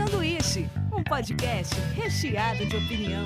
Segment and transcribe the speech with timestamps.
[0.00, 3.22] Sanduíche, um podcast recheado de opinião.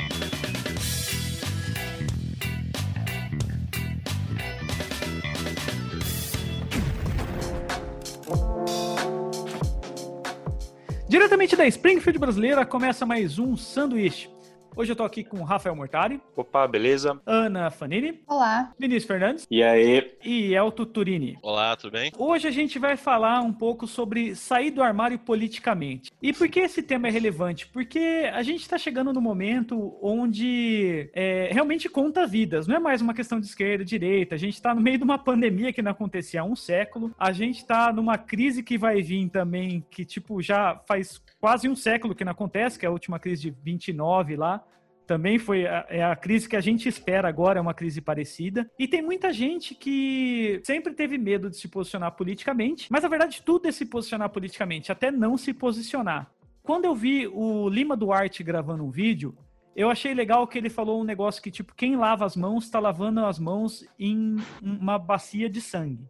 [11.08, 14.28] Diretamente da Springfield brasileira, começa mais um Sanduíche.
[14.76, 16.20] Hoje eu tô aqui com Rafael Mortari.
[16.34, 17.20] Opa, beleza?
[17.24, 18.20] Ana Fanini.
[18.26, 18.72] Olá.
[18.76, 19.46] Vinícius Fernandes.
[19.48, 20.16] E aí?
[20.24, 21.38] E Elto Turini.
[21.42, 22.10] Olá, tudo bem?
[22.18, 26.10] Hoje a gente vai falar um pouco sobre sair do armário politicamente.
[26.20, 27.68] E por que esse tema é relevante?
[27.68, 32.66] Porque a gente está chegando no momento onde é, realmente conta vidas.
[32.66, 34.34] Não é mais uma questão de esquerda, direita.
[34.34, 37.14] A gente está no meio de uma pandemia que não acontecia há um século.
[37.16, 41.76] A gente está numa crise que vai vir também, que tipo já faz quase um
[41.76, 44.63] século que não acontece, que é a última crise de 29 lá.
[45.06, 48.70] Também foi a, é a crise que a gente espera agora, é uma crise parecida.
[48.78, 53.42] E tem muita gente que sempre teve medo de se posicionar politicamente, mas na verdade
[53.42, 56.30] tudo é se posicionar politicamente, até não se posicionar.
[56.62, 59.36] Quando eu vi o Lima Duarte gravando um vídeo,
[59.76, 62.78] eu achei legal que ele falou um negócio que, tipo, quem lava as mãos está
[62.78, 66.08] lavando as mãos em uma bacia de sangue.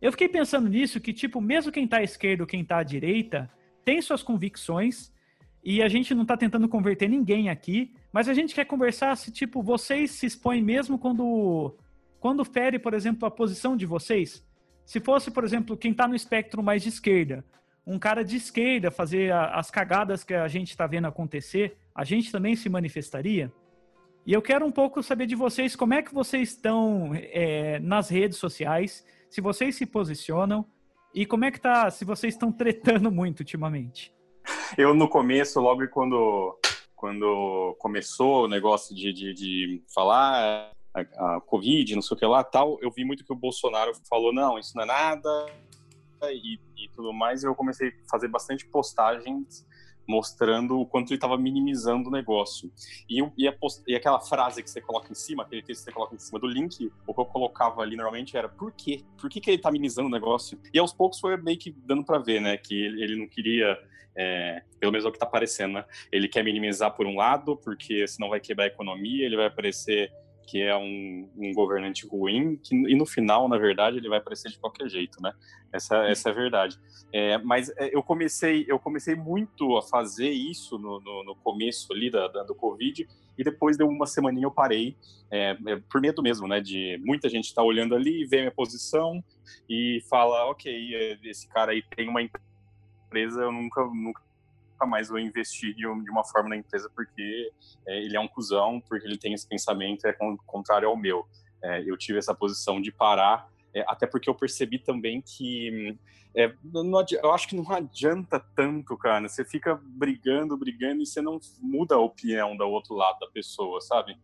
[0.00, 2.82] Eu fiquei pensando nisso, que, tipo, mesmo quem tá à esquerda ou quem tá à
[2.82, 3.50] direita,
[3.84, 5.12] tem suas convicções
[5.64, 9.30] e a gente não está tentando converter ninguém aqui, mas a gente quer conversar se,
[9.30, 11.76] tipo, vocês se expõem mesmo quando,
[12.20, 14.44] quando fere, por exemplo, a posição de vocês.
[14.84, 17.44] Se fosse, por exemplo, quem está no espectro mais de esquerda,
[17.86, 22.04] um cara de esquerda fazer a, as cagadas que a gente está vendo acontecer, a
[22.04, 23.52] gente também se manifestaria?
[24.26, 28.08] E eu quero um pouco saber de vocês como é que vocês estão é, nas
[28.08, 30.66] redes sociais, se vocês se posicionam,
[31.14, 34.14] e como é que tá, se vocês estão tretando muito ultimamente?
[34.76, 36.57] Eu, no começo, logo quando,
[36.98, 42.26] quando começou o negócio de, de, de falar a, a, Covid, não sei o que
[42.26, 45.46] lá, tal, eu vi muito que o Bolsonaro falou, não, isso não é nada,
[46.24, 49.64] e, e tudo mais, e eu comecei a fazer bastante postagens
[50.08, 52.72] mostrando o quanto ele estava minimizando o negócio.
[53.08, 53.54] E, e, a
[53.86, 56.40] e, aquela frase que você coloca em cima, aquele texto que você coloca em cima
[56.40, 59.04] do link, o que eu colocava ali normalmente era por quê?
[59.20, 60.58] Por que, que ele está minimizando o negócio?
[60.72, 63.78] E aos poucos foi meio que dando para ver, né, que ele, ele não queria,
[64.18, 65.84] é, pelo menos é o que está parecendo, né?
[66.10, 70.10] Ele quer minimizar por um lado, porque senão vai quebrar a economia, ele vai aparecer
[70.48, 74.50] que é um, um, governante ruim, que, e no final, na verdade, ele vai aparecer
[74.50, 75.30] de qualquer jeito, né?
[75.70, 76.78] Essa, essa é a verdade.
[77.12, 81.92] É, mas é, eu comecei, eu comecei muito a fazer isso no, no, no começo
[81.92, 83.06] ali da, da, do Covid,
[83.36, 84.96] e depois de uma semaninha eu parei,
[85.30, 86.62] é, é por medo mesmo, né?
[86.62, 89.22] De muita gente estar tá olhando ali, vê a minha posição
[89.68, 92.47] e fala, ok, é, esse cara aí tem uma empresa,
[93.12, 94.22] eu nunca, nunca
[94.78, 97.50] nunca mais vou investir de, uma forma na empresa porque
[97.84, 101.26] é, ele é um cuzão, porque ele tem esse pensamento é contrário ao meu.
[101.60, 105.98] É, eu tive essa posição de parar, é, até porque eu percebi também que
[106.36, 109.28] é, não, eu acho que não adianta tanto, cara.
[109.28, 113.80] Você fica brigando, brigando e você não muda a opinião do outro lado da pessoa,
[113.80, 114.16] sabe?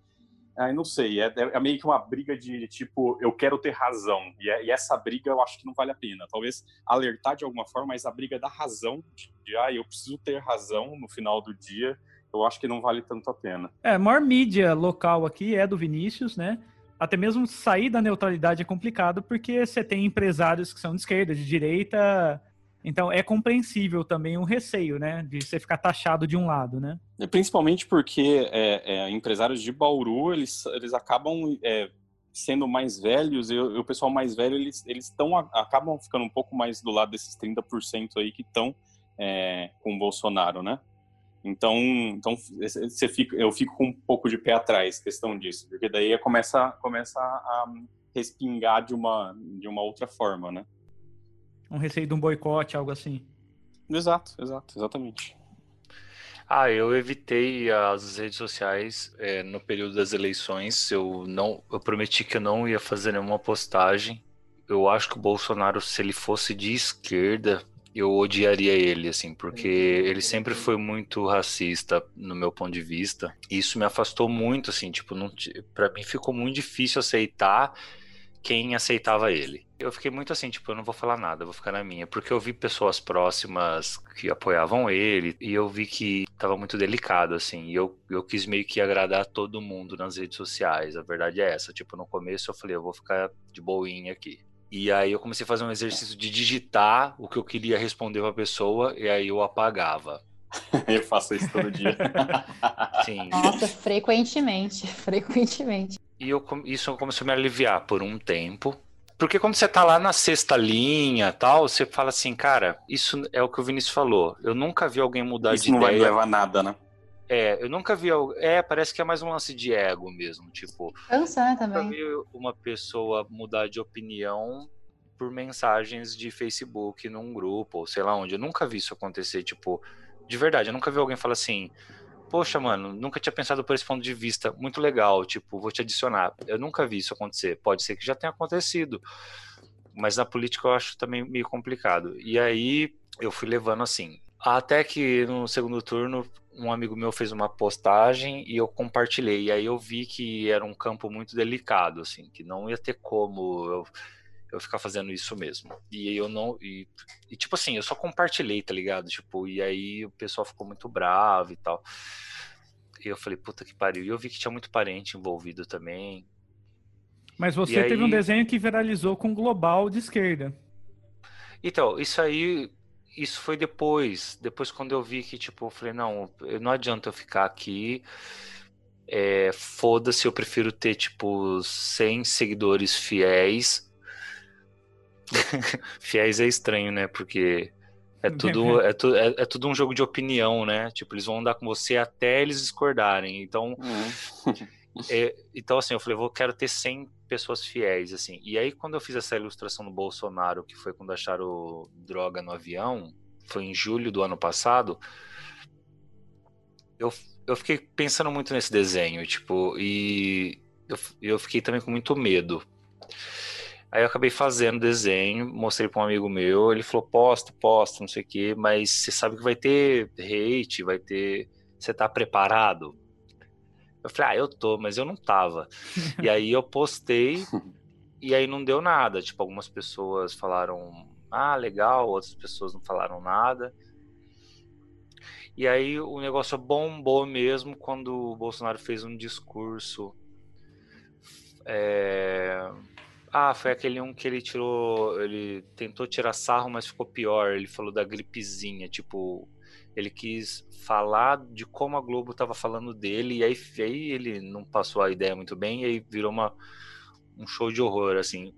[0.56, 4.20] Ah, não sei, é, é, meio que uma briga de tipo, eu quero ter razão.
[4.41, 6.26] E, é, e, essa briga eu acho que não vale a pena.
[6.31, 10.16] Talvez alertar de alguma forma, mas a briga da razão, de, de ah, eu preciso
[10.19, 11.98] ter razão no final do dia,
[12.32, 13.70] eu acho que não vale tanto a pena.
[13.82, 16.59] É, a maior mídia local aqui é do Vinícius, né?
[16.98, 21.34] Até mesmo sair da neutralidade é complicado, porque você tem empresários que são de esquerda,
[21.34, 22.41] de direita,
[22.84, 27.00] então é compreensível também um receio, né, de você ficar taxado de um lado, né?
[27.18, 31.90] É, principalmente porque é, é, empresários de Bauru eles, eles acabam é,
[32.30, 36.54] sendo mais velhos e, o pessoal mais velho eles eles estão acabam ficando um pouco
[36.54, 38.74] mais do lado desses 30% aí que estão
[39.18, 40.78] é, com o Bolsonaro, né?
[41.42, 45.88] Então, então você fica, eu fico com um pouco de pé atrás questão disso, porque
[45.88, 47.66] daí começa começa a
[48.14, 50.66] respingar de uma de uma outra forma, né?
[51.74, 53.22] Um receio de um boicote, algo assim.
[53.88, 55.36] Exato, exato, exatamente.
[56.48, 60.90] Ah, eu evitei as redes sociais é, no período das eleições.
[60.90, 64.22] Eu não, eu prometi que eu não ia fazer nenhuma postagem.
[64.68, 67.62] Eu acho que o Bolsonaro, se ele fosse de esquerda,
[67.94, 73.34] eu odiaria ele, assim, porque ele sempre foi muito racista no meu ponto de vista.
[73.50, 75.32] E isso me afastou muito, assim, tipo, não,
[75.72, 77.72] para mim ficou muito difícil aceitar
[78.43, 79.64] quem aceitava ele.
[79.84, 82.32] Eu fiquei muito assim, tipo, eu não vou falar nada, vou ficar na minha, porque
[82.32, 87.66] eu vi pessoas próximas que apoiavam ele e eu vi que tava muito delicado, assim,
[87.66, 91.52] e eu, eu quis meio que agradar todo mundo nas redes sociais, a verdade é
[91.52, 94.40] essa, tipo, no começo eu falei, eu vou ficar de boinha aqui.
[94.72, 98.20] E aí eu comecei a fazer um exercício de digitar o que eu queria responder
[98.20, 100.22] pra pessoa e aí eu apagava.
[100.88, 101.96] eu faço isso todo dia.
[103.04, 103.28] Sim.
[103.28, 105.98] Nossa, frequentemente, frequentemente.
[106.19, 108.75] E eu, isso começou a me aliviar por um tempo.
[109.16, 113.43] Porque quando você tá lá na sexta linha tal, você fala assim, cara, isso é
[113.43, 114.37] o que o Vinícius falou.
[114.43, 115.99] Eu nunca vi alguém mudar Isso de não ideia.
[115.99, 116.75] vai levar a nada, né?
[117.28, 118.08] É, eu nunca vi.
[118.37, 120.50] É, parece que é mais um lance de ego mesmo.
[120.50, 121.90] Tipo, Cansa, né, nunca também.
[121.90, 122.02] vi
[122.34, 124.69] uma pessoa mudar de opinião
[125.16, 128.34] por mensagens de Facebook num grupo, ou sei lá onde.
[128.34, 129.81] Eu nunca vi isso acontecer, tipo,
[130.28, 130.69] de verdade.
[130.69, 131.70] Eu nunca vi alguém falar assim.
[132.34, 134.50] Poxa, mano, nunca tinha pensado por esse ponto de vista.
[134.58, 136.34] Muito legal, tipo, vou te adicionar.
[136.48, 137.60] Eu nunca vi isso acontecer.
[137.62, 139.00] Pode ser que já tenha acontecido.
[139.94, 142.20] Mas na política eu acho também meio complicado.
[142.20, 144.20] E aí eu fui levando assim.
[144.40, 146.26] Até que no segundo turno,
[146.58, 149.44] um amigo meu fez uma postagem e eu compartilhei.
[149.44, 152.94] E aí eu vi que era um campo muito delicado, assim, que não ia ter
[152.94, 153.87] como eu,
[154.54, 155.74] eu ficar fazendo isso mesmo.
[155.90, 156.56] E eu não.
[156.60, 156.86] E,
[157.30, 159.08] e, tipo assim, eu só compartilhei, tá ligado?
[159.08, 161.82] Tipo, e aí o pessoal ficou muito bravo e tal.
[163.04, 164.04] E eu falei, puta que pariu.
[164.04, 166.24] E eu vi que tinha muito parente envolvido também.
[167.36, 170.54] Mas você E teve um aí- desenho que viralizou com global de esquerda.
[171.62, 172.70] Então, isso aí,
[173.16, 174.38] isso foi depois.
[174.40, 176.30] Depois, quando eu vi que, tipo, eu falei, não,
[176.60, 178.02] não adianta eu ficar aqui.
[179.06, 183.90] É, foda-se, eu prefiro ter, tipo, 100 seguidores fiéis.
[186.00, 187.06] fiéis é estranho, né?
[187.06, 187.73] Porque
[188.23, 190.91] é tudo, é, tu, é, é tudo um jogo de opinião, né?
[190.91, 193.43] Tipo, eles vão andar com você até eles discordarem.
[193.43, 193.76] Então,
[195.11, 198.41] é, então, assim, eu falei, vou quero ter 100 pessoas fiéis, assim.
[198.43, 202.53] E aí, quando eu fiz essa ilustração do Bolsonaro, que foi quando acharam droga no
[202.53, 203.12] avião,
[203.47, 204.99] foi em julho do ano passado,
[206.99, 207.12] eu,
[207.47, 212.62] eu fiquei pensando muito nesse desenho, tipo, e eu, eu fiquei também com muito medo.
[213.94, 218.08] Aí eu acabei fazendo desenho, mostrei para um amigo meu, ele falou, posta, posta, não
[218.08, 221.49] sei o quê, mas você sabe que vai ter hate, vai ter...
[221.79, 222.99] Você tá preparado?
[224.02, 225.69] Eu falei, ah, eu tô, mas eu não tava.
[226.20, 227.44] e aí eu postei
[228.20, 229.23] e aí não deu nada.
[229.23, 233.73] Tipo, algumas pessoas falaram, ah, legal, outras pessoas não falaram nada.
[235.56, 240.12] E aí o negócio bombou mesmo quando o Bolsonaro fez um discurso.
[241.64, 242.73] É...
[243.36, 245.20] Ah, foi aquele um que ele tirou.
[245.20, 247.50] Ele tentou tirar sarro, mas ficou pior.
[247.52, 249.48] Ele falou da gripezinha, tipo,
[249.96, 254.64] ele quis falar de como a Globo estava falando dele, e aí, aí, ele não
[254.64, 256.54] passou a ideia muito bem, e aí virou uma,
[257.36, 258.54] um show de horror, assim.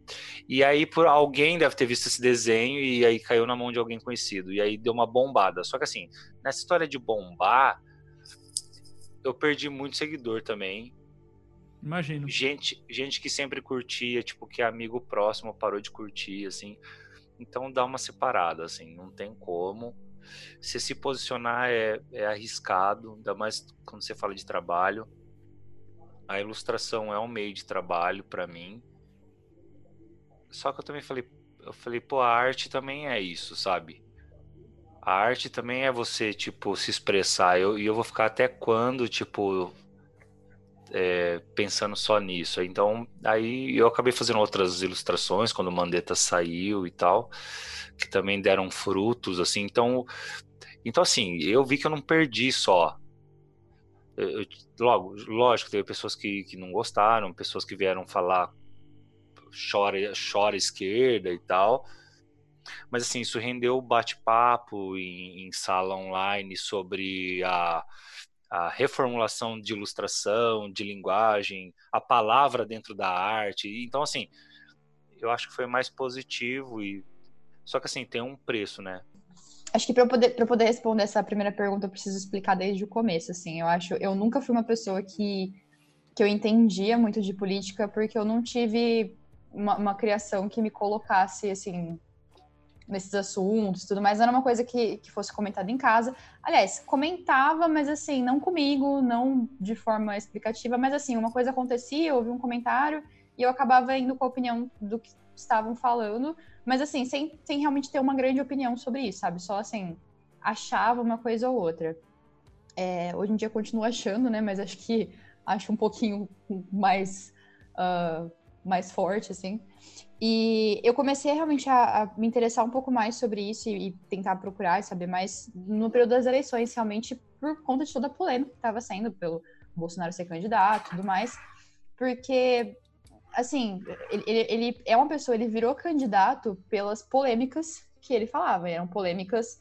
[0.47, 3.79] E aí, por alguém deve ter visto esse desenho, e aí caiu na mão de
[3.79, 5.65] alguém conhecido, e aí deu uma bombada.
[5.65, 6.11] Só que assim,
[6.45, 7.81] nessa história de bombar,
[9.25, 10.93] eu perdi muito seguidor também.
[11.83, 12.29] Imagino.
[12.29, 16.77] Gente, gente que sempre curtia, tipo, que amigo próximo parou de curtir, assim.
[17.39, 19.95] Então dá uma separada, assim, não tem como.
[20.61, 25.07] Você se posicionar é, é arriscado, ainda mais quando você fala de trabalho.
[26.27, 28.83] A ilustração é um meio de trabalho para mim.
[30.51, 31.29] Só que eu também falei,
[31.61, 34.03] eu falei, pô, a arte também é isso, sabe?
[35.01, 37.59] A arte também é você, tipo, se expressar.
[37.59, 39.73] E eu, eu vou ficar até quando, tipo,
[40.91, 42.63] é, pensando só nisso.
[42.63, 47.31] Então, aí eu acabei fazendo outras ilustrações quando o Mandetta saiu e tal,
[47.99, 49.63] que também deram frutos, assim.
[49.63, 50.05] Então,
[50.85, 52.97] então assim, eu vi que eu não perdi só.
[54.17, 54.47] Eu, eu,
[54.81, 58.53] logo, lógico, teve pessoas que, que não gostaram, pessoas que vieram falar
[59.71, 61.85] chora, chora esquerda e tal.
[62.91, 67.85] Mas assim, isso rendeu bate-papo em, em sala online sobre a,
[68.51, 73.69] a reformulação de ilustração, de linguagem, a palavra dentro da arte.
[73.85, 74.29] Então, assim,
[75.21, 77.05] eu acho que foi mais positivo e
[77.65, 79.01] só que assim tem um preço, né?
[79.73, 82.85] Acho que para eu poder para poder responder essa primeira pergunta eu preciso explicar desde
[82.85, 83.61] o começo, assim.
[83.61, 85.53] Eu acho, eu nunca fui uma pessoa que
[86.15, 89.15] que eu entendia muito de política porque eu não tive
[89.51, 91.99] uma, uma criação que me colocasse assim
[92.89, 94.21] nesses assuntos tudo mais.
[94.21, 96.15] Era uma coisa que, que fosse comentada em casa.
[96.43, 102.11] Aliás, comentava, mas assim, não comigo, não de forma explicativa, mas assim, uma coisa acontecia,
[102.11, 103.03] eu ouvi um comentário
[103.37, 107.61] e eu acabava indo com a opinião do que estavam falando, mas assim, sem, sem
[107.61, 109.41] realmente ter uma grande opinião sobre isso, sabe?
[109.41, 109.97] Só assim,
[110.41, 111.97] achava uma coisa ou outra.
[112.77, 114.41] É, hoje em dia continuo achando, né?
[114.41, 115.11] Mas acho que
[115.45, 116.29] acho um pouquinho
[116.73, 117.33] mais,
[117.75, 118.31] uh,
[118.65, 119.61] mais forte, assim.
[120.21, 123.93] E eu comecei realmente a, a, me interessar um pouco mais sobre isso e, e,
[124.09, 128.11] tentar procurar e saber mais no período das eleições, realmente por conta de toda a
[128.11, 129.43] polêmica que estava sendo pelo
[129.75, 131.39] Bolsonaro ser candidato e tudo mais.
[131.99, 132.79] Porque,
[133.35, 138.71] assim, ele, ele, ele, é uma pessoa, ele virou candidato pelas polêmicas que ele falava.
[138.71, 139.59] E eram polêmicas,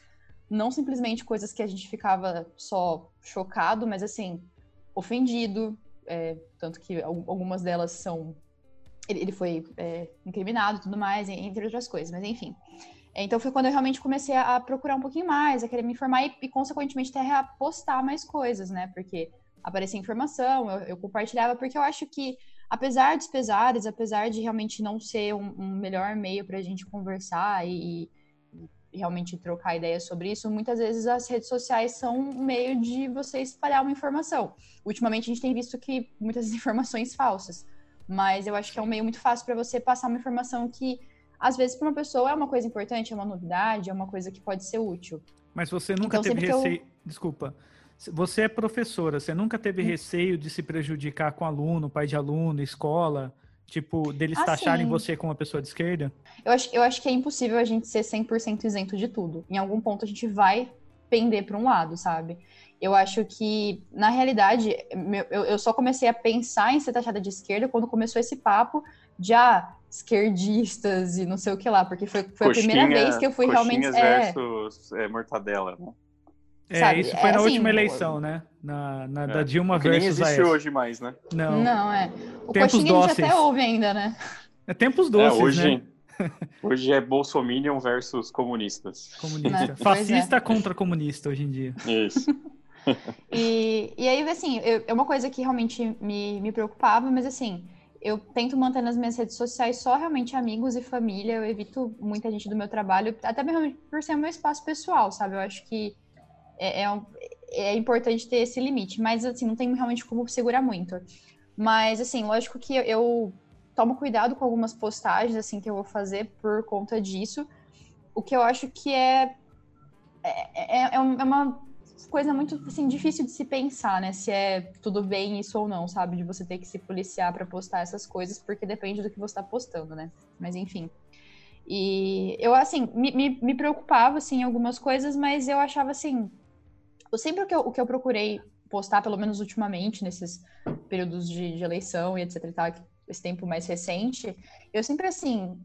[0.50, 4.42] não simplesmente coisas que a gente ficava só chocado, mas, assim,
[4.94, 5.78] ofendido.
[6.08, 8.36] É, tanto que algumas delas são
[9.08, 12.56] ele, ele foi é, incriminado e tudo mais, entre outras coisas, mas enfim.
[13.16, 16.26] Então foi quando eu realmente comecei a, procurar um pouquinho mais, a querer me informar
[16.26, 18.92] e, e consequentemente, até a postar mais coisas, né?
[18.94, 19.32] Porque
[19.64, 22.38] aparecia informação, eu, eu, compartilhava, porque eu acho que,
[22.70, 26.86] apesar dos pesares, apesar de realmente não ser um, um melhor meio para a gente
[26.86, 28.10] conversar e,
[28.92, 33.08] e, realmente trocar ideias sobre isso, muitas vezes as redes sociais são um meio de
[33.08, 34.54] você espalhar uma informação.
[34.86, 37.66] Ultimamente a gente tem visto que muitas informações falsas,
[38.08, 41.00] mas eu acho que é um meio muito fácil para você passar uma informação que
[41.40, 44.32] às vezes, para uma pessoa é uma coisa importante, é uma novidade, é uma coisa
[44.32, 45.22] que pode ser útil.
[45.54, 46.78] Mas você nunca então, teve receio.
[46.78, 46.88] Eu...
[47.06, 47.56] Desculpa.
[48.12, 49.86] Você é professora, você nunca teve hum.
[49.86, 53.34] receio de se prejudicar com aluno, pai de aluno, escola?
[53.66, 56.12] Tipo, deles assim, taxarem você como uma pessoa de esquerda?
[56.44, 59.44] Eu acho, eu acho que é impossível a gente ser 100% isento de tudo.
[59.50, 60.72] Em algum ponto a gente vai
[61.10, 62.38] pender para um lado, sabe?
[62.82, 64.76] Eu acho que, na realidade,
[65.32, 68.84] eu, eu só comecei a pensar em ser taxada de esquerda quando começou esse papo
[69.18, 73.06] de, ah, esquerdistas e não sei o que lá, porque foi, foi Coxinha, a primeira
[73.06, 73.86] vez que eu fui realmente.
[73.88, 74.32] É...
[74.32, 75.88] versus é, mortadela, né?
[76.68, 78.42] É, Sabe, isso foi é, na assim, última eleição, né?
[78.64, 81.14] Na, na é, da Dilma versus nem existe hoje mais, né?
[81.32, 81.64] Não.
[81.64, 82.12] Não, é.
[82.48, 83.20] O tempos Coxinha dóceis.
[83.20, 84.16] a gente até ouve ainda, né?
[84.66, 85.78] É tempos doces, é, hoje,
[86.18, 86.32] né?
[86.64, 89.14] hoje é Bolsominion versus comunistas.
[89.22, 89.68] Comunista.
[89.68, 89.76] Né?
[89.76, 91.76] Fascista contra comunista hoje em dia.
[91.86, 92.36] Isso.
[93.32, 97.68] E, e aí, assim, eu, é uma coisa que realmente me, me preocupava, mas assim,
[98.06, 101.34] eu tento manter nas minhas redes sociais só realmente amigos e família.
[101.34, 105.34] Eu evito muita gente do meu trabalho, até mesmo por ser meu espaço pessoal, sabe?
[105.34, 105.96] Eu acho que
[106.60, 107.02] é, é,
[107.52, 111.02] é, importante ter esse limite, mas assim, não tem realmente como segurar muito.
[111.58, 113.34] Mas, assim, lógico que eu
[113.74, 117.48] tomo cuidado com algumas postagens, assim, que eu vou fazer por conta disso.
[118.14, 119.36] O que eu acho que é,
[120.24, 121.60] é, é, é uma
[122.10, 124.12] coisa muito assim difícil de se pensar, né?
[124.12, 126.18] Se é tudo bem isso ou não, sabe?
[126.18, 129.32] De você ter que se policiar para postar essas coisas, porque depende do que você
[129.32, 130.12] está postando, né?
[130.40, 130.90] Mas enfim.
[131.68, 136.30] E eu, assim, me, me, me, preocupava, assim, algumas coisas, mas eu achava, assim...
[137.12, 140.44] Eu, sempre o que eu, o que eu procurei postar, pelo menos ultimamente, nesses
[140.88, 142.74] períodos de, de eleição e etc e tal,
[143.08, 144.36] esse tempo mais recente,
[144.74, 145.60] eu sempre, assim,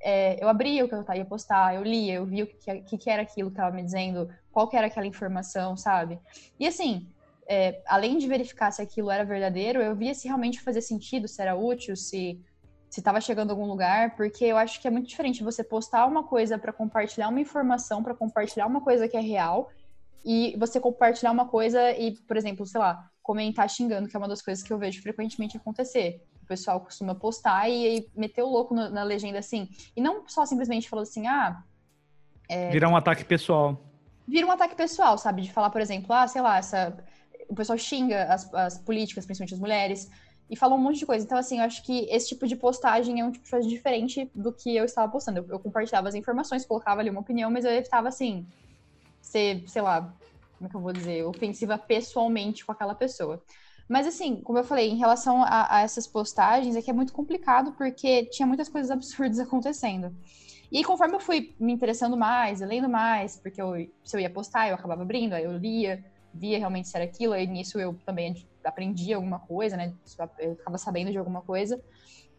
[0.00, 2.98] é, eu abria o que eu ia postar, eu lia, eu via o que, que,
[2.98, 6.20] que era aquilo que estava me dizendo, qual era aquela informação, sabe?
[6.58, 7.08] E assim,
[7.48, 11.42] é, além de verificar se aquilo era verdadeiro, eu via se realmente fazia sentido, se
[11.42, 12.40] era útil, se
[12.88, 16.06] se estava chegando a algum lugar, porque eu acho que é muito diferente você postar
[16.06, 19.68] uma coisa para compartilhar uma informação, para compartilhar uma coisa que é real,
[20.24, 24.28] e você compartilhar uma coisa e, por exemplo, sei lá, comentar xingando, que é uma
[24.28, 26.22] das coisas que eu vejo frequentemente acontecer.
[26.40, 29.68] O pessoal costuma postar e, e meter o louco na, na legenda assim.
[29.96, 31.64] E não só simplesmente falando assim, ah.
[32.48, 33.82] É, Virar um ataque pessoal
[34.26, 35.42] vira um ataque pessoal, sabe?
[35.42, 36.96] De falar, por exemplo, ah, sei lá, essa,
[37.48, 40.10] o pessoal xinga as, as políticas, principalmente as mulheres,
[40.48, 41.24] e fala um monte de coisa.
[41.24, 44.30] Então, assim, eu acho que esse tipo de postagem é um tipo de coisa diferente
[44.34, 45.38] do que eu estava postando.
[45.40, 48.46] Eu, eu compartilhava as informações, colocava ali uma opinião, mas eu evitava, assim,
[49.20, 50.02] ser, sei lá,
[50.58, 53.42] como é que eu vou dizer, ofensiva pessoalmente com aquela pessoa.
[53.88, 57.12] Mas, assim, como eu falei, em relação a, a essas postagens, é que é muito
[57.12, 60.14] complicado, porque tinha muitas coisas absurdas acontecendo.
[60.74, 64.68] E conforme eu fui me interessando mais, lendo mais, porque eu, se eu ia postar,
[64.68, 66.04] eu acabava abrindo, aí eu lia,
[66.34, 69.94] via realmente se era aquilo, aí nisso eu também aprendi alguma coisa, né?
[70.36, 71.80] Eu ficava sabendo de alguma coisa.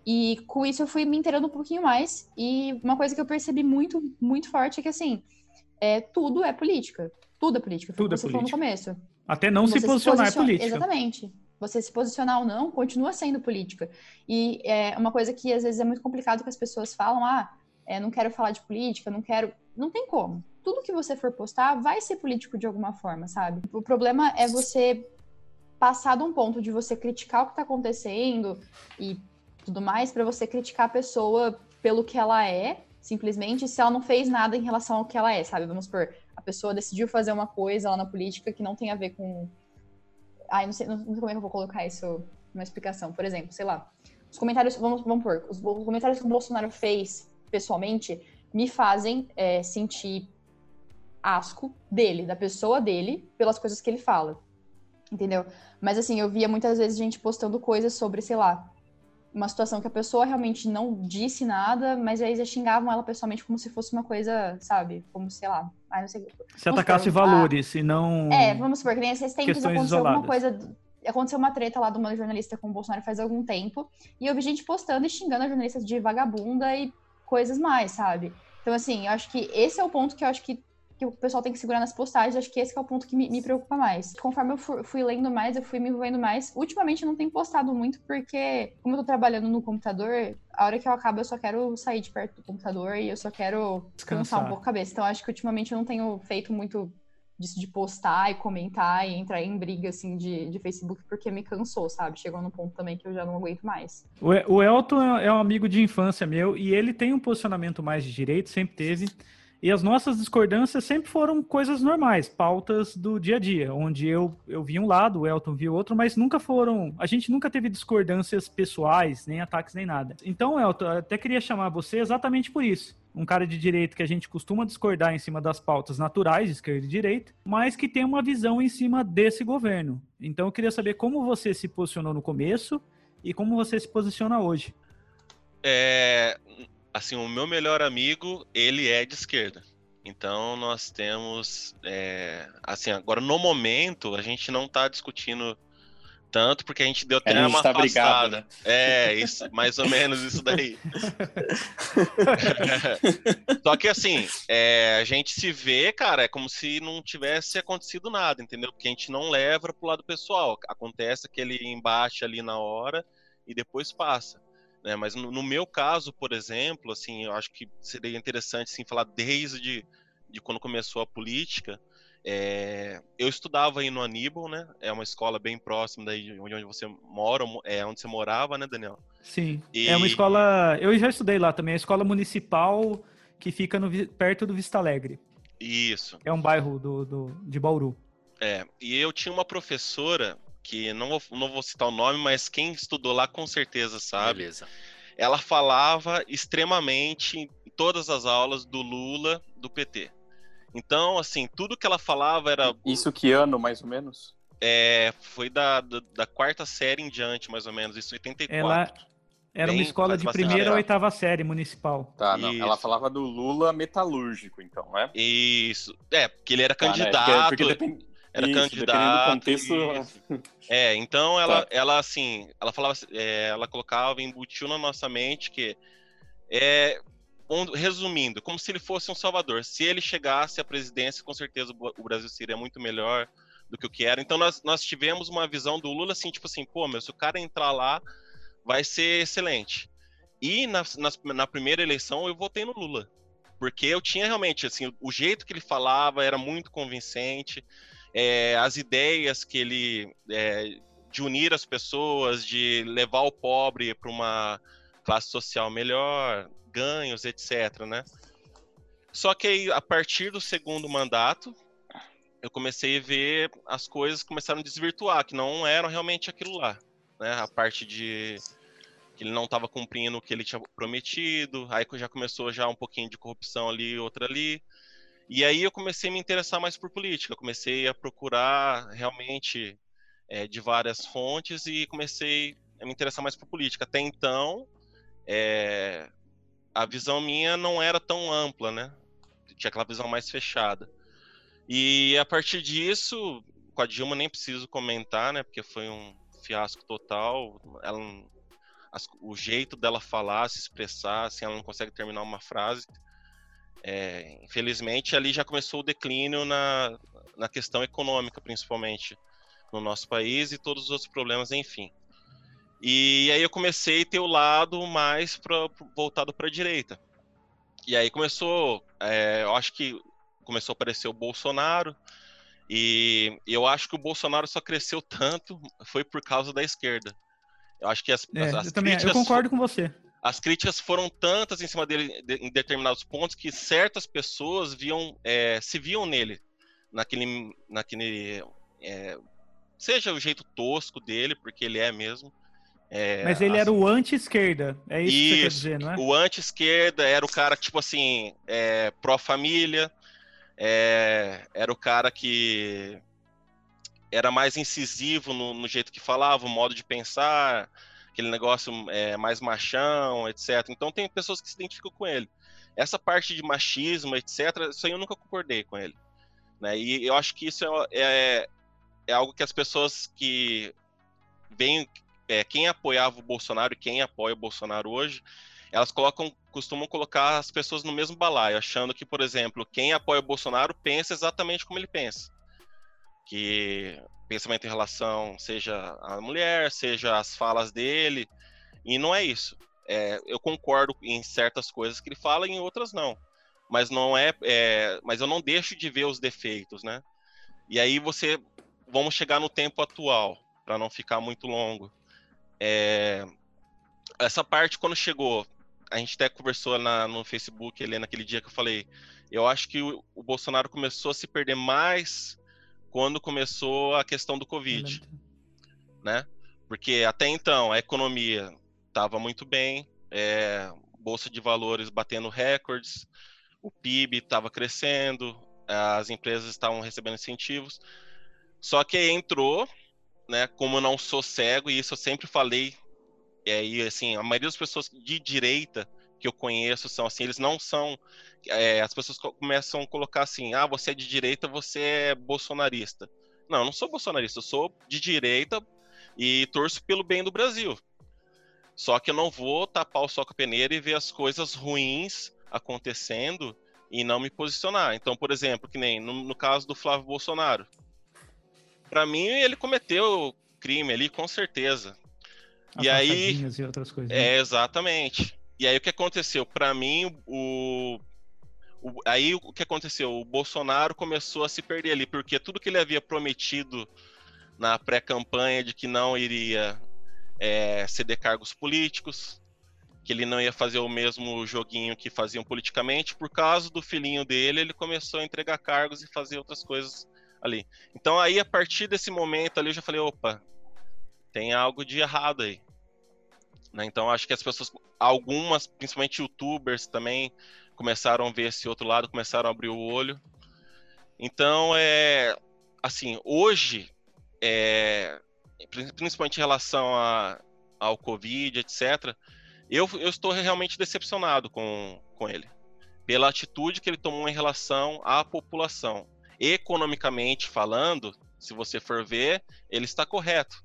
[0.05, 2.29] E com isso eu fui me inteirando um pouquinho mais.
[2.37, 5.23] E uma coisa que eu percebi muito, muito forte é que, assim,
[5.79, 7.09] é, tudo é política.
[7.39, 7.93] Tudo é política.
[7.93, 8.43] Tudo é política.
[8.43, 8.97] no começo.
[9.25, 10.43] Até não se posicionar se posiciona...
[10.43, 10.65] é política.
[10.65, 11.33] Exatamente.
[11.57, 13.89] Você se posicionar ou não, continua sendo política.
[14.27, 17.49] E é uma coisa que às vezes é muito complicado que as pessoas falam, ah,
[17.85, 19.53] é, não quero falar de política, não quero.
[19.75, 20.43] Não tem como.
[20.63, 23.61] Tudo que você for postar vai ser político de alguma forma, sabe?
[23.71, 25.07] O problema é você
[25.77, 28.59] passar de um ponto de você criticar o que está acontecendo
[28.99, 29.19] e
[29.63, 34.01] tudo mais, para você criticar a pessoa pelo que ela é, simplesmente, se ela não
[34.01, 35.65] fez nada em relação ao que ela é, sabe?
[35.65, 38.95] Vamos supor, a pessoa decidiu fazer uma coisa lá na política que não tem a
[38.95, 39.47] ver com.
[40.49, 42.23] Ai, não sei, não sei como é que eu vou colocar isso
[42.53, 43.11] numa explicação.
[43.11, 43.91] Por exemplo, sei lá,
[44.31, 48.09] os comentários, vamos, vamos pôr, os, os comentários que o Bolsonaro fez pessoalmente,
[48.53, 50.27] me fazem é, sentir
[51.23, 54.39] asco dele, da pessoa dele, pelas coisas que ele fala.
[55.11, 55.45] Entendeu?
[55.79, 58.69] Mas assim, eu via muitas vezes gente postando coisas sobre, sei lá,
[59.33, 63.43] uma situação que a pessoa realmente não disse nada, mas aí eles xingavam ela pessoalmente
[63.45, 65.05] como se fosse uma coisa, sabe?
[65.13, 66.27] Como, sei lá, ah, não sei.
[66.57, 68.29] Se atacasse supor, valores, ah, e não.
[68.31, 70.15] É, vamos supor, que nem esses tempos aconteceu isoladas.
[70.15, 70.59] alguma coisa.
[71.05, 73.87] Aconteceu uma treta lá de uma jornalista com o Bolsonaro faz algum tempo,
[74.19, 76.91] e eu vi gente postando e xingando a jornalista de vagabunda e
[77.25, 78.33] coisas mais, sabe?
[78.61, 80.63] Então, assim, eu acho que esse é o ponto que eu acho que
[80.97, 82.35] que o pessoal tem que segurar nas postagens.
[82.35, 84.13] Acho que esse que é o ponto que me, me preocupa mais.
[84.13, 86.53] Conforme eu fui, fui, lendo mais, eu fui me envolvendo mais.
[86.55, 90.79] Ultimamente eu não tenho postado muito, porque, como eu tô trabalhando no computador, a hora
[90.79, 93.85] que eu acabo eu só quero sair de perto do computador e eu só quero
[93.95, 94.93] descansar um pouco a cabeça.
[94.93, 96.91] Então acho que ultimamente eu não tenho feito muito
[97.39, 101.43] disso de postar e comentar e entrar em briga assim de, de Facebook porque me
[101.43, 102.19] cansou, sabe?
[102.19, 104.05] Chegou num ponto também que eu já não aguento mais.
[104.21, 108.13] O, Elton é um amigo de infância meu e ele tem um posicionamento mais de
[108.13, 109.07] direito, sempre teve.
[109.61, 114.35] E as nossas discordâncias sempre foram coisas normais, pautas do dia a dia, onde eu,
[114.47, 116.93] eu vi um lado, o Elton viu outro, mas nunca foram.
[116.99, 120.15] A gente nunca teve discordâncias pessoais, nem ataques, nem nada.
[120.23, 122.95] Então, Elton, eu até queria chamar você exatamente por isso.
[123.15, 126.85] Um cara de direito que a gente costuma discordar em cima das pautas naturais, esquerda
[126.85, 130.01] e direita, mas que tem uma visão em cima desse governo.
[130.19, 132.81] Então, eu queria saber como você se posicionou no começo
[133.23, 134.75] e como você se posiciona hoje.
[135.63, 136.37] É,
[136.93, 139.63] assim, o meu melhor amigo, ele é de esquerda.
[140.05, 145.57] Então nós temos, é, assim, agora no momento a gente não está discutindo
[146.31, 148.41] tanto porque a gente deu até a uma tá afastada.
[148.41, 148.45] Né?
[148.65, 150.77] É, isso, mais ou menos isso daí.
[153.63, 158.09] Só que assim, é, a gente se vê, cara, é como se não tivesse acontecido
[158.09, 158.71] nada, entendeu?
[158.71, 160.57] Porque a gente não leva pro lado pessoal.
[160.67, 163.05] Acontece aquele embate ali na hora
[163.47, 164.41] e depois passa.
[164.83, 164.95] Né?
[164.95, 169.03] Mas no, no, meu caso, por exemplo, assim, eu acho que seria interessante assim, falar
[169.03, 169.85] desde
[170.29, 171.79] de quando começou a política.
[172.27, 174.67] É, eu estudava aí no Aníbal, né?
[174.81, 178.65] É uma escola bem próxima daí de onde você mora, é onde você morava, né,
[178.65, 178.97] Daniel?
[179.21, 179.61] Sim.
[179.71, 179.87] E...
[179.87, 180.75] É uma escola.
[180.81, 183.03] Eu já estudei lá também, é a escola municipal
[183.39, 185.19] que fica no, perto do Vista Alegre.
[185.59, 186.17] Isso.
[186.25, 187.95] É um bairro do, do, de Bauru.
[188.41, 192.49] É, e eu tinha uma professora que não vou, não vou citar o nome, mas
[192.49, 194.39] quem estudou lá com certeza sabe.
[194.39, 194.67] Beleza.
[195.15, 200.11] Ela falava extremamente em todas as aulas do Lula, do PT.
[200.75, 202.75] Então, assim, tudo que ela falava era.
[202.85, 204.35] Isso que ano, mais ou menos?
[204.59, 208.53] É, foi da, da, da quarta série em diante, mais ou menos, isso 84.
[208.53, 208.93] Ela
[209.53, 212.13] era Bem, uma escola de primeira ou oitava série municipal.
[212.17, 215.09] Tá, não, ela falava do Lula metalúrgico, então, né?
[215.15, 215.95] Isso.
[216.11, 217.31] É, porque ele era tá, candidato.
[217.31, 217.47] Né?
[217.47, 218.05] Porque, porque depend...
[218.33, 219.31] Era isso, candidato.
[219.31, 219.73] contexto.
[220.67, 221.67] É, então ela, tá.
[221.71, 225.77] ela assim, ela falava, é, ela colocava, embutiu na nossa mente que
[226.51, 226.99] é,
[227.73, 229.63] resumindo, como se ele fosse um salvador.
[229.63, 233.27] Se ele chegasse à presidência, com certeza o Brasil seria muito melhor
[233.69, 234.21] do que o que era.
[234.21, 237.13] Então nós, nós tivemos uma visão do Lula assim, tipo assim, pô, meu, se o
[237.13, 238.01] cara entrar lá,
[238.63, 239.89] vai ser excelente.
[240.41, 243.09] E na, na, na primeira eleição eu votei no Lula.
[243.59, 247.63] Porque eu tinha realmente, assim, o jeito que ele falava era muito convincente
[248.13, 250.77] é, as ideias que ele é,
[251.11, 254.59] de unir as pessoas, de levar o pobre para uma
[255.03, 257.85] classe social melhor, ganhos, etc.
[257.87, 258.03] Né?
[259.11, 261.55] Só que aí, a partir do segundo mandato,
[262.41, 266.77] eu comecei a ver as coisas começaram a desvirtuar, que não eram realmente aquilo lá.
[267.19, 267.33] Né?
[267.33, 268.35] A parte de
[269.15, 272.75] que ele não estava cumprindo o que ele tinha prometido, aí já começou já um
[272.75, 274.61] pouquinho de corrupção ali, outra ali.
[275.29, 279.79] E aí eu comecei a me interessar mais por política, comecei a procurar realmente
[280.29, 283.85] é, de várias fontes e comecei a me interessar mais por política.
[283.85, 284.67] Até então,
[285.25, 286.09] é,
[286.75, 288.91] a visão minha não era tão ampla, né?
[289.57, 290.89] Tinha aquela visão mais fechada.
[291.69, 293.41] E a partir disso,
[293.73, 295.41] com a Dilma nem preciso comentar, né?
[295.41, 297.59] Porque foi um fiasco total.
[297.81, 297.99] Ela,
[298.91, 302.85] as, o jeito dela falar, se expressar, assim, ela não consegue terminar uma frase.
[303.81, 306.99] É, infelizmente, ali já começou o declínio na,
[307.37, 309.17] na questão econômica, principalmente
[309.71, 311.89] no nosso país e todos os outros problemas, enfim.
[312.81, 316.99] E aí eu comecei a ter o lado mais pra, voltado para a direita.
[317.87, 319.99] E aí começou, é, eu acho que
[320.43, 321.95] começou a aparecer o Bolsonaro,
[322.69, 327.15] e eu acho que o Bolsonaro só cresceu tanto foi por causa da esquerda.
[327.79, 329.93] Eu acho que as, é, as, as eu também, eu concordo com você
[330.25, 335.15] as críticas foram tantas em cima dele de, em determinados pontos que certas pessoas viam,
[335.23, 336.41] é, se viam nele,
[336.91, 338.43] naquele, naquele
[338.81, 339.19] é,
[339.77, 342.33] seja o jeito tosco dele, porque ele é mesmo.
[342.97, 345.97] É, Mas ele era o anti-esquerda, é isso, isso, que você quer dizer, não é?
[345.97, 349.91] O anti-esquerda era o cara, tipo assim, é, pró-família,
[350.55, 352.97] é, era o cara que
[354.09, 357.69] era mais incisivo no, no jeito que falava, o modo de pensar,
[358.07, 360.65] aquele negócio é, mais machão, etc.
[360.69, 362.29] Então tem pessoas que se identificam com ele.
[362.77, 365.93] Essa parte de machismo, etc., isso aí eu nunca concordei com ele.
[366.61, 366.77] Né?
[366.77, 368.49] E eu acho que isso é, é,
[369.07, 370.73] é algo que as pessoas que
[371.57, 371.89] vêm,
[372.27, 375.21] é, quem apoiava o Bolsonaro e quem apoia o Bolsonaro hoje,
[375.71, 380.19] elas colocam, costumam colocar as pessoas no mesmo balaio, achando que, por exemplo, quem apoia
[380.19, 382.31] o Bolsonaro pensa exatamente como ele pensa.
[383.25, 388.27] Que pensamento em relação, seja a mulher, seja as falas dele,
[388.83, 389.57] e não é isso.
[389.87, 393.17] É, eu concordo em certas coisas que ele fala e em outras não.
[393.69, 397.03] Mas não é, é, mas eu não deixo de ver os defeitos, né?
[397.67, 398.39] E aí você,
[398.87, 401.91] vamos chegar no tempo atual, para não ficar muito longo.
[402.59, 403.25] É,
[404.19, 405.45] essa parte quando chegou,
[405.91, 408.87] a gente até conversou na, no Facebook ali naquele dia que eu falei,
[409.31, 412.37] eu acho que o, o Bolsonaro começou a se perder mais
[412.89, 415.01] quando começou a questão do Covid,
[416.03, 416.25] né?
[416.67, 418.53] Porque até então a economia
[418.87, 423.05] estava muito bem, é, bolsa de valores batendo recordes,
[423.61, 425.37] o PIB estava crescendo,
[425.67, 427.79] as empresas estavam recebendo incentivos.
[428.61, 429.67] Só que entrou,
[430.27, 430.47] né?
[430.47, 432.73] Como eu não sou cego e isso eu sempre falei,
[433.45, 435.87] e aí assim a maioria das pessoas de direita
[436.19, 437.97] que eu conheço são assim, eles não são.
[438.47, 443.09] É, as pessoas começam a colocar assim: ah, você é de direita, você é bolsonarista.
[443.49, 445.65] Não, eu não sou bolsonarista, eu sou de direita
[446.17, 447.77] e torço pelo bem do Brasil.
[448.75, 453.55] Só que eu não vou tapar o a peneira e ver as coisas ruins acontecendo
[453.89, 454.95] e não me posicionar.
[454.95, 457.65] Então, por exemplo, que nem no, no caso do Flávio Bolsonaro.
[458.95, 461.97] Para mim, ele cometeu crime ali, com certeza.
[462.73, 463.35] As e aí.
[463.35, 464.37] E outras coisas, né?
[464.37, 465.37] É, exatamente.
[465.59, 466.45] E aí o que aconteceu?
[466.45, 467.99] Para mim, o,
[469.05, 470.17] aí o que aconteceu?
[470.17, 473.85] O Bolsonaro começou a se perder ali, porque tudo que ele havia prometido
[474.57, 476.81] na pré-campanha de que não iria
[477.37, 479.41] é, ceder cargos políticos,
[480.05, 484.23] que ele não ia fazer o mesmo joguinho que faziam politicamente, por causa do filhinho
[484.23, 487.05] dele, ele começou a entregar cargos e fazer outras coisas
[487.45, 487.65] ali.
[487.93, 490.41] Então aí, a partir desse momento ali, eu já falei, opa,
[491.31, 492.61] tem algo de errado aí.
[493.71, 493.85] Né?
[493.85, 497.31] Então acho que as pessoas, algumas, principalmente youtubers também,
[497.75, 500.19] começaram a ver esse outro lado, começaram a abrir o olho.
[501.19, 502.35] Então, é,
[502.81, 503.91] assim, hoje,
[504.41, 505.21] é,
[505.95, 507.39] principalmente em relação a,
[507.79, 509.15] ao Covid, etc.,
[509.69, 512.49] eu, eu estou realmente decepcionado com, com ele.
[513.05, 516.07] Pela atitude que ele tomou em relação à população.
[516.39, 520.63] Economicamente falando, se você for ver, ele está correto.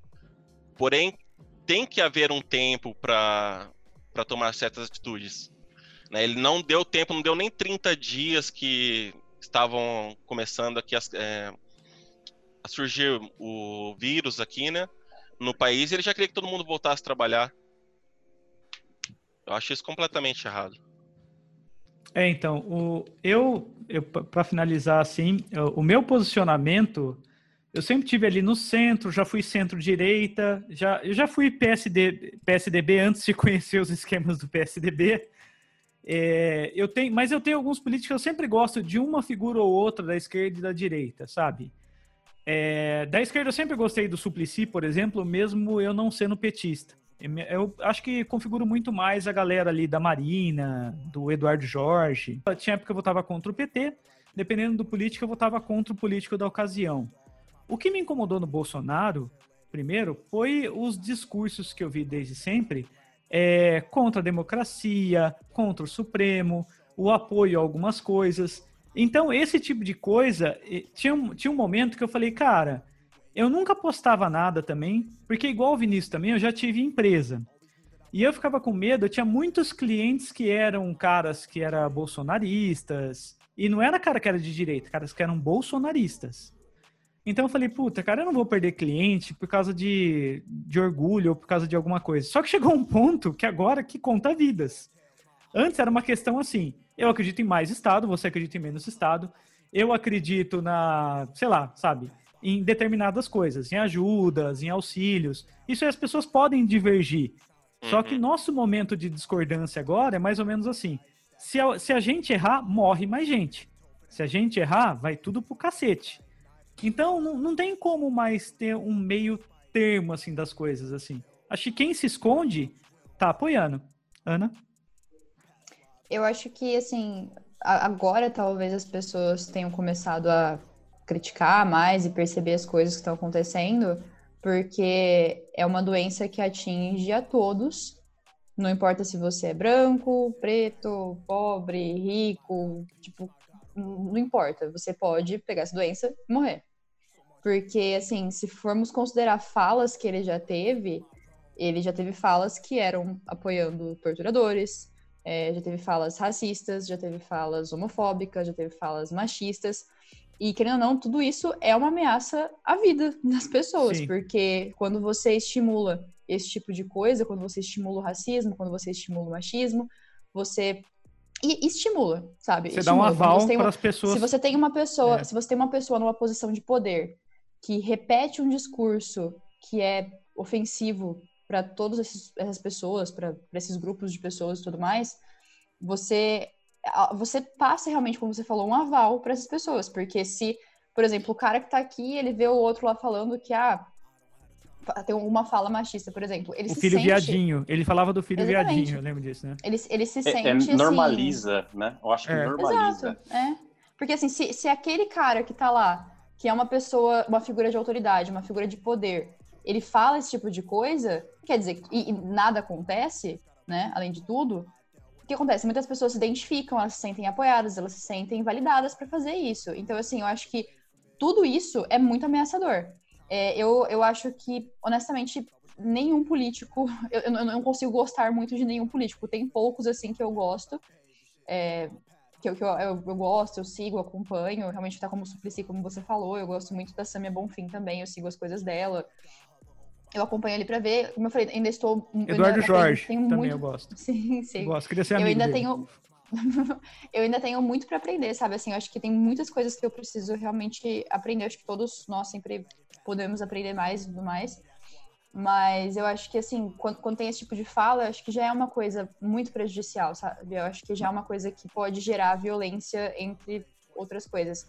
[0.77, 1.17] Porém,
[1.65, 3.71] tem que haver um tempo para
[4.27, 5.51] tomar certas atitudes.
[6.09, 6.23] Né?
[6.23, 11.53] Ele não deu tempo, não deu nem 30 dias que estavam começando aqui a, é,
[12.63, 14.87] a surgir o vírus aqui, né?
[15.39, 17.51] No país, ele já queria que todo mundo voltasse a trabalhar.
[19.47, 20.77] Eu acho isso completamente errado.
[22.13, 25.37] É, então, o, eu, eu para finalizar assim,
[25.75, 27.17] o meu posicionamento,
[27.73, 32.99] eu sempre tive ali no centro, já fui centro-direita, já, eu já fui PSD, PSDB
[32.99, 35.29] antes de conhecer os esquemas do PSDB.
[36.03, 39.59] É, eu tenho, mas eu tenho alguns políticos que eu sempre gosto de uma figura
[39.59, 41.71] ou outra da esquerda e da direita, sabe?
[42.45, 46.95] É, da esquerda eu sempre gostei do Suplicy, por exemplo, mesmo eu não sendo petista.
[47.49, 52.41] Eu acho que configuro muito mais a galera ali da Marina, do Eduardo Jorge.
[52.57, 53.93] Tinha época que eu votava contra o PT,
[54.35, 57.09] dependendo do político, eu votava contra o político da ocasião.
[57.67, 59.29] O que me incomodou no Bolsonaro,
[59.71, 62.87] primeiro, foi os discursos que eu vi desde sempre
[63.29, 66.65] é, contra a democracia, contra o Supremo,
[66.97, 68.67] o apoio a algumas coisas.
[68.95, 70.57] Então, esse tipo de coisa,
[70.93, 72.83] tinha, tinha um momento que eu falei, cara,
[73.35, 77.41] eu nunca postava nada também, porque igual o Vinícius também, eu já tive empresa.
[78.13, 83.37] E eu ficava com medo, eu tinha muitos clientes que eram caras que eram bolsonaristas,
[83.57, 86.53] e não era cara que era de direita, caras que eram bolsonaristas.
[87.25, 91.29] Então eu falei, puta, cara, eu não vou perder cliente por causa de, de orgulho
[91.29, 92.27] ou por causa de alguma coisa.
[92.27, 94.89] Só que chegou um ponto que agora que conta vidas.
[95.53, 99.31] Antes era uma questão assim, eu acredito em mais Estado, você acredita em menos Estado,
[99.71, 105.45] eu acredito na, sei lá, sabe, em determinadas coisas, em ajudas, em auxílios.
[105.67, 107.33] Isso aí as pessoas podem divergir.
[107.83, 108.21] Só que uhum.
[108.21, 110.99] nosso momento de discordância agora é mais ou menos assim.
[111.37, 113.69] Se a, se a gente errar, morre mais gente.
[114.07, 116.21] Se a gente errar, vai tudo pro cacete.
[116.83, 119.39] Então, não, não tem como mais ter um meio
[119.71, 121.23] termo, assim, das coisas, assim.
[121.49, 122.75] Acho que quem se esconde
[123.17, 123.81] tá apoiando.
[124.25, 124.51] Ana?
[126.09, 130.59] Eu acho que, assim, agora talvez as pessoas tenham começado a
[131.11, 134.01] criticar mais e perceber as coisas que estão acontecendo,
[134.41, 138.01] porque é uma doença que atinge a todos,
[138.57, 143.29] não importa se você é branco, preto, pobre, rico, tipo,
[143.75, 146.63] não importa, você pode pegar essa doença e morrer.
[147.43, 151.03] Porque, assim, se formos considerar falas que ele já teve,
[151.57, 154.89] ele já teve falas que eram apoiando torturadores,
[155.25, 159.85] é, já teve falas racistas, já teve falas homofóbicas, já teve falas machistas.
[160.43, 164.07] E, querendo ou não, tudo isso é uma ameaça à vida das pessoas, Sim.
[164.07, 168.89] porque quando você estimula esse tipo de coisa, quando você estimula o racismo, quando você
[168.89, 169.87] estimula o machismo,
[170.33, 170.81] você
[171.43, 172.69] e estimula, sabe?
[172.71, 173.07] Você dá um Estimula.
[173.09, 174.13] Aval para as pessoas.
[174.13, 175.23] se você tem uma pessoa, É.
[175.23, 177.17] se você tem uma pessoa numa posição de poder
[177.63, 179.35] que repete um discurso
[179.69, 185.15] que é ofensivo para todas essas pessoas, para esses grupos de pessoas e tudo mais,
[185.79, 186.49] você
[187.13, 190.57] você passa realmente, como você falou, um aval para essas pessoas, porque se,
[190.95, 193.85] por exemplo, o cara que tá aqui, ele vê o outro lá falando que ah,
[195.05, 197.63] tem uma fala machista, por exemplo, ele O se filho sente, viadinho.
[197.67, 198.75] Ele falava do filho Exatamente.
[198.75, 199.55] viadinho, eu lembro disso, né?
[199.63, 201.97] ele, ele se É, sente é, assim, normaliza, né?
[202.03, 202.45] Eu acho que É.
[202.45, 203.09] normaliza.
[203.09, 203.55] Exato, é.
[203.97, 207.69] Porque assim, se, se aquele cara que tá lá, que é uma pessoa, uma figura
[207.69, 212.09] de autoridade, uma figura de poder, ele fala esse tipo de coisa, quer dizer, e,
[212.09, 214.65] e nada acontece, né, além de tudo,
[215.31, 215.65] que acontece?
[215.65, 219.73] Muitas pessoas se identificam, elas se sentem apoiadas, elas se sentem validadas pra fazer isso.
[219.73, 220.67] Então, assim, eu acho que
[221.17, 222.87] tudo isso é muito ameaçador.
[223.29, 228.65] É, eu, eu acho que, honestamente, nenhum político, eu, eu não consigo gostar muito de
[228.65, 229.27] nenhum político.
[229.27, 230.81] Tem poucos, assim, que eu gosto.
[231.47, 231.89] É,
[232.41, 235.83] que, eu, que eu, eu, eu gosto, eu sigo, acompanho, realmente tá como Suplicy, como
[235.83, 239.05] você falou, eu gosto muito da Samia Bonfim também, eu sigo as coisas dela.
[240.13, 242.09] Eu acompanho ali pra ver, como eu falei, ainda estou...
[242.13, 243.95] eu ainda Eduardo aprendo- Jorge, tenho também muito- eu gosto.
[243.97, 245.53] Sim, sim Eu gosto, queria ser eu amigo ainda dele.
[245.53, 245.87] tenho
[247.13, 248.55] eu ainda tenho muito para aprender, sabe?
[248.55, 251.43] Assim, eu acho que tem muitas coisas que eu preciso realmente aprender.
[251.43, 252.65] Eu acho que todos nós sempre
[253.03, 254.61] podemos aprender mais e tudo mais.
[255.33, 258.31] Mas eu acho que, assim, quando, quando tem esse tipo de fala, eu acho que
[258.31, 260.55] já é uma coisa muito prejudicial, sabe?
[260.55, 264.65] Eu acho que já é uma coisa que pode gerar violência entre outras coisas.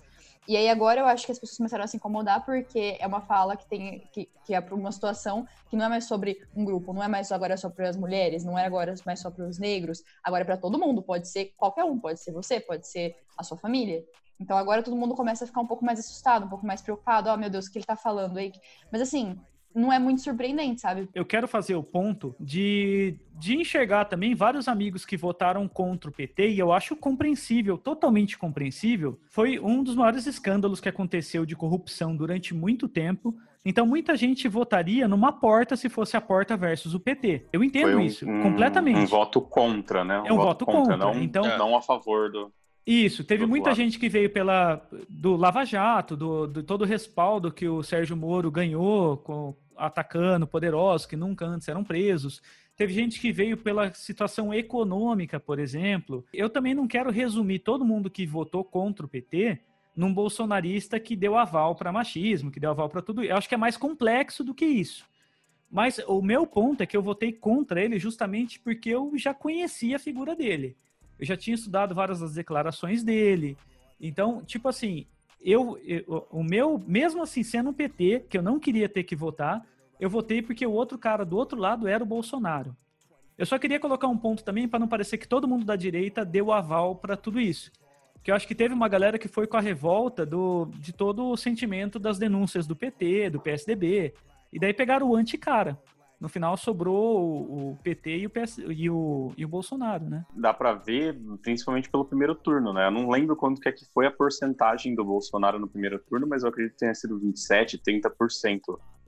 [0.47, 3.21] E aí agora eu acho que as pessoas começaram a se incomodar porque é uma
[3.21, 6.65] fala que tem que, que é para uma situação que não é mais sobre um
[6.65, 9.47] grupo, não é mais agora só para as mulheres, não é agora mais só para
[9.47, 12.89] os negros, agora é para todo mundo, pode ser qualquer um, pode ser você, pode
[12.89, 14.05] ser a sua família.
[14.41, 17.31] Então agora todo mundo começa a ficar um pouco mais assustado, um pouco mais preocupado,
[17.31, 18.53] oh meu Deus, o que ele tá falando aí?
[18.91, 19.39] Mas assim,
[19.75, 21.09] não é muito surpreendente, sabe?
[21.15, 26.13] eu quero fazer o ponto de, de enxergar também vários amigos que votaram contra o
[26.13, 29.19] PT, e eu acho compreensível, totalmente compreensível.
[29.31, 33.35] Foi um dos maiores escândalos que aconteceu de corrupção durante muito tempo.
[33.65, 37.47] Então, muita gente votaria numa porta se fosse a porta versus o PT.
[37.53, 38.99] Eu entendo um, isso, um- completamente.
[38.99, 40.21] Um voto contra, né?
[40.27, 42.53] É um voto contra, não, então- não a favor do.
[42.87, 43.77] Isso, teve muita lado.
[43.77, 48.17] gente que veio pela do Lava Jato, do, do todo o respaldo que o Sérgio
[48.17, 52.43] Moro ganhou, com, atacando poderosos que nunca antes eram presos.
[52.77, 56.25] Teve gente que veio pela situação econômica, por exemplo.
[56.33, 59.61] Eu também não quero resumir todo mundo que votou contra o PT
[59.95, 63.23] num bolsonarista que deu aval para machismo, que deu aval para tudo.
[63.23, 65.05] Eu acho que é mais complexo do que isso.
[65.71, 69.97] Mas o meu ponto é que eu votei contra ele justamente porque eu já conhecia
[69.97, 70.77] a figura dele.
[71.23, 73.57] Eu já tinha estudado várias das declarações dele.
[74.01, 75.07] Então, tipo assim,
[75.41, 79.15] eu, eu- o meu, mesmo assim sendo um PT, que eu não queria ter que
[79.15, 79.65] votar,
[80.01, 82.77] eu votei porque o outro cara do outro lado era o Bolsonaro.
[83.39, 86.25] Eu só queria colocar um ponto também para não parecer que todo mundo da direita
[86.25, 87.71] deu aval para tudo isso.
[88.21, 91.27] Que eu acho que teve uma galera que foi com a revolta do, de todo
[91.29, 94.13] o sentimento das denúncias do PT, do PSDB,
[94.53, 95.79] e daí pegaram o anti-cara.
[96.23, 100.25] No final sobrou o, o PT e o, PS, e, o, e o Bolsonaro, né?
[100.33, 102.87] Dá pra ver, principalmente pelo primeiro turno, né?
[102.87, 106.25] Eu não lembro quanto que, é que foi a porcentagem do Bolsonaro no primeiro turno,
[106.29, 108.61] mas eu acredito que tenha sido 27, 30%.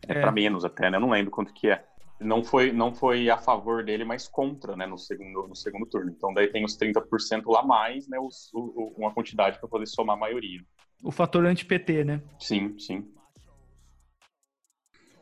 [0.08, 0.20] É, É.
[0.22, 0.96] para menos até, né?
[0.96, 1.84] Eu não lembro quanto que é.
[2.20, 4.84] Não foi, não foi a favor dele, mas contra, né?
[4.84, 6.10] No segundo, no segundo turno.
[6.10, 8.18] Então daí tem os 30% lá mais, né?
[8.18, 10.60] Os, o- uma quantidade para poder somar a maioria.
[11.00, 12.20] O fator anti-PT, né?
[12.40, 13.06] Sim, sim.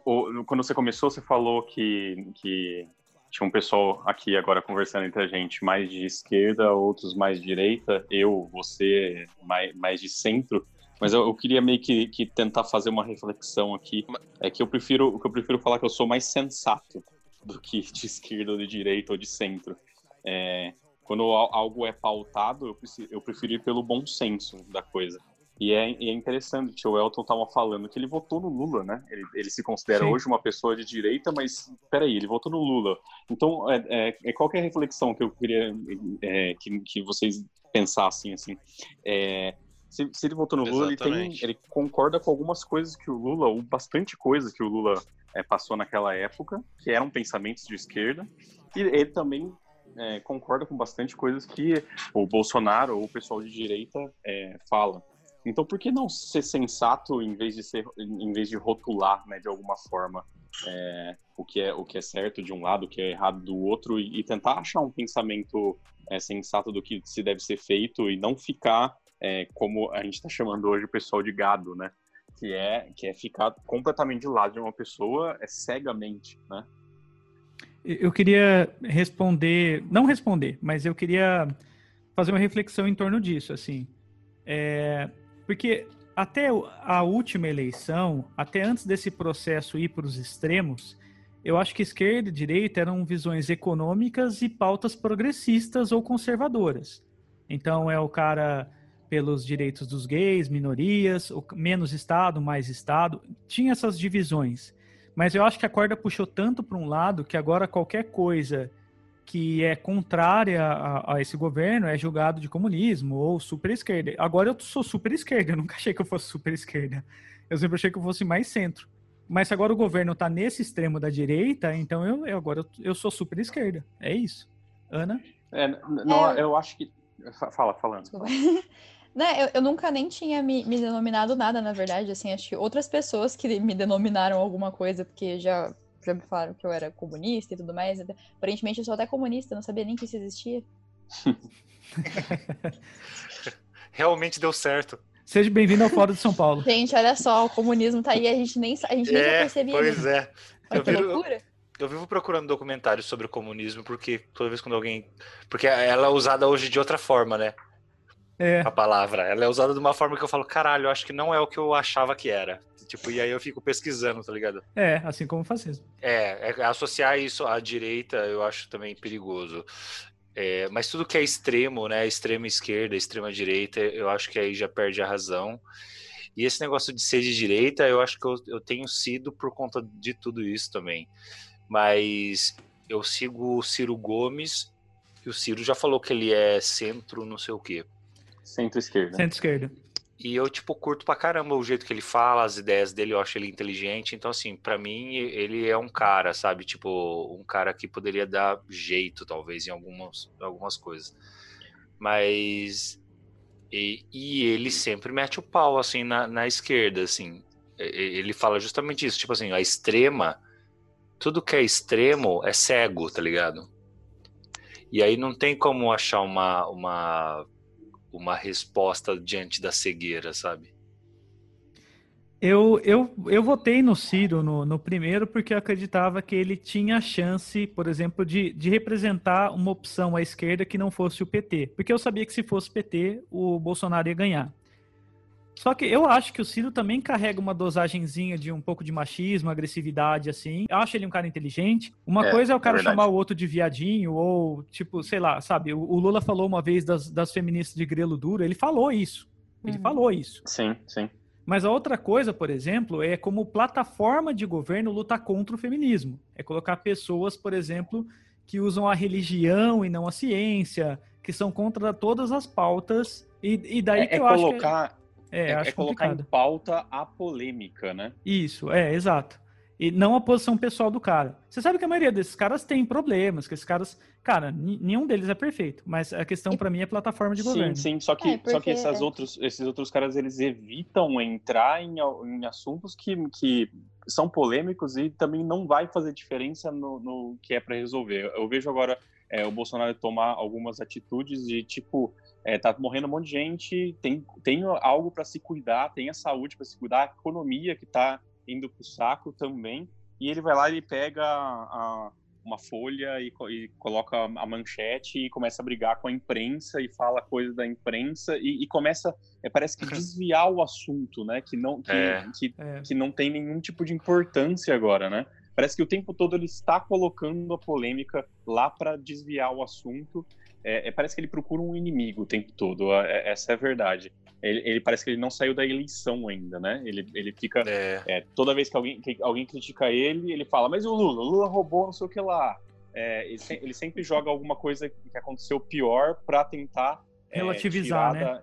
[0.05, 2.87] O- quando você começou, você falou que, que
[3.31, 7.47] tinha um pessoal aqui agora conversando entre a gente, mais de esquerda, outros mais de
[7.47, 10.67] direita, eu, você, mais, mais de centro.
[11.01, 14.05] Mas eu, eu queria meio que, que tentar fazer uma reflexão aqui.
[14.41, 17.03] É que eu prefiro, que eu prefiro falar que eu sou mais sensato
[17.45, 19.77] do que de esquerda ou de direita ou de centro.
[20.25, 24.83] É, quando al- algo é pautado, eu, preci- eu prefiro ir pelo bom senso da
[24.83, 25.19] coisa.
[25.61, 28.83] E é, e é interessante, que o Elton estava falando que ele votou no Lula,
[28.83, 29.05] né?
[29.11, 30.11] Ele, ele se considera Sim.
[30.11, 32.97] hoje uma pessoa de direita, mas peraí, ele votou no Lula.
[33.31, 35.75] Então, é, é, é qual que é a reflexão que eu queria
[36.23, 38.57] é, que, que vocês pensassem, assim?
[39.05, 39.55] É,
[39.89, 43.15] se, se ele votou no Lula, ele, tem, ele concorda com algumas coisas que o
[43.15, 45.01] Lula, ou bastante coisa que o Lula
[45.35, 48.27] é, passou naquela época, que eram pensamentos de esquerda,
[48.75, 49.53] e ele também
[49.97, 51.75] é, concorda com bastante coisas que
[52.15, 55.03] o Bolsonaro ou o pessoal de direita é, fala.
[55.45, 59.41] Então, por que não ser sensato em vez de ser, em vez de rotular, né,
[59.41, 60.25] de alguma forma,
[60.67, 63.41] é, o que é o que é certo de um lado, o que é errado
[63.41, 65.79] do outro e, e tentar achar um pensamento
[66.11, 70.15] é, sensato do que se deve ser feito e não ficar é, como a gente
[70.15, 71.91] está chamando hoje o pessoal de gado, né?
[72.39, 76.65] Que é, que é ficar completamente de lado de uma pessoa é, cegamente, né?
[77.85, 81.49] Eu queria responder, não responder, mas eu queria
[82.15, 83.89] fazer uma reflexão em torno disso, assim.
[84.47, 85.11] É,
[85.47, 86.49] porque até
[86.83, 90.97] a última eleição, até antes desse processo ir para os extremos,
[91.45, 97.03] eu acho que esquerda e direita eram visões econômicas e pautas progressistas ou conservadoras.
[97.49, 98.71] Então é o cara
[99.09, 103.21] pelos direitos dos gays, minorias, menos Estado, mais Estado.
[103.47, 104.75] Tinha essas divisões.
[105.15, 108.71] Mas eu acho que a corda puxou tanto para um lado que agora qualquer coisa
[109.25, 114.15] que é contrária a, a, esse governo é julgado de comunismo ou super esquerda.
[114.19, 117.05] Agora eu sou super esquerda, eu nunca achei que eu fosse super esquerda.
[117.49, 118.89] Eu sempre achei que eu fosse mais centro.
[119.29, 122.67] Mas se agora o governo está nesse extremo da direita, então eu, eu agora eu,
[122.81, 123.85] eu, sou super esquerda.
[124.01, 124.49] É isso.
[124.91, 125.21] Ana?
[125.51, 126.93] É, não, é, eu acho que.
[127.53, 128.11] Fala, falando.
[129.15, 132.57] Né, eu, eu, nunca nem tinha me, me, denominado nada, na verdade, assim, acho que
[132.57, 135.71] outras pessoas que me denominaram alguma coisa, porque já,
[136.07, 138.01] já me falaram que eu era comunista e tudo mais,
[138.37, 140.63] aparentemente eu sou até comunista, não sabia nem que isso existia.
[143.93, 144.99] Realmente deu certo.
[145.25, 146.63] Seja bem-vindo ao Fórum de São Paulo.
[146.65, 149.75] Gente, olha só, o comunismo tá aí, a gente nem, a gente nem é, percebia.
[149.75, 150.31] Pois é.
[150.71, 151.43] Olha eu que viro, loucura.
[151.79, 155.07] Eu vivo procurando documentários sobre o comunismo, porque toda vez quando alguém.
[155.49, 157.55] Porque ela é usada hoje de outra forma, né?
[158.39, 158.61] É.
[158.61, 159.23] A palavra.
[159.23, 161.41] Ela é usada de uma forma que eu falo, caralho, eu acho que não é
[161.41, 162.61] o que eu achava que era.
[162.87, 164.63] Tipo, e aí eu fico pesquisando, tá ligado?
[164.77, 165.85] É, assim como o fascismo.
[166.01, 169.65] É, é associar isso à direita eu acho também perigoso.
[170.35, 172.07] É, mas tudo que é extremo, né?
[172.07, 175.61] Extrema esquerda, extrema direita, eu acho que aí já perde a razão.
[176.37, 179.55] E esse negócio de ser de direita, eu acho que eu, eu tenho sido por
[179.55, 181.07] conta de tudo isso também.
[181.69, 182.57] Mas
[182.89, 184.73] eu sigo o Ciro Gomes,
[185.25, 187.85] e o Ciro já falou que ele é centro, não sei o quê.
[188.53, 189.17] Centro-esquerda.
[189.17, 189.73] Centro-esquerda.
[190.21, 193.21] E eu, tipo, curto pra caramba o jeito que ele fala, as ideias dele, eu
[193.21, 194.15] acho ele inteligente.
[194.15, 196.65] Então, assim, para mim, ele é um cara, sabe?
[196.65, 201.17] Tipo, um cara que poderia dar jeito, talvez, em algumas, algumas coisas.
[201.99, 203.01] Mas.
[203.73, 207.43] E, e ele sempre mete o pau, assim, na, na esquerda, assim.
[207.79, 210.39] Ele fala justamente isso, tipo assim, a extrema.
[211.19, 213.69] Tudo que é extremo é cego, tá ligado?
[214.93, 217.47] E aí não tem como achar uma, uma
[218.13, 220.73] uma resposta diante da cegueira, sabe?
[222.41, 227.01] Eu, eu, eu votei no Ciro no, no primeiro porque eu acreditava que ele tinha
[227.01, 231.69] chance, por exemplo, de, de representar uma opção à esquerda que não fosse o PT.
[231.77, 234.53] Porque eu sabia que se fosse PT, o Bolsonaro ia ganhar.
[235.55, 238.91] Só que eu acho que o Ciro também carrega uma dosagenzinha de um pouco de
[238.91, 240.67] machismo, agressividade, assim.
[240.69, 241.95] Eu acho ele um cara inteligente.
[242.07, 245.21] Uma é, coisa é o cara é chamar o outro de viadinho, ou, tipo, sei
[245.21, 245.73] lá, sabe?
[245.73, 249.29] O, Lula falou uma vez das, das feministas de grelo duro, ele falou isso.
[249.65, 249.83] Ele uhum.
[249.83, 250.43] falou isso.
[250.47, 251.09] Sim, sim.
[251.45, 256.19] Mas a outra coisa, por exemplo, é como plataforma de governo lutar contra o feminismo.
[256.35, 258.07] É colocar pessoas, por exemplo,
[258.47, 263.29] que usam a religião e não a ciência, que são contra todas as pautas.
[263.43, 265.02] E, e daí é, que é eu colocar, acho que...
[265.33, 266.21] É, é, é colocar complicado.
[266.21, 268.13] em pauta a polêmica, né?
[268.25, 269.41] Isso, é, exato.
[269.81, 271.37] E não a posição pessoal do cara.
[271.49, 275.29] Você sabe que a maioria desses caras tem problemas, que esses caras, cara, nenhum deles
[275.29, 277.75] é perfeito, mas a questão para mim é plataforma de governo.
[277.75, 278.51] Sim, sim, só que, é, porque...
[278.51, 283.69] só que essas outros, esses outros caras, eles evitam entrar em, em assuntos que, que
[284.07, 288.31] são polêmicos e também não vai fazer diferença no, no que é para resolver.
[288.37, 288.97] Eu vejo agora
[289.29, 293.97] é, o Bolsonaro tomar algumas atitudes de tipo é, tá morrendo um monte de gente,
[294.03, 297.85] tem, tem algo para se cuidar, tem a saúde para se cuidar, a economia que
[297.85, 299.89] está indo pro saco também,
[300.21, 302.13] e ele vai lá e pega a,
[302.45, 306.89] uma folha e, e, coloca a manchete e começa a brigar com a imprensa e
[306.89, 311.57] fala coisa da imprensa e, e começa, é, parece que desviar o assunto, né, que
[311.57, 312.27] não, que, é.
[312.39, 312.81] que, é.
[312.83, 315.27] que não tem nenhum tipo de importância agora, né?
[315.55, 320.27] Parece que o tempo todo ele está colocando a polêmica lá para desviar o assunto
[320.65, 322.93] é, é, parece que ele procura um inimigo o tempo todo.
[322.93, 324.13] É, essa é a verdade.
[324.43, 326.83] Ele, ele, parece que ele não saiu da eleição ainda, né?
[326.85, 327.63] Ele, ele fica.
[327.67, 328.03] É.
[328.07, 331.25] é toda vez que alguém, que alguém critica ele, ele fala, mas o Lula, o
[331.25, 332.59] Lula roubou não sei o que lá.
[332.95, 338.21] É, ele, ele, sempre joga alguma coisa que aconteceu pior para tentar é, relativizar, né?
[338.21, 338.43] Da,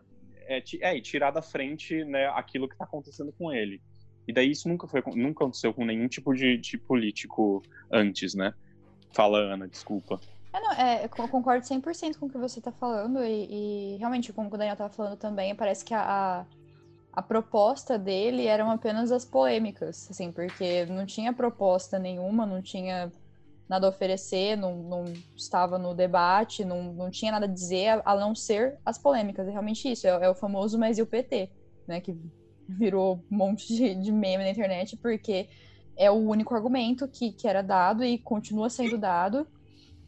[0.82, 3.80] é, e tirar da frente né, aquilo que está acontecendo com ele.
[4.28, 7.62] E daí isso nunca foi, nunca aconteceu com nenhum tipo de, de político
[7.92, 8.54] antes, né?
[9.12, 10.20] Fala, Ana, desculpa.
[10.52, 14.34] É, não, é, eu concordo 100% com o que você está falando e, e, realmente,
[14.34, 16.46] como o Daniel estava falando também, parece que a, a,
[17.14, 23.12] a, proposta dele eram apenas as polêmicas, assim, porque não tinha proposta nenhuma, não tinha
[23.70, 25.06] nada a oferecer, não, não
[25.38, 29.48] estava no debate, não, não tinha nada a dizer, a, não ser as polêmicas.
[29.48, 31.52] É realmente isso, é, é o famoso mas e o PT,
[31.88, 32.02] né?
[32.02, 32.18] Que
[32.68, 35.48] virou um monte de, de meme na internet, porque
[35.96, 39.48] é o único argumento que, que era dado e continua sendo dado.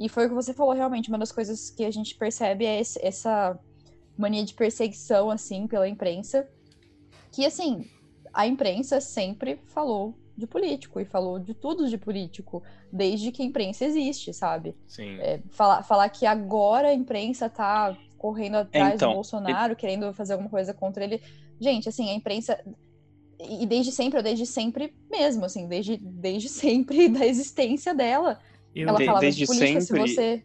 [0.02, 2.82] E foi o que você falou, realmente, uma das coisas que a gente percebe é
[2.82, 3.58] esse, essa
[4.18, 6.50] mania de perseguição, assim, pela imprensa.
[7.32, 7.86] Que, assim,
[8.34, 13.46] a imprensa sempre falou de político e falou de tudo de político, desde que a
[13.46, 14.76] imprensa existe, sabe?
[14.88, 15.20] Sim.
[15.20, 20.34] É, falar, falar que agora a imprensa tá correndo atrás então, do Bolsonaro, querendo fazer
[20.34, 21.22] alguma coisa contra ele.
[21.60, 22.60] Gente, assim, a imprensa.
[23.40, 28.40] E desde sempre, ou desde sempre mesmo, assim, desde, desde sempre da existência dela.
[28.74, 30.44] Eu, ela falava desde de política, sempre, se você.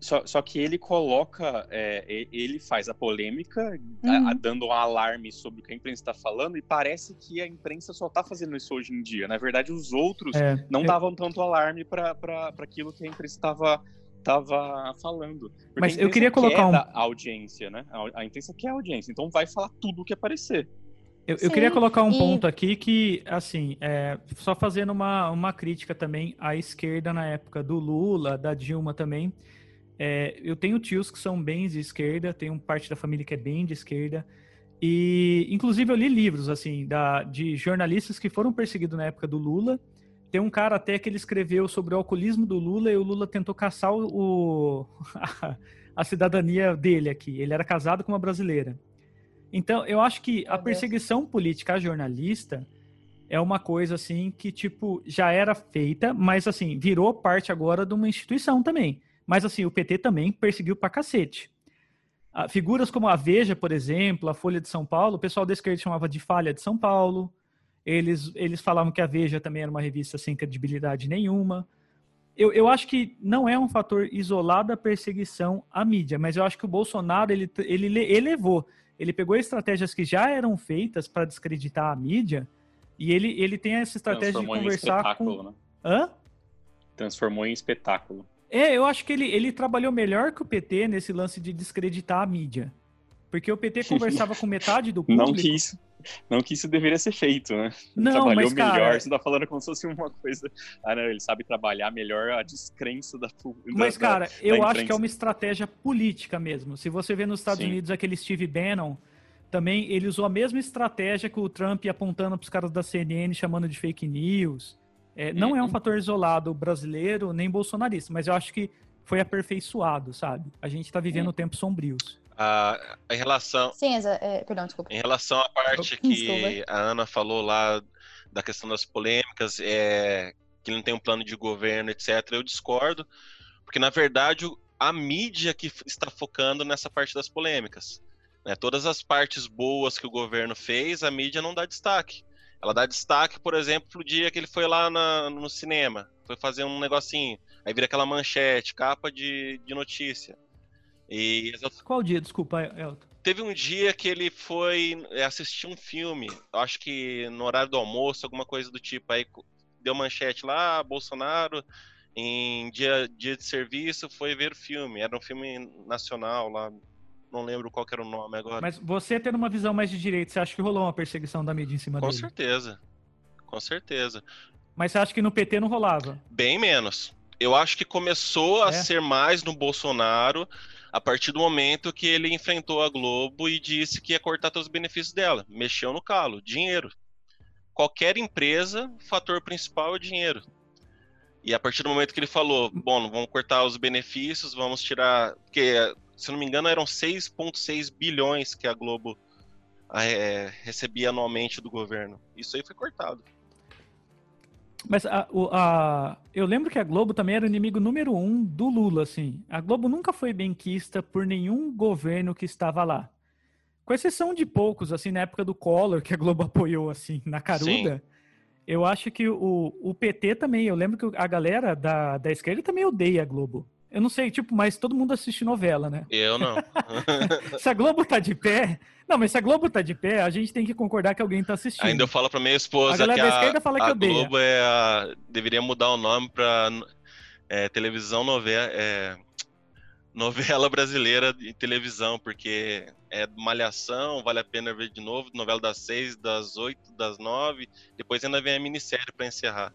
[0.00, 3.60] Só, só que ele coloca, é, ele faz a polêmica,
[4.04, 4.26] Uhum.
[4.28, 7.40] a- a- dando um alarme sobre o que a imprensa está falando, e parece que
[7.40, 9.26] a imprensa só está fazendo isso hoje em dia.
[9.26, 12.16] Na verdade, os outros É, não eu- davam tanto alarme para
[12.58, 13.80] aquilo que a imprensa estava
[14.22, 15.50] tava falando.
[15.74, 17.84] Porque Mas a eu queria colocar quer um- dar audiência, né?
[17.90, 20.68] A, a imprensa quer audiência, então vai falar tudo o que aparecer.
[21.28, 25.52] Eu, eu queria colocar um e- ponto aqui que, assim, é, só fazendo uma, uma
[25.52, 29.30] crítica também à esquerda na época do Lula, da Dilma também.
[29.98, 33.36] É, eu tenho tios que são bem de esquerda, tenho parte da família que é
[33.36, 34.26] bem de esquerda.
[34.80, 39.36] E, inclusive, eu li livros, assim, da, de jornalistas que foram perseguidos na época do
[39.36, 39.78] Lula.
[40.30, 43.26] Tem um cara até que ele escreveu sobre o alcoolismo do Lula e o Lula
[43.26, 44.86] tentou caçar o, o-
[45.94, 47.38] a cidadania dele aqui.
[47.38, 48.78] Ele era casado com uma brasileira.
[49.52, 52.66] Então, eu acho que a perseguição política a jornalista
[53.30, 57.94] é uma coisa assim que tipo já era feita, mas assim, virou parte agora de
[57.94, 59.00] uma instituição também.
[59.26, 61.50] Mas assim, o PT também perseguiu pra cacete.
[62.32, 65.52] Ah, Figuras como a Veja, por exemplo, a Folha de São Paulo, o pessoal da
[65.52, 67.32] esquerda chamava de Falha de São Paulo.
[67.84, 71.66] Eles, eles falavam que a Veja também era uma revista sem credibilidade nenhuma.
[72.36, 76.44] Eu, eu acho que não é um fator isolado a perseguição à mídia, mas eu
[76.44, 78.66] acho que o Bolsonaro ele, ele le- elevou.
[78.98, 82.48] Ele pegou estratégias que já eram feitas para descreditar a mídia
[82.98, 85.42] e ele, ele tem essa estratégia de Transformou em conversar espetáculo, com.
[85.44, 85.52] né?
[85.84, 86.10] Hã?
[86.96, 88.26] Transformou em espetáculo.
[88.50, 92.22] É, eu acho que ele, ele trabalhou melhor que o PT nesse lance de descreditar
[92.22, 92.72] a mídia.
[93.30, 95.26] Porque o PT conversava com metade do público.
[95.26, 95.78] Não que isso,
[96.30, 97.70] não que isso deveria ser feito, né?
[97.96, 100.50] Não, Trabalhou mas, cara- melhor, você tá falando como se fosse uma coisa.
[100.84, 103.26] Ah, não, ele sabe trabalhar melhor a descrença da.
[103.28, 103.34] da-
[103.66, 104.86] Mas, da- cara, eu acho imprensa.
[104.86, 106.76] que é uma estratégia política mesmo.
[106.76, 107.70] Se você vê nos Estados Sim.
[107.70, 108.96] Unidos aquele Steve Bannon,
[109.50, 113.32] também ele usou a mesma estratégia que o Trump apontando para os caras da CNN,
[113.34, 114.78] chamando de fake news.
[115.16, 115.70] É, não é um Uhum.
[115.70, 118.70] fator isolado brasileiro nem bolsonarista, mas eu acho que
[119.04, 120.52] foi aperfeiçoado, sabe?
[120.60, 121.02] A gente tá Uhum.
[121.02, 122.20] vivendo tempos sombrios.
[122.40, 124.92] Ah, em relação, Sim, é, perdão, desculpa.
[124.94, 126.08] Em relação à parte Desculpa.
[126.08, 127.82] que a Ana falou lá
[128.30, 130.32] da questão das polêmicas, é,
[130.62, 133.04] que não tem um plano de governo, etc., eu discordo,
[133.64, 134.46] porque na verdade
[134.78, 138.00] a mídia que está focando nessa parte das polêmicas.
[138.46, 138.54] né?
[138.54, 142.22] Todas as partes boas que o governo fez, a mídia não dá destaque.
[142.62, 146.36] Ela dá destaque, por exemplo, pro dia que ele foi lá na- no cinema, foi
[146.36, 150.38] fazer um negocinho, aí vira aquela manchete, capa de, de notícia.
[151.08, 152.20] E as outras Qual dia?
[152.20, 153.06] Desculpa, Elton.
[153.22, 157.76] Teve um dia que ele foi é, assistir um filme, acho que no horário do
[157.76, 159.12] almoço, alguma coisa do tipo.
[159.12, 159.26] Aí
[159.80, 161.62] deu manchete lá, Bolsonaro,
[162.14, 165.00] em dia, dia de serviço, foi ver o filme.
[165.00, 166.70] Era um filme nacional lá,
[167.30, 168.60] não lembro qual era o nome agora.
[168.60, 171.52] Mas você tendo uma visão mais de direita, você acha que rolou uma perseguição da
[171.52, 172.18] mídia em cima Com dele?
[172.20, 172.80] certeza.
[173.44, 174.22] Com certeza.
[174.76, 176.18] Mas você acha que no PT não rolava?
[176.30, 177.12] Bem menos.
[177.40, 178.72] Eu acho que começou a É?
[178.72, 180.48] ser mais no Bolsonaro
[180.92, 184.66] a partir do momento que ele enfrentou a Globo e disse que ia cortar todos
[184.66, 185.44] os benefícios dela.
[185.48, 186.90] Mexeu no calo, dinheiro.
[187.74, 190.42] Qualquer empresa, o fator principal é dinheiro.
[191.44, 195.34] E a partir do momento que ele falou, bom, vamos cortar os benefícios, vamos tirar.
[195.36, 195.74] Porque,
[196.16, 199.16] se não me engano, eram 6,6 bilhões que a Globo
[199.94, 202.20] eh, recebia anualmente do governo.
[202.36, 203.22] Isso aí foi cortado.
[204.86, 208.68] Mas a, a- eu lembro que a Globo também era o inimigo número um do
[208.68, 209.42] Lula, assim.
[209.48, 213.08] A Globo nunca foi benquista por nenhum governo que estava lá.
[213.84, 217.40] Com exceção de poucos, assim, na época do Collor, que a Globo apoiou, assim, na
[217.40, 218.02] caruda.
[218.66, 222.62] Eu acho que o, o PT também, eu lembro que a galera da, da esquerda
[222.62, 223.66] também odeia a Globo.
[223.90, 226.04] Eu não sei, tipo, mas todo mundo assiste novela, né?
[226.10, 226.56] Eu não.
[227.58, 228.78] Se a Globo tá de pé...
[229.08, 231.42] Não, mas se a Globo tá de pé, a gente tem que concordar que alguém
[231.42, 231.86] tá assistindo.
[231.86, 234.12] Ainda eu falo pra minha esposa A que a, esquerda fala que a odeia.
[234.12, 236.68] Globo é a- deveria mudar o nome pra
[237.48, 239.16] é, televisão novela, é,
[240.12, 245.78] novela brasileira de televisão, porque é malhação, vale a pena ver de novo, novela das
[245.78, 247.66] seis, das oito, das nove,
[247.96, 249.72] depois ainda vem a minissérie pra encerrar.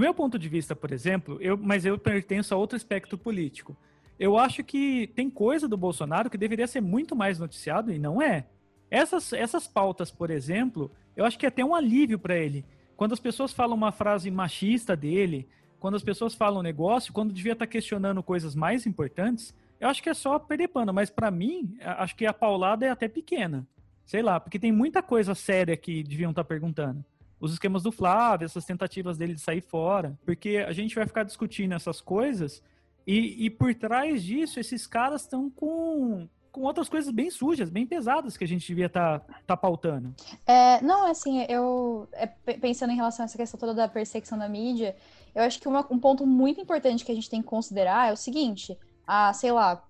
[0.00, 3.76] Do meu ponto de vista, por exemplo, eu, mas eu pertenço a outro espectro político.
[4.18, 8.22] Eu acho que tem coisa do Bolsonaro que deveria ser muito mais noticiado e não
[8.22, 8.46] é.
[8.90, 12.64] Essas, essas pautas, por exemplo, eu acho que é até um alívio para ele.
[12.96, 15.46] Quando as pessoas falam uma frase machista dele,
[15.78, 20.02] quando as pessoas falam negócio, quando devia estar tá questionando coisas mais importantes, eu acho
[20.02, 20.94] que é só perder pano.
[20.94, 23.68] Mas para mim, acho que a paulada é até pequena.
[24.06, 27.04] Sei lá, porque tem muita coisa séria que deviam estar tá perguntando.
[27.40, 30.18] Os esquemas do Flávio, essas tentativas dele de sair fora.
[30.24, 32.62] Porque a gente vai ficar discutindo essas coisas
[33.06, 37.86] e, e por trás disso, esses caras estão com, com outras coisas bem sujas, bem
[37.86, 40.14] pesadas que a gente devia estar tá, tá pautando.
[40.46, 44.48] É, não, assim, eu é, pensando em relação a essa questão toda da perseguição da
[44.48, 44.94] mídia,
[45.34, 48.12] eu acho que uma, um ponto muito importante que a gente tem que considerar é
[48.12, 49.82] o seguinte: há, sei lá,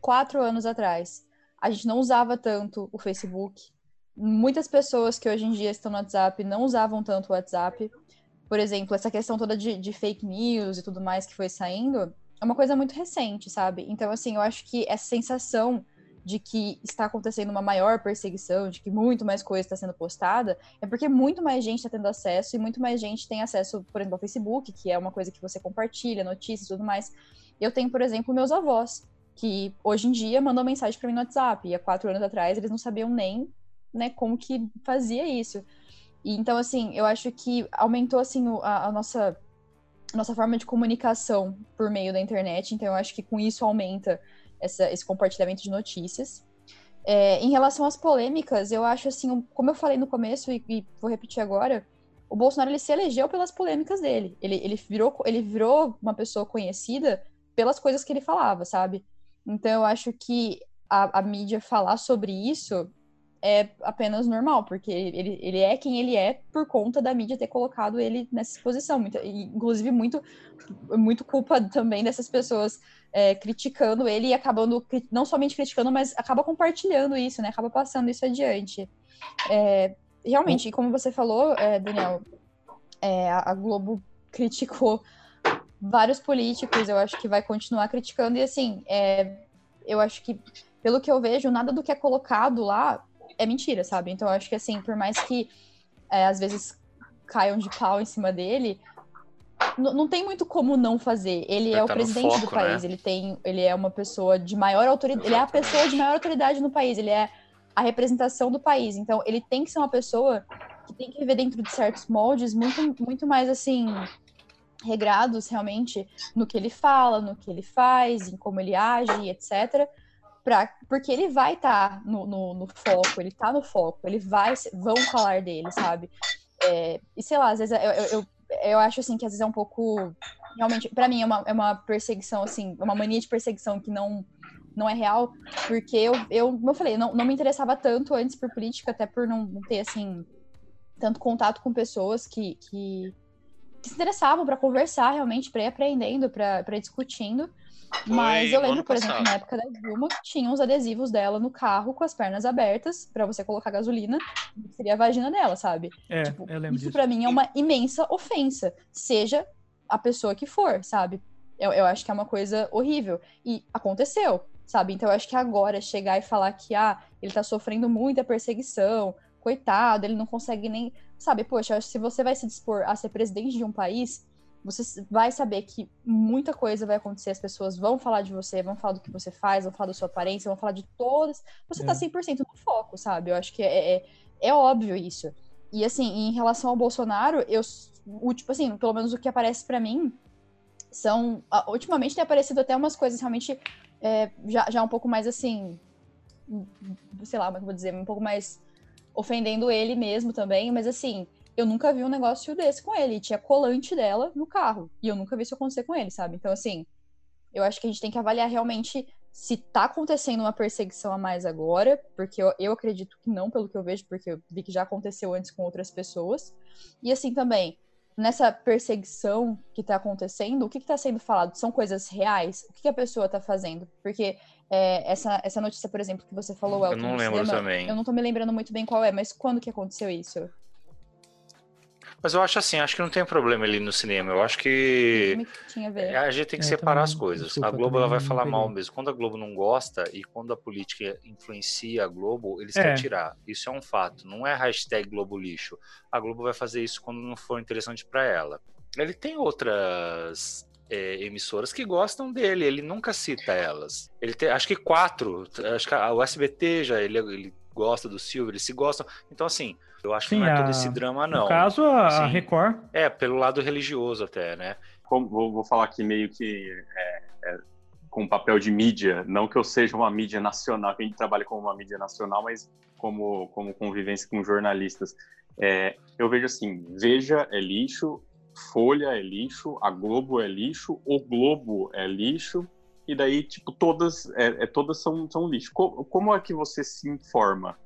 [0.00, 1.26] quatro anos atrás,
[1.60, 3.73] a gente não usava tanto o Facebook.
[4.16, 7.90] Muitas pessoas que hoje em dia estão no WhatsApp não usavam tanto o WhatsApp.
[8.48, 12.14] Por exemplo, essa questão toda de, de fake news e tudo mais que foi saindo
[12.40, 13.86] é uma coisa muito recente, sabe?
[13.88, 15.84] Então, assim, eu acho que essa sensação
[16.24, 20.58] de que está acontecendo uma maior perseguição, de que muito mais coisa está sendo postada,
[20.80, 24.00] é porque muito mais gente está tendo acesso e muito mais gente tem acesso, por
[24.00, 27.12] exemplo, ao Facebook, que é uma coisa que você compartilha, notícias e tudo mais.
[27.60, 31.20] Eu tenho, por exemplo, meus avós, que hoje em dia mandam mensagem para mim no
[31.20, 33.52] WhatsApp, e há quatro anos atrás eles não sabiam nem
[33.94, 35.64] né, como que fazia isso.
[36.24, 39.36] E, então, assim, eu acho que aumentou, assim, a, a nossa
[40.16, 44.20] nossa forma de comunicação por meio da internet, então eu acho que com isso aumenta
[44.60, 46.44] essa, esse compartilhamento de notícias.
[47.04, 50.86] É, em relação às polêmicas, eu acho assim, como eu falei no começo e, e,
[51.00, 51.86] vou repetir agora,
[52.30, 54.38] o Bolsonaro ele se elegeu pelas polêmicas dele.
[54.40, 57.22] Ele, ele, virou, ele virou uma pessoa conhecida
[57.54, 59.04] pelas coisas que ele falava, sabe?
[59.46, 62.90] Então eu acho que a, a mídia falar sobre isso
[63.46, 67.46] é apenas normal, porque ele, ele é quem ele é por conta da mídia ter
[67.46, 68.98] colocado ele nessa posição.
[68.98, 70.22] Muito, inclusive, muito,
[70.88, 72.80] muito culpa também dessas pessoas
[73.12, 74.82] é, criticando ele e acabando,
[75.12, 77.50] não somente criticando, mas acaba compartilhando isso, né?
[77.50, 78.88] Acaba passando isso adiante.
[79.50, 82.22] É, realmente, como você falou, é, Daniel,
[83.02, 85.02] é, a Globo criticou
[85.78, 89.36] vários políticos, eu acho que vai continuar criticando, e assim, é,
[89.84, 90.40] eu acho que,
[90.82, 93.04] pelo que eu vejo, nada do que é colocado lá
[93.38, 94.10] é mentira, sabe?
[94.10, 95.48] Então eu acho que assim, por mais que
[96.10, 96.78] é, às vezes
[97.26, 98.80] caiam de pau em cima dele,
[99.78, 101.44] não tem muito como não fazer.
[101.48, 102.88] Ele, ele é o tá presidente foco, do país, né?
[102.88, 106.12] ele tem, ele é uma pessoa de maior autoridade, ele é a pessoa de maior
[106.12, 107.28] autoridade no país, ele é
[107.74, 108.96] a representação do país.
[108.96, 110.44] Então, ele tem que ser uma pessoa
[110.86, 113.86] que tem que viver dentro de certos moldes muito, muito mais assim
[114.84, 116.06] regrados realmente
[116.36, 119.88] no que ele fala, no que ele faz, em como ele age, etc
[120.44, 124.18] pra, porque ele vai estar tá no, no, no, foco, ele tá no foco, ele
[124.18, 126.10] vai, vão falar dele, sabe?
[126.62, 128.26] É, e sei lá, às vezes eu, eu, eu,
[128.62, 130.14] eu, acho assim que às vezes é um pouco.
[130.56, 134.24] Realmente, para mim é uma, é uma perseguição, assim, uma mania de perseguição que não,
[134.76, 135.32] não é real,
[135.66, 139.06] porque eu, eu como eu falei, não, não me interessava tanto antes por política, até
[139.06, 140.24] por não, não ter, assim,
[141.00, 143.12] tanto contato com pessoas que, que,
[143.82, 147.50] que se interessavam para conversar realmente, para ir aprendendo, para ir discutindo.
[148.06, 151.94] Mas eu lembro, por exemplo, na época da Dilma, tinha uns adesivos dela no carro
[151.94, 154.18] com as pernas abertas para você colocar gasolina,
[154.54, 155.90] que seria a vagina dela, sabe?
[156.08, 156.92] É, tipo, eu lembro isso disso.
[156.92, 159.46] pra mim é uma imensa ofensa, seja
[159.88, 161.22] a pessoa que for, sabe?
[161.58, 163.20] Eu, eu acho que é uma coisa horrível.
[163.44, 164.92] E aconteceu, sabe?
[164.92, 169.14] Então eu acho que agora chegar e falar que, ah, ele tá sofrendo muita perseguição,
[169.40, 170.92] coitado, ele não consegue nem.
[171.18, 174.26] Sabe, poxa, se você vai se dispor a ser presidente de um país
[174.64, 178.74] você vai saber que muita coisa vai acontecer, as pessoas vão falar de você, vão
[178.74, 181.44] falar do que você faz, vão falar da sua aparência, vão falar de todas.
[181.68, 181.94] Você tá é.
[181.94, 183.30] tá 100% no foco, sabe?
[183.30, 184.06] Eu acho que é, é,
[184.40, 185.30] é, óbvio isso.
[185.70, 187.60] E assim, em relação ao Bolsonaro, eu,
[188.06, 190.10] o, tipo assim, pelo menos o que aparece para mim
[190.90, 191.44] são.
[191.68, 193.58] Ultimamente tem aparecido até umas coisas realmente
[194.00, 195.78] é, já, já um pouco mais assim.
[197.24, 197.94] Sei lá, como é que eu vou dizer?
[197.94, 198.62] Um pouco mais
[199.14, 201.26] ofendendo ele mesmo também, mas assim
[201.56, 203.20] eu nunca vi um negócio desse com ele.
[203.20, 204.90] tinha colante dela no carro.
[205.02, 206.36] E eu nunca vi isso acontecer com ele, sabe?
[206.36, 206.86] Então, assim,
[207.52, 211.18] eu acho que a gente tem que avaliar realmente se tá acontecendo uma perseguição a
[211.18, 214.62] mais agora, porque eu, eu acredito que não, pelo que eu vejo, porque eu vi
[214.62, 216.54] que já aconteceu antes com outras pessoas.
[217.02, 217.76] E assim também,
[218.16, 221.56] nessa perseguição que tá acontecendo, o que que tá sendo falado?
[221.56, 222.64] São coisas reais?
[222.70, 223.88] O que, que a pessoa tá fazendo?
[224.02, 224.38] Porque
[224.70, 227.88] é, essa, essa notícia, por exemplo, que você falou, Elton, eu não lembro cinema, também.
[227.88, 230.48] Eu não tô me lembrando muito bem qual é, mas quando que aconteceu isso?
[232.24, 234.32] Mas eu acho assim, acho que não tem problema ali no cinema.
[234.32, 235.46] Eu acho que
[236.16, 237.46] a, a gente tem que é, separar também, as coisas.
[237.48, 238.94] Desculpa, a Globo ela vai falar mal mesmo.
[238.94, 242.82] Quando a Globo não gosta e quando a política influencia a Globo, eles é.
[242.82, 243.36] querem tirar.
[243.46, 244.26] Isso é um fato.
[244.26, 245.78] Não é hashtag Globo lixo.
[246.10, 248.58] A Globo vai fazer isso quando não for interessante para ela.
[248.96, 254.10] ele tem outras é, emissoras que gostam dele, ele nunca cita elas.
[254.18, 255.46] Ele tem, acho que quatro,
[255.76, 259.06] acho que o SBT já, ele, ele gosta do Silvio, eles se gostam.
[259.30, 261.42] Então, assim, eu acho Sim, que não é a, todo esse drama, não.
[261.42, 262.76] No caso, a, assim, Record.
[262.92, 264.76] É, pelo lado religioso até, né?
[265.02, 267.58] Como, vou, vou falar aqui meio que é, é,
[268.10, 271.44] com papel de mídia, não que eu seja uma mídia nacional, que a gente trabalha
[271.44, 275.14] como uma mídia nacional, mas como, como convivência com jornalistas.
[275.58, 278.22] É, eu vejo assim, Veja é lixo,
[278.72, 282.68] Folha é lixo, a Globo é lixo, o Globo é lixo,
[283.06, 285.70] e daí, tipo, todas, é, é todas são, são lixo.
[285.74, 287.76] Como, como, é que você se informa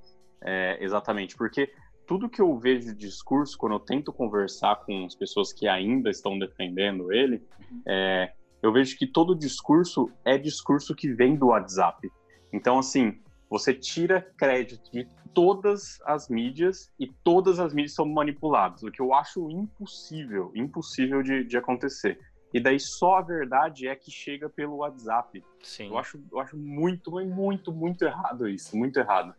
[0.40, 1.36] é, exatamente?
[1.36, 1.72] Porque
[2.08, 6.08] tudo que eu vejo de discurso, quando eu tento conversar com as pessoas que ainda
[6.08, 7.46] estão defendendo ele,
[7.86, 8.32] é,
[8.62, 12.10] eu vejo que todo discurso é discurso que vem do WhatsApp.
[12.50, 18.82] Então, assim, você tira crédito de todas as mídias e todas as mídias são manipuladas,
[18.82, 22.18] o que eu acho impossível, impossível de, de acontecer.
[22.54, 25.44] E daí só a verdade é que chega pelo WhatsApp.
[25.62, 25.88] Sim.
[25.88, 29.34] Eu acho, eu acho muito, muito, muito errado isso, muito errado.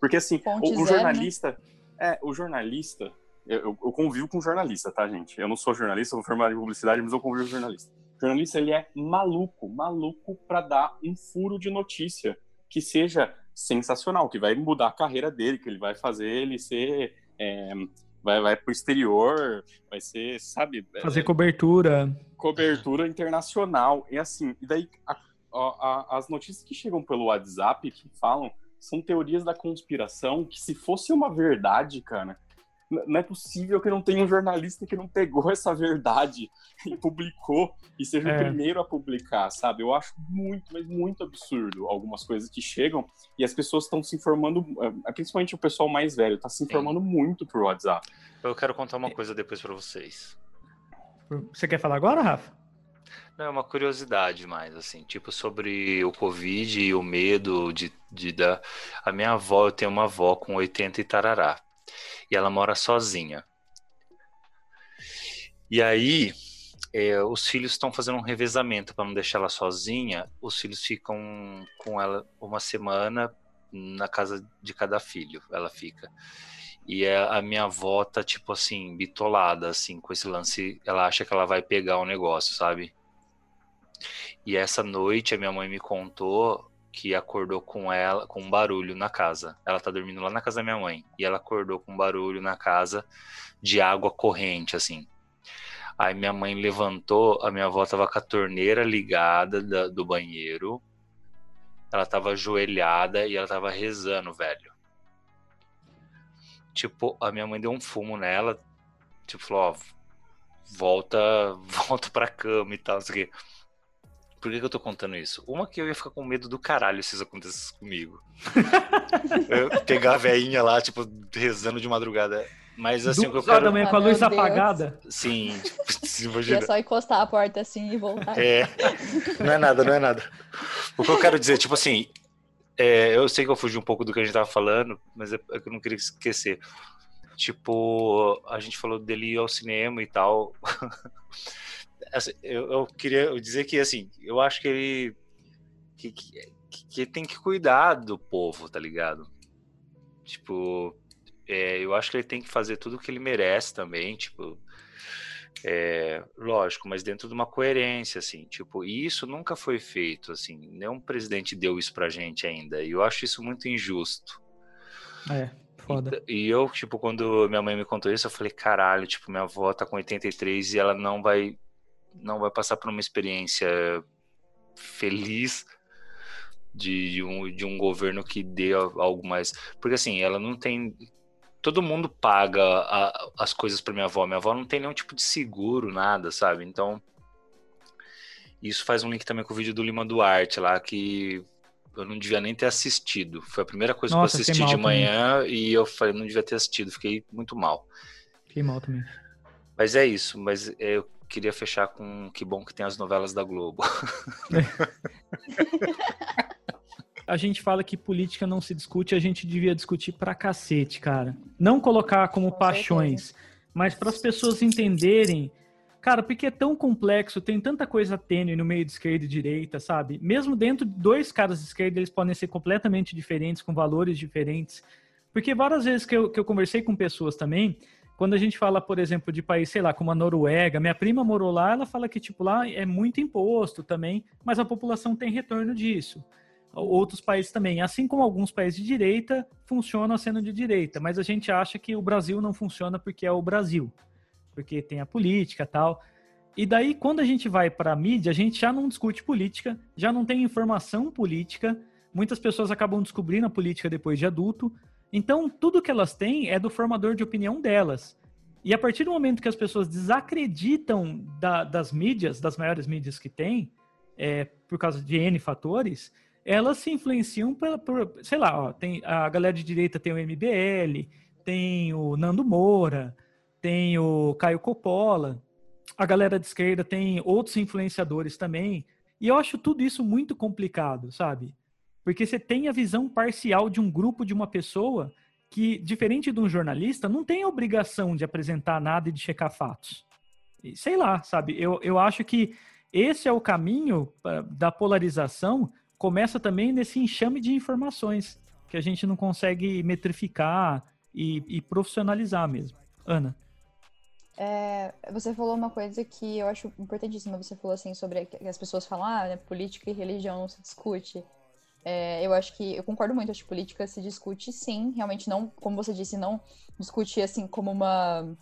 [0.00, 1.77] Porque assim, o, o, jornalista, zero, né?
[2.00, 3.12] É, o jornalista,
[3.46, 5.40] eu, eu, convivo com jornalista, tá, gente?
[5.40, 7.90] Eu não sou jornalista, sou formado em publicidade, mas eu convivo com jornalista.
[8.16, 12.36] O jornalista, ele é maluco, maluco para dar um furo de notícia
[12.68, 17.14] que seja sensacional, que vai mudar a carreira dele, que ele vai fazer ele ser
[17.38, 17.72] é,
[18.22, 20.86] vai, vai pro exterior, vai ser, sabe?
[21.00, 22.16] Fazer é, cobertura.
[22.36, 24.06] Cobertura internacional.
[24.10, 25.16] E assim, e daí a,
[25.52, 30.74] a, as notícias que chegam pelo WhatsApp que falam são teorias da conspiração que se
[30.74, 32.38] fosse uma verdade, cara,
[32.90, 36.50] não é possível que não tenha um jornalista que não pegou essa verdade
[36.86, 38.34] e publicou e seja é.
[38.34, 39.82] o primeiro a publicar, sabe?
[39.82, 43.04] Eu acho muito, mas muito absurdo algumas coisas que chegam
[43.38, 44.64] e as pessoas estão se informando,
[45.06, 47.06] é, principalmente o pessoal mais velho, está se informando Sim.
[47.06, 48.06] muito por WhatsApp.
[48.42, 50.36] Eu quero contar uma coisa depois para vocês.
[51.52, 52.57] Você quer falar agora, Rafa?
[53.38, 58.60] É uma curiosidade mais, assim, tipo sobre o Covid e o medo de, de dar.
[59.04, 61.60] A minha avó, eu tenho uma avó com 80 e tarará
[62.28, 63.44] e ela mora sozinha.
[65.70, 66.32] E aí,
[66.92, 70.28] é, os filhos estão fazendo um revezamento para não deixar ela sozinha.
[70.40, 73.32] Os filhos ficam com ela uma semana
[73.72, 75.40] na casa de cada filho.
[75.52, 76.10] Ela fica.
[76.88, 80.80] E a minha avó tá, tipo assim, bitolada, assim, com esse lance.
[80.84, 82.92] Ela acha que ela vai pegar o negócio, sabe?
[84.44, 88.94] E essa noite a minha mãe me contou que acordou com ela com um barulho
[88.96, 89.56] na casa.
[89.64, 92.40] Ela tá dormindo lá na casa da minha mãe e ela acordou com um barulho
[92.40, 93.04] na casa
[93.62, 95.06] de água corrente assim.
[95.98, 100.80] Aí minha mãe levantou, a minha avó tava com a torneira ligada da, do banheiro.
[101.92, 104.72] Ela tava ajoelhada e ela tava rezando, velho.
[106.72, 108.62] Tipo, a minha mãe deu um fumo nela,
[109.26, 109.76] tipo, falou, ó,
[110.76, 111.18] volta,
[111.66, 113.32] volta pra cama e tal, não sei o quê.
[114.40, 115.42] Por que, que, eu tô contando isso?
[115.46, 118.22] Uma que eu ia ficar com medo do caralho se isso acontecesse comigo.
[119.86, 122.46] pegar a veinha lá, tipo, rezando de madrugada.
[122.76, 123.64] Mas assim, o que eu quero...
[123.64, 125.00] da manhã com a luz apagada.
[125.10, 125.60] Sim,
[126.22, 126.58] imagina.
[126.58, 128.38] É só encostar a porta assim e voltar.
[128.38, 128.68] É,
[129.40, 130.22] não é nada, não é nada.
[130.96, 132.06] O que eu quero dizer, tipo assim,
[132.76, 135.32] é, eu sei que eu fugi um pouco do que a gente tava falando, mas
[135.32, 136.60] é, é que eu não queria esquecer.
[137.36, 140.52] Tipo, a gente falou dele ir ao cinema e tal.
[142.12, 145.16] Assim, eu, eu, queria dizer que, assim, eu acho que ele
[145.96, 146.52] que, que,
[146.88, 149.28] que tem que cuidar do povo, tá ligado?
[150.24, 150.96] Tipo,
[151.46, 154.58] é, eu acho que ele tem que fazer tudo o que ele merece também, tipo,
[155.64, 160.56] é, lógico, mas dentro de uma coerência, assim, tipo, e isso nunca foi feito, assim,
[160.70, 164.40] nenhum presidente deu isso pra gente ainda, e eu acho isso muito injusto.
[165.30, 166.22] É, foda.
[166.28, 169.42] E, e eu, tipo, quando minha mãe me contou isso, eu falei, caralho, tipo, minha
[169.42, 171.58] avó tá com 83 e ela não vai
[172.14, 173.68] não vai passar por uma experiência
[174.74, 175.66] feliz
[176.74, 179.52] de, um, de um governo que dê algo mais.
[179.80, 180.96] Porque assim, ela não tem.
[181.60, 184.26] Todo mundo paga a, as coisas para minha avó.
[184.26, 186.64] Minha avó não tem nenhum tipo de seguro, nada, sabe?
[186.64, 187.02] Então.
[188.60, 191.44] Isso faz um link também com o vídeo do Lima Duarte lá, que
[191.96, 193.40] eu não devia nem ter assistido.
[193.42, 195.54] Foi a primeira coisa Nossa, que eu assisti de manhã também.
[195.54, 197.86] e eu falei, não devia ter assistido, fiquei muito mal.
[198.48, 199.04] Fiquei mal também.
[199.76, 203.44] Mas é isso, mas eu queria fechar com que bom que tem as novelas da
[203.44, 203.82] Globo.
[207.26, 211.36] a gente fala que política não se discute, a gente devia discutir pra cacete, cara.
[211.58, 213.34] Não colocar como paixões,
[213.74, 215.52] mas para as pessoas entenderem,
[216.00, 219.78] cara, porque é tão complexo, tem tanta coisa tênue no meio de esquerda e direita,
[219.78, 220.18] sabe?
[220.22, 224.82] Mesmo dentro de dois caras de esquerda, eles podem ser completamente diferentes, com valores diferentes.
[225.30, 227.76] Porque várias vezes que eu, que eu conversei com pessoas também,
[228.18, 231.22] quando a gente fala, por exemplo, de país, sei lá, como a Noruega, minha prima
[231.22, 235.30] morou lá, ela fala que, tipo, lá é muito imposto também, mas a população tem
[235.30, 236.22] retorno disso.
[236.72, 241.22] Outros países também, assim como alguns países de direita, funcionam sendo de direita, mas a
[241.22, 243.88] gente acha que o Brasil não funciona porque é o Brasil,
[244.52, 246.02] porque tem a política tal.
[246.56, 249.78] E daí, quando a gente vai para a mídia, a gente já não discute política,
[249.94, 251.80] já não tem informação política,
[252.12, 254.72] muitas pessoas acabam descobrindo a política depois de adulto,
[255.12, 258.18] então, tudo que elas têm é do formador de opinião delas.
[258.64, 263.18] E a partir do momento que as pessoas desacreditam da, das mídias, das maiores mídias
[263.18, 263.70] que tem,
[264.16, 266.12] é, por causa de N fatores,
[266.44, 270.16] elas se influenciam por, por sei lá, ó, tem, a galera de direita tem o
[270.16, 271.08] MBL,
[271.44, 273.16] tem o Nando Moura,
[273.60, 275.42] tem o Caio Coppola,
[275.96, 278.84] a galera de esquerda tem outros influenciadores também.
[279.20, 281.54] E eu acho tudo isso muito complicado, sabe?
[282.08, 285.12] Porque você tem a visão parcial de um grupo de uma pessoa
[285.50, 289.52] que, diferente de um jornalista, não tem a obrigação de apresentar nada e de checar
[289.52, 290.06] fatos.
[290.74, 291.60] Sei lá, sabe?
[291.60, 292.56] Eu, eu acho que
[292.90, 294.10] esse é o caminho
[294.52, 298.40] da polarização, começa também nesse enxame de informações
[298.70, 300.82] que a gente não consegue metrificar
[301.14, 302.78] e, e profissionalizar mesmo.
[303.04, 303.36] Ana.
[304.34, 307.36] É, você falou uma coisa que eu acho importantíssima.
[307.36, 311.22] Você falou assim sobre as pessoas falam, ah, né, política e religião não se discute.
[311.84, 315.48] É, eu acho que eu concordo muito, acho que política se discute sim, realmente não,
[315.48, 316.40] como você disse, não
[316.78, 318.36] discutir assim como uma.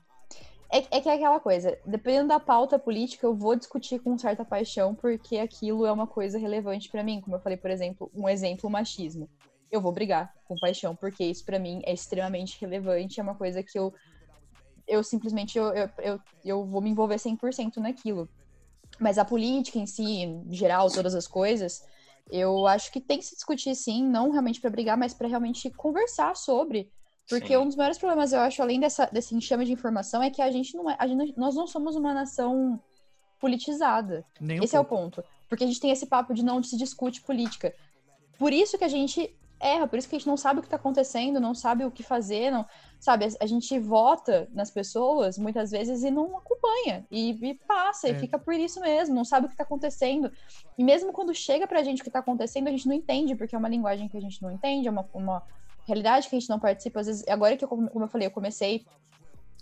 [0.71, 4.45] É, é que é aquela coisa, dependendo da pauta política, eu vou discutir com certa
[4.45, 7.21] paixão, porque aquilo é uma coisa relevante para mim.
[7.21, 9.29] Como eu falei, por exemplo, um exemplo, o machismo.
[9.71, 13.63] Eu vou brigar com paixão, porque isso para mim é extremamente relevante, é uma coisa
[13.63, 13.93] que eu,
[14.89, 18.29] eu simplesmente eu, eu, eu, eu vou me envolver 100% naquilo.
[18.99, 21.83] Mas a política em si, em geral, todas as coisas,
[22.31, 25.71] eu acho que tem que se discutir sim, não realmente para brigar, mas para realmente
[25.71, 26.91] conversar sobre.
[27.29, 27.57] Porque sim.
[27.57, 30.51] um dos maiores problemas, eu acho, além dessa, desse enxame de informação, é que a
[30.51, 30.97] gente não é.
[30.99, 32.81] A gente, nós não somos uma nação
[33.41, 34.25] politizada.
[34.41, 35.25] Nem Esse um é o ponto.
[35.49, 37.75] Porque a gente tem esse papo de não se discute política.
[38.39, 40.67] Por isso que a gente erra, por isso que a gente não sabe o que
[40.67, 42.67] está acontecendo, não sabe o que fazer, não
[43.01, 43.27] sabe?
[43.41, 48.13] A, gente vota nas pessoas muitas vezes e não acompanha e, e passa é.
[48.13, 50.31] e fica por isso mesmo, não sabe o que está acontecendo.
[50.77, 53.35] E mesmo quando chega para a gente o que está acontecendo, a gente não entende
[53.35, 55.43] porque é uma linguagem que a gente não entende, é uma, uma
[55.87, 57.01] realidade que a gente não participa.
[57.01, 58.85] Às vezes, agora que eu, como eu falei, eu comecei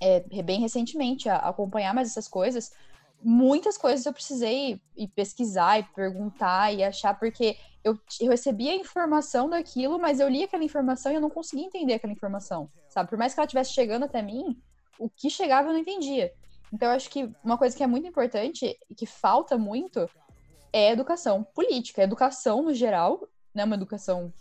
[0.00, 2.72] é, bem recentemente a acompanhar mais essas coisas
[3.24, 8.76] muitas coisas eu precisei ir pesquisar e perguntar e achar, porque eu, eu recebia a
[8.76, 13.08] informação daquilo, mas eu li aquela informação e eu não conseguia entender aquela informação, sabe?
[13.08, 14.60] Por mais que ela estivesse chegando até mim,
[14.98, 16.32] o que chegava eu não entendia.
[16.72, 20.08] Então, eu acho que uma coisa que é muito importante e que falta muito
[20.72, 23.64] é educação política, educação no geral, né?
[23.64, 24.32] Uma educação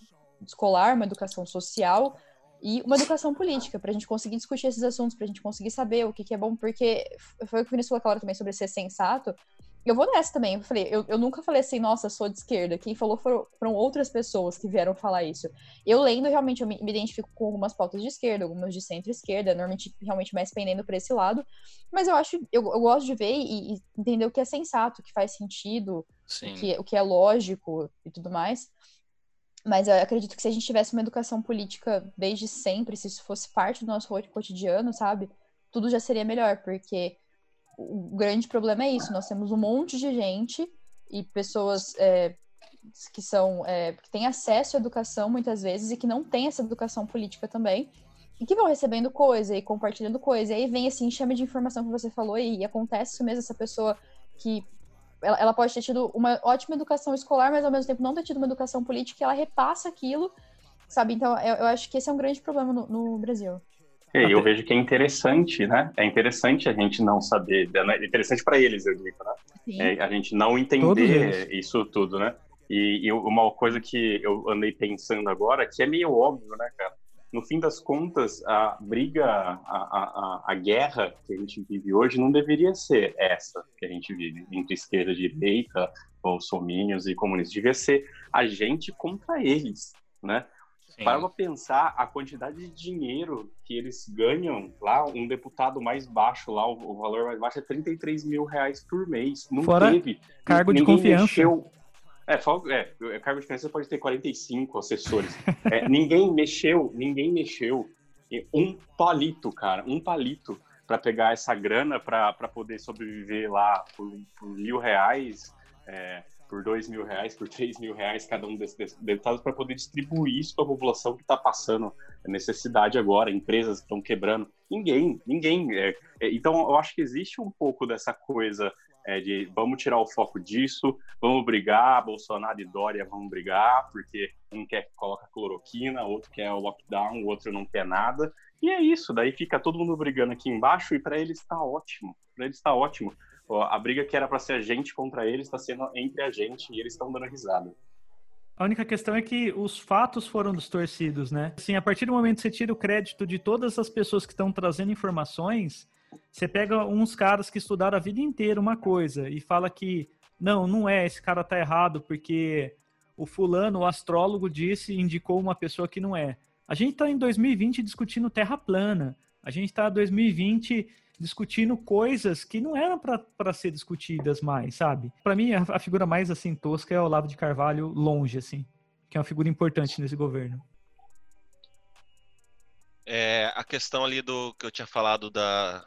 [0.45, 2.17] escolar, uma educação social,
[2.63, 5.69] e uma educação política, para a gente conseguir discutir esses assuntos, para a gente conseguir
[5.69, 7.03] saber o que, que, é bom, porque
[7.45, 9.35] foi o que o Vinícius falou também sobre ser sensato.
[9.85, 12.77] Eu vou nessa também, eu falei, eu, eu nunca falei assim, nossa, sou de esquerda.
[12.77, 15.49] Quem falou foram, foram outras pessoas que vieram falar isso.
[15.85, 19.53] Eu lendo, realmente, eu me, me identifico com algumas pautas de esquerda, algumas de centro-esquerda,
[19.53, 21.45] normalmente, realmente mais pendendo para esse lado.
[21.91, 25.01] Mas eu acho, eu, eu gosto de ver e, e, entender o que é sensato,
[25.01, 26.05] o que faz sentido,
[26.55, 28.69] o que, o que é lógico e tudo mais.
[29.65, 33.23] Mas eu acredito que se a gente tivesse uma educação política desde sempre, se isso
[33.23, 35.29] fosse parte do nosso cotidiano, sabe?
[35.71, 37.17] Tudo já seria melhor, porque
[37.77, 39.13] o grande problema é isso.
[39.13, 40.69] Nós temos um monte de gente
[41.09, 42.35] e pessoas é,
[43.13, 46.61] que são é, que têm acesso à educação muitas vezes e que não têm essa
[46.61, 47.89] educação política também
[48.39, 51.83] e que vão recebendo coisa e compartilhando coisa e aí vem esse enxame de informação
[51.83, 53.97] que você falou e, e acontece isso mesmo essa pessoa
[54.37, 54.65] que
[55.23, 58.23] ela, ela, pode ter tido uma ótima educação escolar, mas ao mesmo tempo não ter
[58.23, 60.31] tido uma educação política e ela repassa aquilo,
[60.87, 61.13] sabe?
[61.13, 63.61] Então, eu, eu acho que esse é um grande problema no, no Brasil.
[64.13, 65.91] É, eu vejo que é interessante, né?
[65.97, 67.95] É interessante a gente não saber, né?
[67.95, 69.33] é interessante para eles, eu digo, né?
[69.79, 72.35] É, a gente não entender isso tudo, né?
[72.69, 76.93] E, e, uma coisa que eu andei pensando agora, que é meio óbvio, né, cara?
[77.33, 82.19] No fim das contas, a briga, a, a, a, guerra que a gente vive hoje
[82.19, 87.51] não deveria ser essa que a gente vive entre esquerda e direita, bolsominions e comunistas.
[87.51, 90.45] Devia ser a gente contra eles, né?
[90.89, 91.05] Sim.
[91.05, 96.67] Para pensar a quantidade de dinheiro que eles ganham lá, um deputado mais baixo lá,
[96.67, 99.47] o, o valor mais baixo é 33 mil reais por mês.
[99.49, 100.19] Não Fora teve.
[100.45, 101.23] cargo de confiança.
[101.23, 101.71] Mexeu,
[102.27, 102.35] é,
[103.15, 105.37] é, cargo de criança pode ter 45 assessores.
[105.71, 107.89] É, ninguém mexeu, ninguém mexeu
[108.53, 114.49] um palito, cara, um palito para pegar essa grana para poder sobreviver lá por, por
[114.49, 115.53] mil reais,
[115.87, 119.75] é, por dois mil reais, por três mil reais cada um desses deputados para poder
[119.75, 121.93] distribuir isso para a população que está passando
[122.27, 124.47] necessidade agora, empresas que estão quebrando.
[124.69, 125.75] Ninguém, ninguém.
[125.75, 128.71] É, é, então, eu acho que existe um pouco dessa coisa
[129.05, 134.31] é, de vamos tirar o foco disso, vamos brigar, Bolsonaro e Dória vão brigar, porque
[134.51, 138.33] um quer que coloca cloroquina, outro quer o lockdown, o outro não quer nada.
[138.61, 142.15] E é isso, daí fica todo mundo brigando aqui embaixo e para eles está ótimo.
[142.35, 143.13] Para eles está ótimo.
[143.69, 146.73] A briga que era para ser a gente contra eles está sendo entre a gente
[146.73, 147.73] e eles estão dando risada.
[148.55, 151.53] A única questão é que os fatos foram distorcidos, né?
[151.57, 154.31] Assim, a partir do momento que você tira o crédito de todas as pessoas que
[154.31, 155.87] estão trazendo informações,
[156.31, 160.09] você pega uns caras que estudaram a vida inteira uma coisa e fala que
[160.39, 162.75] não, não é, esse cara tá errado porque
[163.15, 166.37] o fulano, o astrólogo disse, indicou uma pessoa que não é.
[166.67, 169.17] A gente está em 2020 discutindo terra plana.
[169.41, 170.87] A gente está em 2020
[171.19, 175.11] discutindo coisas que não eram para ser discutidas mais, sabe?
[175.23, 178.65] Para mim, a, a, figura mais assim tosca é o Olavo de Carvalho longe, assim,
[179.09, 180.61] que é uma figura importante nesse governo.
[183.05, 185.85] É, a questão ali do que eu tinha falado da,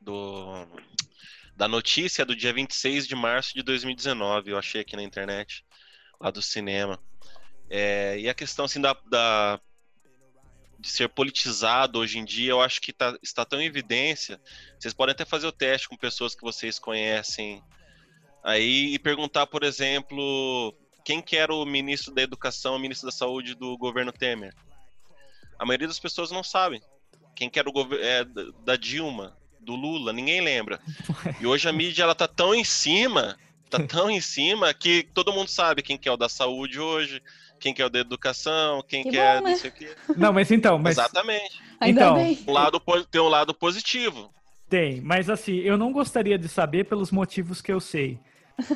[0.00, 0.66] do,
[1.56, 5.64] da notícia do dia 26 de março de 2019, eu achei aqui na internet,
[6.20, 6.98] lá do cinema.
[7.68, 9.60] É, e a questão assim da, da,
[10.78, 14.40] de ser politizado hoje em dia, eu acho que tá, está tão em evidência.
[14.78, 17.62] Vocês podem até fazer o teste com pessoas que vocês conhecem
[18.42, 20.74] aí e perguntar, por exemplo,
[21.04, 24.54] quem que era o ministro da Educação, o ministro da Saúde do governo Temer.
[25.58, 26.82] A maioria das pessoas não sabem.
[27.36, 28.24] Quem que era o é,
[28.64, 30.80] da Dilma, do Lula, ninguém lembra.
[31.40, 33.36] E hoje a mídia ela tá tão em cima,
[33.68, 37.22] tá tão em cima que todo mundo sabe quem que é o da saúde hoje,
[37.58, 39.50] quem que é o da educação, quem que, que é bom, é né?
[39.50, 39.88] não sei o quê.
[40.16, 40.98] Não, mas então, mas...
[40.98, 41.60] Exatamente.
[41.78, 42.38] Ainda então, bem.
[42.46, 44.30] Um lado, tem um lado positivo.
[44.68, 48.18] Tem, mas assim, eu não gostaria de saber pelos motivos que eu sei.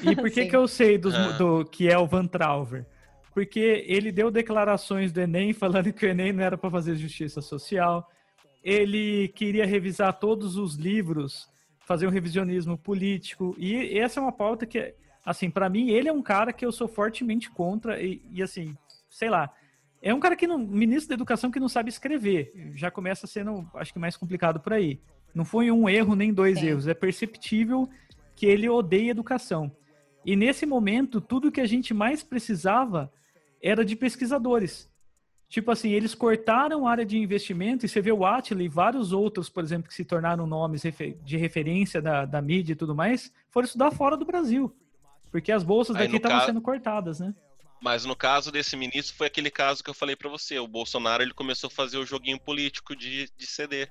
[0.03, 1.33] E por que que eu sei dos, ah.
[1.33, 2.87] do que é o Van Trauver?
[3.33, 7.41] Porque ele deu declarações do Enem falando que o Enem não era para fazer justiça
[7.41, 8.09] social,
[8.65, 11.47] ele queria revisar todos os livros,
[11.81, 14.95] fazer um revisionismo político, e essa é uma pauta que,
[15.25, 18.75] assim, para mim, ele é um cara que eu sou fortemente contra, e, e, assim,
[19.11, 19.53] sei lá,
[20.01, 23.69] é um cara que não, ministro da educação que não sabe escrever, já começa sendo,
[23.75, 24.99] acho que mais complicado por aí.
[25.35, 26.69] Não foi um erro nem dois Sim.
[26.69, 27.89] erros, é perceptível
[28.35, 29.71] que ele odeia educação.
[30.25, 33.13] E nesse momento, tudo que a gente mais precisava
[33.63, 34.91] era de pesquisadores.
[35.55, 39.13] Tipo assim, eles cortaram a área de investimento e você vê o Atila e vários
[39.13, 40.83] outros, por exemplo, que se tornaram nomes
[41.23, 44.77] de referência da, da mídia e tudo mais, foram estudar fora do Brasil.
[45.31, 46.47] Porque as bolsas daqui estavam caso...
[46.47, 47.33] sendo cortadas, né?
[47.81, 50.59] Mas no caso desse ministro foi aquele caso que eu falei para você.
[50.59, 53.89] O Bolsonaro ele começou a fazer o joguinho político de, de ceder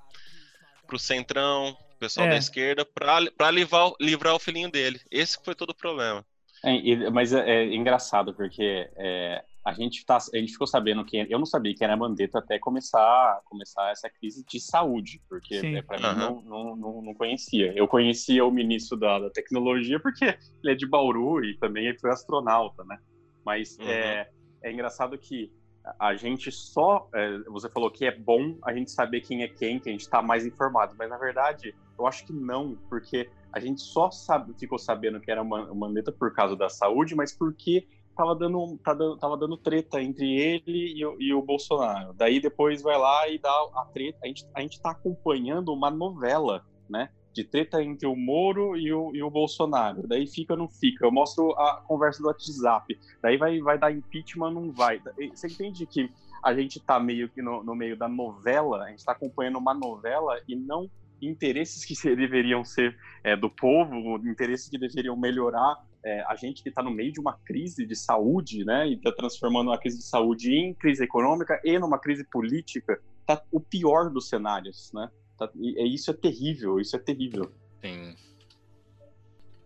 [0.86, 2.32] pro centrão, pessoal é.
[2.32, 4.99] da esquerda, para livrar, livrar o filhinho dele.
[5.09, 6.26] Esse foi todo o problema.
[6.61, 11.26] É, mas é, é engraçado porque é, a gente tá, a gente ficou sabendo que
[11.30, 15.82] eu não sabia que era Mandetta até começar começar essa crise de saúde, porque é,
[15.82, 16.14] para uhum.
[16.14, 17.72] mim não, não, não, não, conhecia.
[17.76, 21.97] Eu conhecia o ministro da, da, tecnologia porque ele é de Bauru e também ele
[21.97, 22.97] foi astronauta, né?
[23.45, 23.88] Mas uhum.
[23.88, 24.30] é,
[24.64, 25.51] é engraçado que
[25.99, 29.80] a gente só, é, você falou que é bom a gente saber quem é quem,
[29.80, 33.59] que a gente está mais informado, mas na verdade eu acho que não, porque a
[33.59, 38.36] gente só sabe, ficou sabendo que era Mandetta por causa da saúde, mas porque tava
[38.36, 42.14] dando, tá tava dando treta entre ele e o, e o, Bolsonaro.
[42.14, 44.20] Daí depois vai lá e dá a treta.
[44.24, 47.09] A gente, a gente tá acompanhando uma novela, né?
[47.34, 50.07] De treta entre o Moro e o, e o Bolsonaro.
[50.07, 51.05] Daí fica, não fica.
[51.05, 52.97] Eu mostro a conversa do WhatsApp.
[53.22, 55.01] Daí vai, vai dar impeachment, não vai.
[55.34, 56.11] Você entende que
[56.43, 59.74] a gente tá meio que no, no meio da novela, a gente tá acompanhando uma
[59.74, 60.89] novela e não
[61.22, 66.70] interesses que deveriam ser é, do povo, interesses que deveriam melhorar é, a gente que
[66.70, 70.04] está no meio de uma crise de saúde, né, e está transformando a crise de
[70.04, 75.10] saúde em crise econômica e numa crise política, tá o pior dos cenários, né?
[75.38, 77.51] Tá, e, isso é terrível, isso é terrível.
[77.82, 78.16] Sim.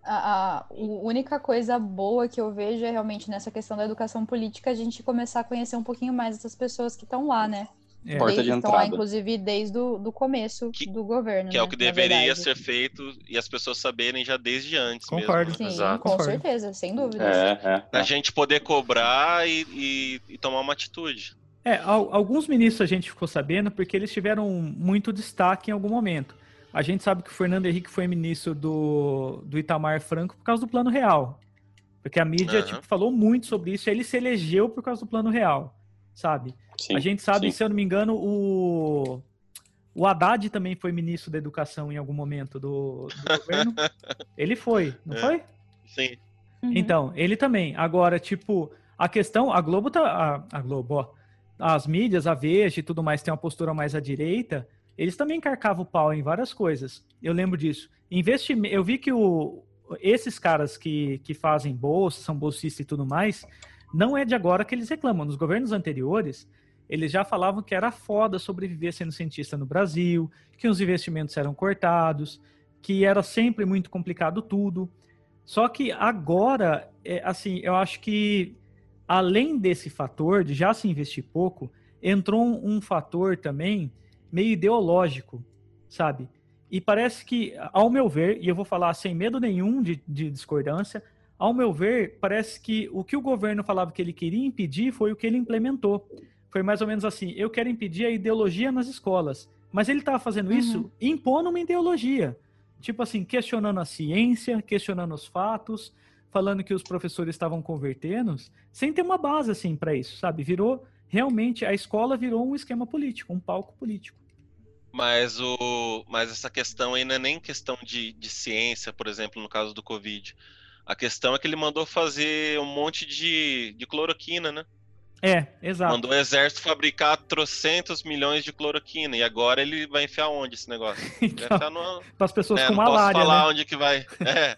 [0.04, 4.70] A, a, única coisa boa que eu vejo é realmente nessa questão da educação política
[4.70, 7.68] a gente começar a conhecer um pouquinho mais essas pessoas que estão lá, né?
[8.08, 8.18] É.
[8.18, 8.78] Porta de entrada.
[8.78, 11.50] Lá, inclusive, desde o do começo que, do governo.
[11.50, 11.60] Que né?
[11.60, 15.52] é o que deveria ser feito e as pessoas saberem já desde antes Concordo.
[15.52, 15.66] mesmo.
[15.66, 15.70] Né?
[15.70, 16.00] Sim, Exato.
[16.04, 16.32] com Concordo.
[16.32, 17.24] certeza, sem dúvida.
[17.26, 21.36] É, é, a gente poder cobrar e, e, e tomar uma atitude.
[21.66, 26.34] É, alguns ministros a gente ficou sabendo porque eles tiveram muito destaque em algum momento.
[26.72, 30.66] A gente sabe que o Fernando Henrique foi ministro do, do Itamar Franco por causa
[30.66, 31.42] do Plano Real.
[32.02, 32.66] Porque a mídia uhum.
[32.66, 35.77] tipo, falou muito sobre isso e ele se elegeu por causa do Plano Real,
[36.18, 36.56] sabe?
[36.82, 37.58] Sim, a gente sabe, sim.
[37.58, 39.22] se eu não me engano, o,
[39.94, 43.76] o Haddad também foi ministro da Educação em algum momento do, do governo.
[44.36, 45.20] Ele foi, não é.
[45.20, 45.44] foi?
[45.86, 46.18] Sim.
[46.64, 46.72] Uhum.
[46.76, 47.76] Então, ele também.
[47.76, 50.02] Agora, tipo, a questão, a Globo tá.
[50.52, 51.14] A, a Globo, ó.
[51.60, 54.68] As mídias, a Veja e tudo mais, tem uma postura mais à direita.
[54.98, 57.06] Eles também carcavam o pau em várias coisas.
[57.22, 57.92] Eu lembro disso.
[58.10, 58.74] Investimento.
[58.74, 59.64] Eu vi que o,
[60.00, 63.46] esses caras que, que fazem bolsa, são bolsistas e tudo mais,
[63.94, 65.26] não é de agora que eles reclamam.
[65.26, 66.48] Nos governos anteriores,
[66.90, 71.54] eles já falavam que era foda sobreviver sendo cientista no Brasil, que os investimentos eram
[71.54, 72.42] cortados,
[72.82, 74.90] que era sempre muito complicado tudo.
[75.44, 78.56] Só que agora, é, assim, eu acho que
[79.08, 81.72] além desse fator de já se investir pouco,
[82.02, 83.92] entrou um, um fator também
[84.32, 85.44] meio ideológico,
[85.88, 86.28] sabe?
[86.70, 90.30] E parece que, ao meu ver, e eu vou falar sem medo nenhum de, de
[90.30, 91.02] discordância,
[91.38, 95.12] ao meu ver, parece que o que o governo falava que ele queria impedir foi
[95.12, 96.10] o que ele implementou.
[96.52, 99.50] Foi mais ou menos assim: eu quero impedir a ideologia nas escolas.
[99.72, 100.58] Mas ele estava fazendo uhum.
[100.58, 102.38] isso impondo uma ideologia.
[102.80, 105.94] Tipo assim, questionando a ciência, questionando os fatos,
[106.32, 108.36] falando que os professores estavam convertendo,
[108.72, 110.44] sem ter uma base assim para isso, sabe?
[110.44, 114.18] Virou realmente a escola virou um esquema político, um palco político.
[114.92, 119.42] Mas, o, mas essa questão aí não é nem questão de, de ciência, por exemplo,
[119.42, 120.36] no caso do Covid.
[120.88, 124.66] A questão é que ele mandou fazer um monte de, de cloroquina, né?
[125.22, 125.92] É, exato.
[125.92, 129.18] Mandou o exército fabricar trocentos milhões de cloroquina.
[129.18, 131.04] E agora ele vai enfiar onde esse negócio?
[131.22, 132.02] então, no...
[132.18, 133.14] Para as pessoas é, com malária.
[133.14, 133.50] Posso falar né?
[133.50, 134.06] onde que vai.
[134.26, 134.58] É.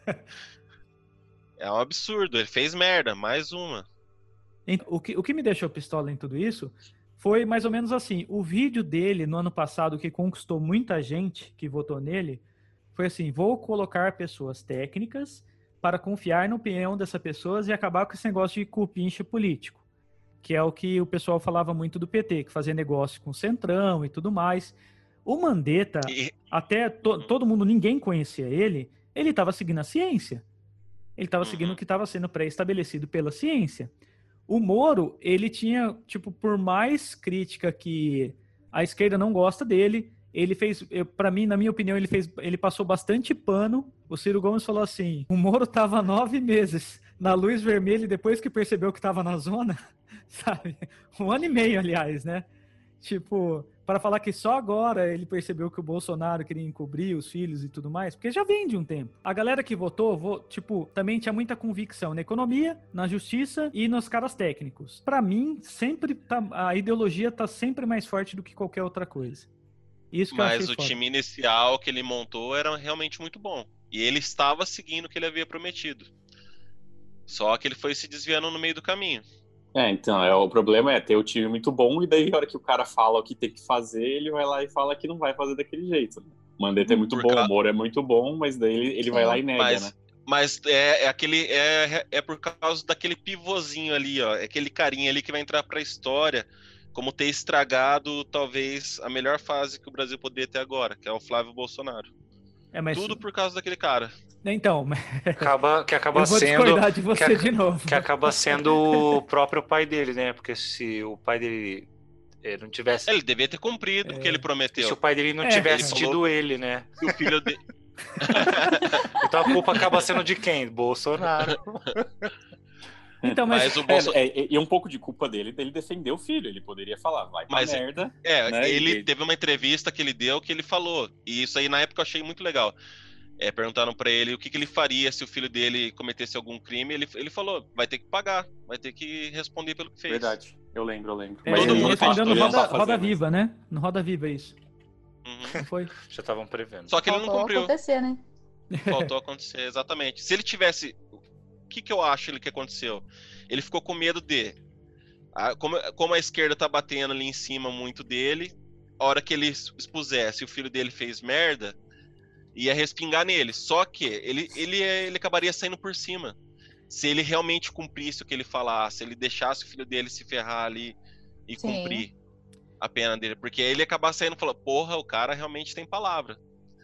[1.58, 2.38] é um absurdo.
[2.38, 3.84] Ele fez merda, mais uma.
[4.86, 6.72] O que, o que me deixou pistola em tudo isso
[7.18, 8.28] foi mais ou menos assim.
[8.30, 12.40] O vídeo dele no ano passado, que conquistou muita gente que votou nele,
[12.94, 15.44] foi assim: vou colocar pessoas técnicas
[15.82, 19.80] para confiar na opinião dessas pessoas e acabar com esse negócio de cupinche político
[20.42, 23.34] que é o que o pessoal falava muito do PT, que fazia negócio com o
[23.34, 24.74] Centrão e tudo mais.
[25.24, 26.32] O Mandetta, e...
[26.50, 30.44] até to, todo mundo, ninguém conhecia ele, ele estava seguindo a ciência.
[31.18, 31.50] Ele estava uhum.
[31.50, 33.92] seguindo o que estava sendo pré-estabelecido pela ciência.
[34.48, 38.34] O Moro, ele tinha, tipo, por mais crítica que
[38.72, 40.84] a esquerda não gosta dele, ele fez,
[41.18, 43.92] para mim, na minha opinião, ele fez, ele passou bastante pano.
[44.10, 48.42] O Ciro Gomes falou assim: o Moro estava nove meses na luz vermelha e depois
[48.42, 49.78] que percebeu que estava na zona,
[50.28, 50.76] sabe?
[51.20, 52.44] Um ano e meio, aliás, né?
[53.00, 57.64] Tipo, para falar que só agora ele percebeu que o Bolsonaro queria encobrir os filhos
[57.64, 59.18] e tudo mais, porque já vem de um tempo.
[59.24, 63.88] A galera que votou, vo, tipo, também tinha muita convicção na economia, na justiça e
[63.88, 65.02] nos caras técnicos.
[65.06, 69.48] Para mim, sempre tá, a ideologia tá sempre mais forte do que qualquer outra coisa.
[70.12, 70.88] Isso que Mas o foda.
[70.88, 73.66] time inicial que ele montou era realmente muito bom.
[73.92, 76.06] E ele estava seguindo o que ele havia prometido.
[77.26, 79.22] Só que ele foi se desviando no meio do caminho.
[79.74, 82.48] É, então, é, o problema é ter o time muito bom e daí a hora
[82.48, 85.08] que o cara fala o que tem que fazer, ele vai lá e fala que
[85.08, 86.20] não vai fazer daquele jeito.
[86.22, 86.28] Né?
[86.58, 89.12] O Mandetta é muito por bom, o Moro é muito bom, mas daí ele, ele
[89.12, 89.92] vai lá e nega, mas, né?
[90.26, 95.12] Mas é, é aquele é, é por causa daquele pivôzinho ali, ó, é aquele carinha
[95.12, 96.48] ali que vai entrar para a história
[96.92, 101.12] como ter estragado talvez a melhor fase que o Brasil poderia ter agora, que é
[101.12, 102.12] o Flávio Bolsonaro.
[102.72, 102.98] É, mas...
[102.98, 104.12] Tudo por causa daquele cara.
[104.46, 104.88] Então,
[105.26, 107.86] acaba que acaba eu vou sendo de você que, de novo.
[107.86, 110.34] que acaba sendo o próprio pai dele, né?
[110.34, 111.88] Porque se o pai dele
[112.42, 114.16] eh, não tivesse ele devia ter cumprido é...
[114.16, 114.88] o que ele prometeu.
[114.88, 116.86] Se o pai dele não é, tivesse ele tido ele, né?
[117.04, 117.60] o filho dele
[119.26, 120.70] então a culpa acaba sendo de quem?
[120.70, 121.60] Bolsonaro.
[123.22, 124.12] Então, mas, mas o Bolso...
[124.14, 126.48] é, é, e um pouco de culpa dele, dele defender o filho.
[126.48, 128.14] Ele poderia falar, vai pra mas, merda.
[128.24, 128.70] É, né?
[128.70, 129.04] ele e...
[129.04, 131.10] teve uma entrevista que ele deu que ele falou.
[131.26, 132.74] E isso aí na época eu achei muito legal.
[133.38, 136.60] É, perguntaram para ele o que, que, ele faria se o filho dele cometesse algum
[136.60, 136.94] crime.
[136.94, 140.12] Ele, ele falou: vai ter que pagar, vai ter que responder pelo que fez.
[140.12, 141.42] Verdade, eu lembro, eu lembro.
[141.46, 143.50] É, Mas todo mundo faz, no Roda, Roda Viva, né?
[143.72, 144.56] No Roda Viva, é isso.
[145.26, 145.40] Uhum.
[145.56, 145.88] Não foi?
[146.10, 146.90] Já estavam prevendo.
[146.90, 147.60] Só que Faltou ele não cumpriu.
[147.60, 148.18] acontecer, né?
[148.84, 150.22] Faltou acontecer, exatamente.
[150.22, 150.96] Se ele tivesse.
[151.70, 153.04] O que, que eu acho que aconteceu?
[153.48, 154.56] Ele ficou com medo de.
[155.36, 158.52] A, como, como a esquerda tá batendo ali em cima muito dele,
[158.98, 161.78] a hora que ele expusesse o filho dele fez merda,
[162.56, 163.54] ia respingar nele.
[163.54, 166.36] Só que ele, ele, ele acabaria saindo por cima.
[166.90, 170.66] Se ele realmente cumprisse o que ele falasse, ele deixasse o filho dele se ferrar
[170.66, 170.98] ali
[171.48, 171.68] e Sim.
[171.68, 172.16] cumprir
[172.82, 173.36] a pena dele.
[173.36, 176.36] Porque ele ia acabar saindo e falando, porra, o cara realmente tem palavra.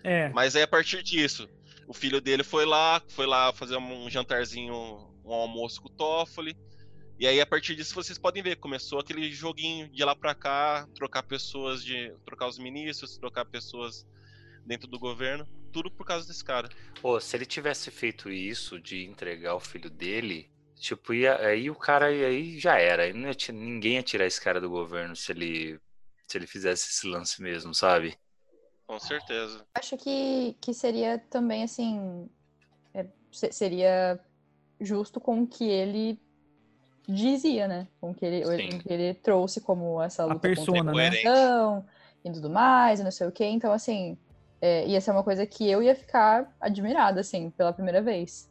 [0.03, 0.29] É.
[0.29, 1.49] Mas aí a partir disso,
[1.87, 4.73] o filho dele foi lá, foi lá fazer um jantarzinho,
[5.23, 6.55] um almoço com o Toffoli.
[7.17, 10.87] E aí, a partir disso, vocês podem ver, começou aquele joguinho de lá para cá,
[10.93, 12.13] trocar pessoas de.
[12.25, 14.05] trocar os ministros, trocar pessoas
[14.65, 16.67] dentro do governo, tudo por causa desse cara.
[17.01, 21.75] Pô, se ele tivesse feito isso de entregar o filho dele, tipo, ia, aí o
[21.75, 23.03] cara aí já era.
[23.03, 25.79] Aí ia, ninguém ia tirar esse cara do governo se ele
[26.27, 28.17] se ele fizesse esse lance mesmo, sabe?
[28.87, 29.65] Com certeza.
[29.73, 32.29] Acho que, que seria também assim.
[32.93, 34.19] É, seria
[34.79, 36.19] justo com o que ele
[37.07, 37.87] dizia, né?
[37.99, 41.75] Com o que ele, com que ele trouxe como essa luta a persona, contra a
[41.75, 41.83] né?
[42.23, 43.45] e tudo mais, e não sei o quê.
[43.45, 44.17] Então, assim,
[44.61, 48.49] é, ia ser uma coisa que eu ia ficar admirada, assim, pela primeira vez.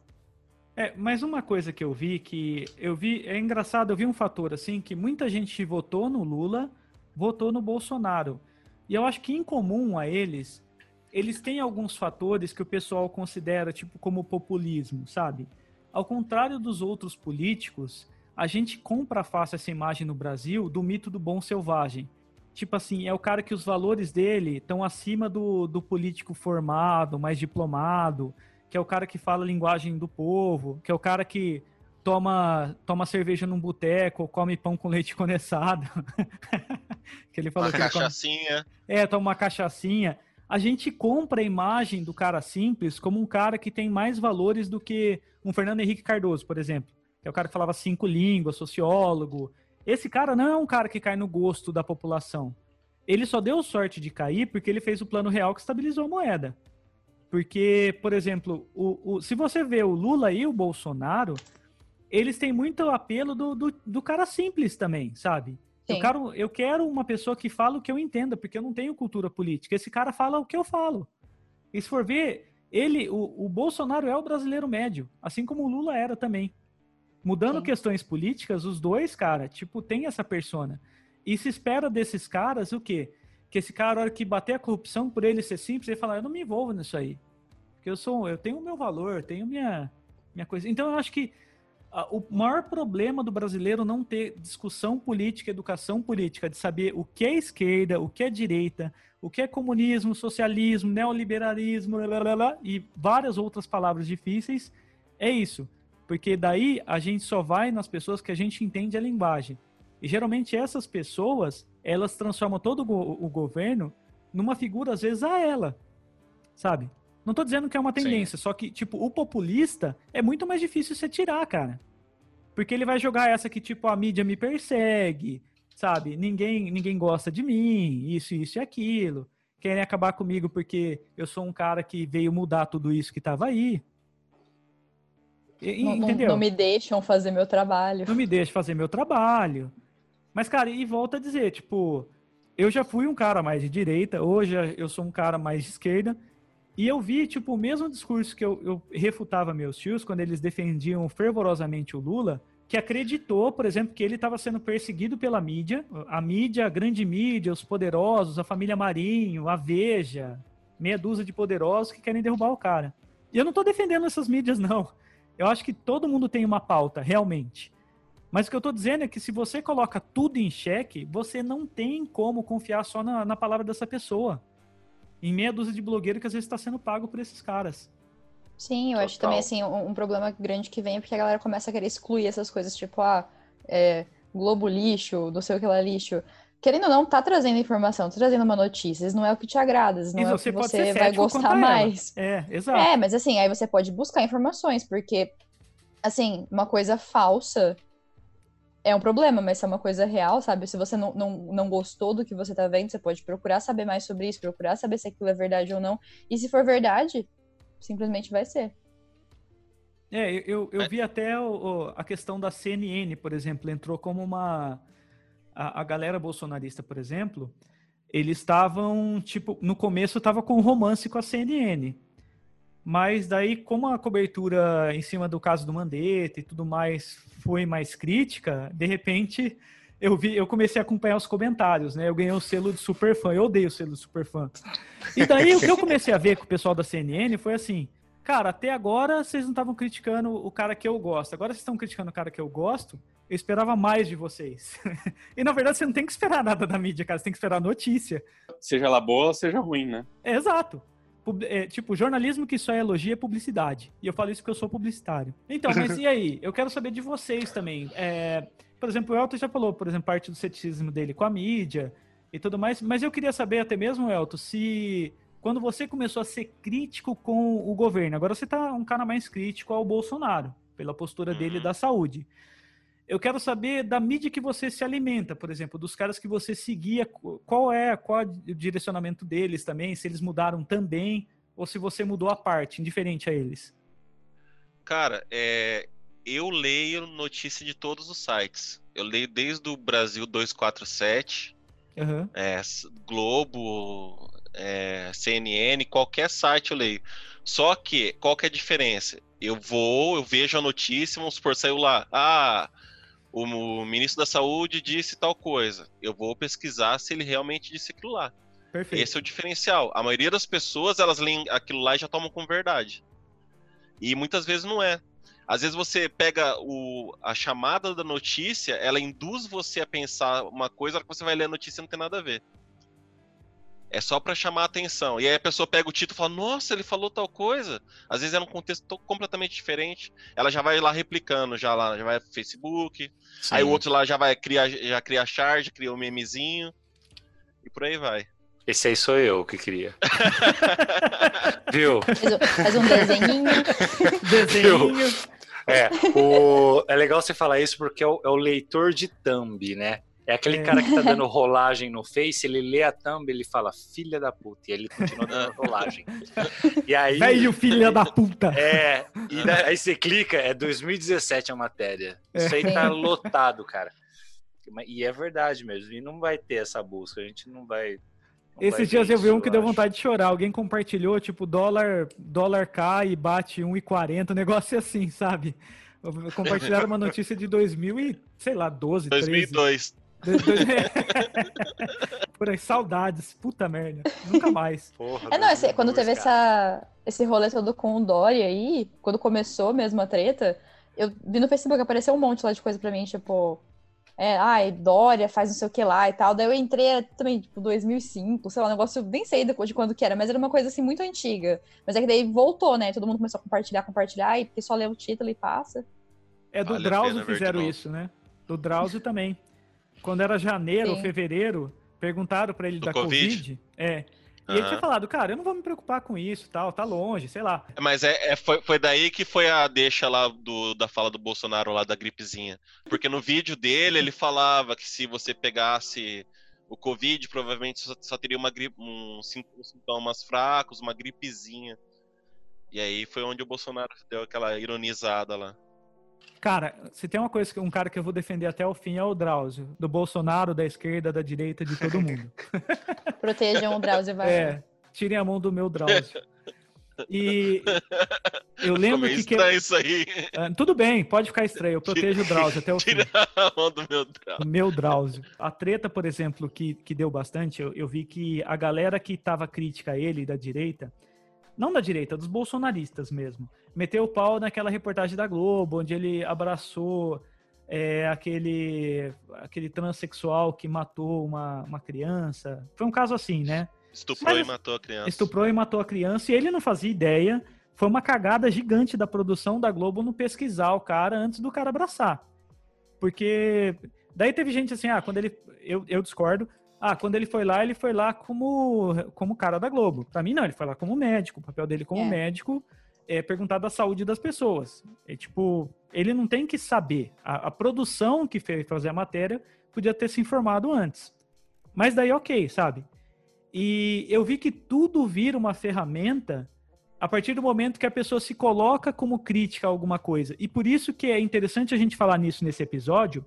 [0.77, 4.11] É, mas uma coisa que eu vi que eu vi é engraçado, eu vi um
[4.11, 6.69] fator assim que muita gente votou no Lula,
[7.15, 8.39] votou no Bolsonaro.
[8.87, 10.63] E eu acho que em comum a eles,
[11.11, 15.47] eles têm alguns fatores que o pessoal considera tipo como populismo, sabe?
[15.91, 21.09] Ao contrário dos outros políticos, a gente compra fácil essa imagem no Brasil do mito
[21.09, 22.09] do bom selvagem.
[22.53, 27.17] Tipo assim, é o cara que os valores dele estão acima do, do político formado,
[27.17, 28.33] mais diplomado,
[28.69, 31.63] que é o cara que fala a linguagem do povo, que é o cara que
[32.05, 35.89] toma, toma cerveja num boteco ou come pão com leite condensado.
[37.33, 38.63] que ele falou uma que cachaçinha.
[38.63, 38.99] Come...
[38.99, 40.19] É, toma uma cachaçinha.
[40.47, 44.69] A gente compra a imagem do cara simples como um cara que tem mais valores
[44.69, 46.93] do que um Fernando Henrique Cardoso, por exemplo.
[47.23, 49.51] Que é o cara que falava cinco línguas, sociólogo.
[49.83, 52.55] Esse cara não é um cara que cai no gosto da população.
[53.07, 56.09] Ele só deu sorte de cair porque ele fez o plano real que estabilizou a
[56.09, 56.55] moeda.
[57.31, 61.33] Porque, por exemplo, o, o, se você vê o Lula e o Bolsonaro,
[62.15, 65.59] eles têm muito apelo do, do, do cara simples também, sabe?
[65.87, 68.73] Eu quero, eu quero uma pessoa que fala o que eu entenda, porque eu não
[68.73, 69.75] tenho cultura política.
[69.75, 71.07] Esse cara fala o que eu falo.
[71.71, 75.67] E se for ver, ele, o, o Bolsonaro é o brasileiro médio, assim como o
[75.67, 76.53] Lula era também.
[77.23, 77.63] Mudando Sim.
[77.63, 80.81] questões políticas, os dois, cara, tipo, tem essa persona.
[81.25, 83.13] E se espera desses caras o quê?
[83.49, 86.17] Que esse cara, na hora que bater a corrupção, por ele ser simples, ele falar,
[86.17, 87.19] eu não me envolvo nisso aí.
[87.75, 89.91] Porque eu sou, eu tenho o meu valor, tenho minha,
[90.33, 90.67] minha coisa.
[90.67, 91.31] Então eu acho que
[92.11, 97.25] o maior problema do brasileiro não ter discussão política, educação política, de saber o que
[97.25, 102.57] é esquerda, o que é direita, o que é comunismo, socialismo, neoliberalismo, blá, blá, blá,
[102.63, 104.71] e várias outras palavras difíceis,
[105.17, 105.67] é isso.
[106.07, 109.57] Porque daí a gente só vai nas pessoas que a gente entende a linguagem.
[110.01, 113.91] E geralmente essas pessoas, elas transformam todo o, governo
[114.33, 115.75] numa figura, às vezes, a ela.
[116.55, 116.89] Sabe?
[117.25, 118.43] Não tô dizendo que é uma tendência, Sim.
[118.43, 121.79] só que, tipo, o populista é muito mais difícil você tirar, cara.
[122.53, 125.41] Porque ele vai jogar essa que, tipo, a mídia me persegue,
[125.75, 126.15] sabe?
[126.15, 129.27] Ninguém, ninguém gosta de mim, isso, isso e aquilo.
[129.59, 133.47] Querem acabar comigo porque eu sou um cara que veio mudar tudo isso que tava
[133.47, 133.81] aí.
[135.59, 136.27] E, não, entendeu?
[136.27, 138.05] Não, não me deixam fazer meu trabalho.
[138.07, 139.71] Não me deixam fazer meu trabalho.
[140.31, 142.07] Mas, cara, e volta a dizer, tipo,
[142.57, 145.69] eu já fui um cara mais de direita, hoje eu sou um cara mais de
[145.69, 146.15] esquerda,
[146.77, 150.41] e eu vi, tipo, o mesmo discurso que eu, eu refutava meus tios quando eles
[150.41, 155.85] defendiam fervorosamente o Lula, que acreditou, por exemplo, que ele estava sendo perseguido pela mídia,
[156.07, 160.37] a mídia, a grande mídia, os poderosos, a família Marinho, a Veja,
[160.77, 162.93] meia dúzia de poderosos que querem derrubar o cara.
[163.31, 164.89] E eu não estou defendendo essas mídias, não.
[165.37, 167.71] Eu acho que todo mundo tem uma pauta, realmente.
[168.29, 171.41] Mas o que eu estou dizendo é que se você coloca tudo em xeque, você
[171.41, 174.41] não tem como confiar só na, na palavra dessa pessoa
[175.21, 177.89] em meia dúzia de blogueiro que às vezes está sendo pago por esses caras.
[178.57, 179.05] Sim, eu Total.
[179.05, 181.73] acho também, assim, um, um, problema grande que vem é porque a galera começa a
[181.73, 183.27] querer excluir essas coisas, tipo, ah,
[183.67, 186.23] é, Globo lixo, não sei o que lá lixo.
[186.61, 189.57] Querendo ou não, tá trazendo informação, tá trazendo uma notícia, não é o que te
[189.57, 192.13] agrada, não é o que você vai gostar mais.
[192.15, 192.79] É, exato.
[192.79, 195.31] É, mas assim, aí você pode buscar informações, porque,
[196.01, 197.75] assim, uma coisa falsa
[198.85, 200.67] é um problema, mas é uma coisa real, sabe?
[200.67, 203.83] Se você não, não, não gostou do que você tá vendo, você pode procurar saber
[203.83, 205.99] mais sobre isso, procurar saber se aquilo é verdade ou não.
[206.29, 207.27] E se for verdade,
[207.79, 208.71] simplesmente vai ser.
[210.11, 214.79] É, eu, eu vi até o, a questão da CNN, por exemplo, entrou como uma.
[215.55, 217.51] A, a galera bolsonarista, por exemplo,
[218.13, 221.95] eles estavam, tipo, no começo estava com romance com a CNN.
[222.87, 227.65] Mas daí, como a cobertura em cima do caso do Mandetta e tudo mais foi
[227.65, 229.57] mais crítica, de repente
[229.99, 232.07] eu vi, eu comecei a acompanhar os comentários, né?
[232.07, 234.51] Eu ganhei o selo de super fã, eu odeio o selo de super fã.
[235.17, 237.87] E daí o que eu comecei a ver com o pessoal da CNN foi assim,
[238.23, 241.33] cara, até agora vocês não estavam criticando o cara que eu gosto.
[241.33, 242.99] Agora vocês estão criticando o cara que eu gosto.
[243.27, 244.79] Eu esperava mais de vocês.
[245.35, 247.17] e na verdade você não tem que esperar nada da mídia, cara.
[247.17, 248.23] Você tem que esperar notícia.
[248.59, 250.05] Seja ela boa, seja ruim, né?
[250.23, 250.79] É, exato
[251.41, 253.91] é, tipo, jornalismo que só é elogia é publicidade.
[254.01, 255.33] E eu falo isso porque eu sou publicitário.
[255.49, 256.39] Então, mas e aí?
[256.41, 257.89] Eu quero saber de vocês também.
[257.95, 258.47] É,
[258.79, 261.93] por exemplo, o Elton já falou, por exemplo, parte do ceticismo dele com a mídia
[262.31, 266.25] e tudo mais, mas eu queria saber até mesmo, Elton, se quando você começou a
[266.25, 270.93] ser crítico com o governo, agora você tá um cara mais crítico ao Bolsonaro, pela
[270.93, 272.25] postura dele da saúde.
[273.07, 276.55] Eu quero saber da mídia que você se alimenta, por exemplo, dos caras que você
[276.55, 277.05] seguia,
[277.45, 282.03] qual é, qual é o direcionamento deles também, se eles mudaram também, ou se você
[282.03, 283.73] mudou a parte, indiferente a eles.
[284.83, 285.87] Cara, é,
[286.25, 288.81] eu leio notícia de todos os sites.
[288.95, 291.55] Eu leio desde o Brasil 247,
[291.97, 292.29] Aham.
[292.33, 292.59] é,
[293.05, 297.01] Globo, é, CNN, qualquer site eu leio.
[297.43, 299.21] Só que, qual que é a diferença?
[299.39, 302.69] Eu vou, eu vejo a notícia, vamos supor, saiu lá, ah,
[303.43, 305.89] o ministro da Saúde disse tal coisa.
[306.01, 308.31] Eu vou pesquisar se ele realmente disse aquilo lá.
[308.71, 309.01] Perfeito.
[309.01, 309.91] Esse é o diferencial.
[309.93, 313.03] A maioria das pessoas, elas leem aquilo lá e já tomam como verdade.
[313.99, 315.01] E muitas vezes não é.
[315.45, 320.69] Às vezes você pega o, a chamada da notícia, ela induz você a pensar uma
[320.69, 322.41] coisa, a hora que você vai ler a notícia não tem nada a ver.
[323.89, 325.19] É só pra chamar a atenção.
[325.21, 327.81] E aí a pessoa pega o título e fala: Nossa, ele falou tal coisa.
[328.09, 330.11] Às vezes é num contexto to- completamente diferente.
[330.35, 333.09] Ela já vai lá replicando, já lá, já vai pro Facebook.
[333.51, 333.71] Aí o Sim.
[333.71, 336.73] outro lá já vai criar, já cria a charge, cria o memezinho.
[337.63, 338.25] E por aí vai.
[338.67, 339.93] Esse aí sou eu que queria.
[341.71, 342.01] Viu?
[342.01, 343.43] Faz, um- um desenhinho.
[344.29, 344.91] Desenho.
[345.67, 346.83] É, o...
[346.87, 350.01] é legal você falar isso porque é o, é o leitor de thumb, né?
[350.27, 350.63] É aquele É.
[350.63, 354.31] cara que tá dando rolagem no Face, ele lê a thumb, ele fala, filha da
[354.31, 356.03] puta, e ele continua dando rolagem.
[356.87, 357.19] E aí.
[357.19, 358.47] Velho filha da puta.
[358.57, 362.17] É, e da- aí você clica, é 2017 a matéria.
[362.33, 363.91] Isso aí tá lotado, cara.
[364.87, 367.97] E é verdade mesmo, e não vai ter essa busca, a gente não vai.
[368.59, 370.25] não Esses dias eu vi um que deu vontade de chorar.
[370.25, 375.55] Alguém compartilhou, tipo, dólar, dólar cai e bate 1,40, um negócio assim, sabe?
[376.35, 379.25] Compartilharam uma notícia de 2000 e, sei lá, 12, 13.
[379.29, 379.51] 2002.
[379.51, 380.04] Dois- dois-
[382.37, 383.33] Por aí, saudades.
[383.33, 384.03] Puta merda.
[384.27, 384.91] Nunca mais.
[384.97, 386.77] Porra, É, não, esse- quando 2002, teve cara.
[386.81, 390.57] essa, esse rolê todo com o Dória aí, quando começou mesmo a treta,
[390.97, 393.59] eu vi no Facebook, apareceu um monte lá de coisa pra mim, tipo,
[394.17, 396.33] é, ai, Dória faz não sei o que lá e tal.
[396.35, 399.95] Daí eu entrei também, tipo, 2005, sei lá, um negócio, nem sei de de quando
[399.95, 401.61] que era, mas era uma coisa assim muito antiga.
[401.85, 402.91] Mas é que daí voltou, né?
[402.93, 405.85] Todo mundo começou a compartilhar, compartilhar, e porque só lê o título e passa.
[406.51, 408.09] É do Vale Drauzio fizeram isso, né?
[408.47, 409.37] Do Drauzio também.
[410.05, 413.35] Quando era janeiro ou fevereiro, perguntaram pra ele Do da Covid?
[413.35, 413.59] Covid.
[413.75, 414.05] É.
[414.47, 414.67] E ele Aham.
[414.69, 417.65] tinha falado, cara, eu não vou me preocupar com isso, tal, tá longe, sei lá.
[417.81, 421.17] Mas é, é- foi, foi daí que foi a deixa lá do, da fala do
[421.17, 422.59] Bolsonaro lá da gripezinha.
[422.87, 426.27] Porque no vídeo dele ele falava que se você pegasse
[426.69, 431.75] o Covid, provavelmente só, só teria uma gripe, um, sintomas fracos, uma gripezinha.
[432.71, 435.55] E aí foi onde o Bolsonaro deu aquela ironizada lá.
[436.39, 438.97] Cara, se tem uma coisa, que um cara que eu vou defender até o fim
[438.97, 439.67] é o Drauzio.
[439.79, 442.31] Do Bolsonaro, da esquerda, da direita, de todo mundo.
[443.19, 444.51] Protejam o Drauzio Varela.
[444.57, 446.21] É, tirem a mão do meu Drauzio.
[447.09, 447.61] E
[448.63, 449.23] eu lembro que...
[449.23, 450.05] que isso aí.
[450.35, 451.73] Ah, tudo bem, pode ficar estranho.
[451.73, 452.91] Eu protejo o Drauzio até o fim.
[452.91, 454.39] Tira a mão do meu Deus.
[454.39, 455.23] O meu Drauzio.
[455.37, 459.17] A treta, por exemplo, que, que deu bastante, eu, eu vi que a galera que
[459.17, 460.91] tava crítica a ele, da direita,
[461.57, 466.23] não da direita, dos bolsonaristas mesmo, meteu o pau naquela reportagem da Globo, onde ele
[466.23, 467.21] abraçou
[467.67, 472.67] é, aquele, aquele transexual que matou uma, uma criança.
[472.75, 473.67] Foi um caso assim, né?
[473.91, 475.09] Estuprou Mas- e matou a criança.
[475.09, 477.43] Estuprou e matou a criança e ele não fazia ideia.
[477.75, 481.69] Foi uma cagada gigante da produção da Globo no pesquisar o cara antes do cara
[481.69, 482.25] abraçar.
[482.99, 483.75] Porque
[484.15, 485.37] daí teve gente assim, ah, quando ele.
[485.61, 486.47] Eu, eu discordo.
[486.87, 490.05] Ah, quando ele foi lá, ele foi lá como, como cara da Globo.
[490.05, 491.39] Pra mim, não, ele foi lá como médico.
[491.39, 492.05] O papel dele como É.
[492.05, 492.63] médico
[493.07, 494.83] é perguntar da saúde das pessoas.
[495.07, 497.11] É tipo, ele não tem que saber.
[497.23, 499.41] A, a produção que fez fazer a matéria
[499.73, 501.11] podia ter se informado antes.
[501.73, 502.85] Mas daí, ok, sabe?
[503.51, 506.47] E eu vi que tudo vira uma ferramenta
[506.99, 510.35] a partir do momento que a pessoa se coloca como crítica a alguma coisa.
[510.37, 513.25] E por isso que é interessante a gente falar nisso nesse episódio,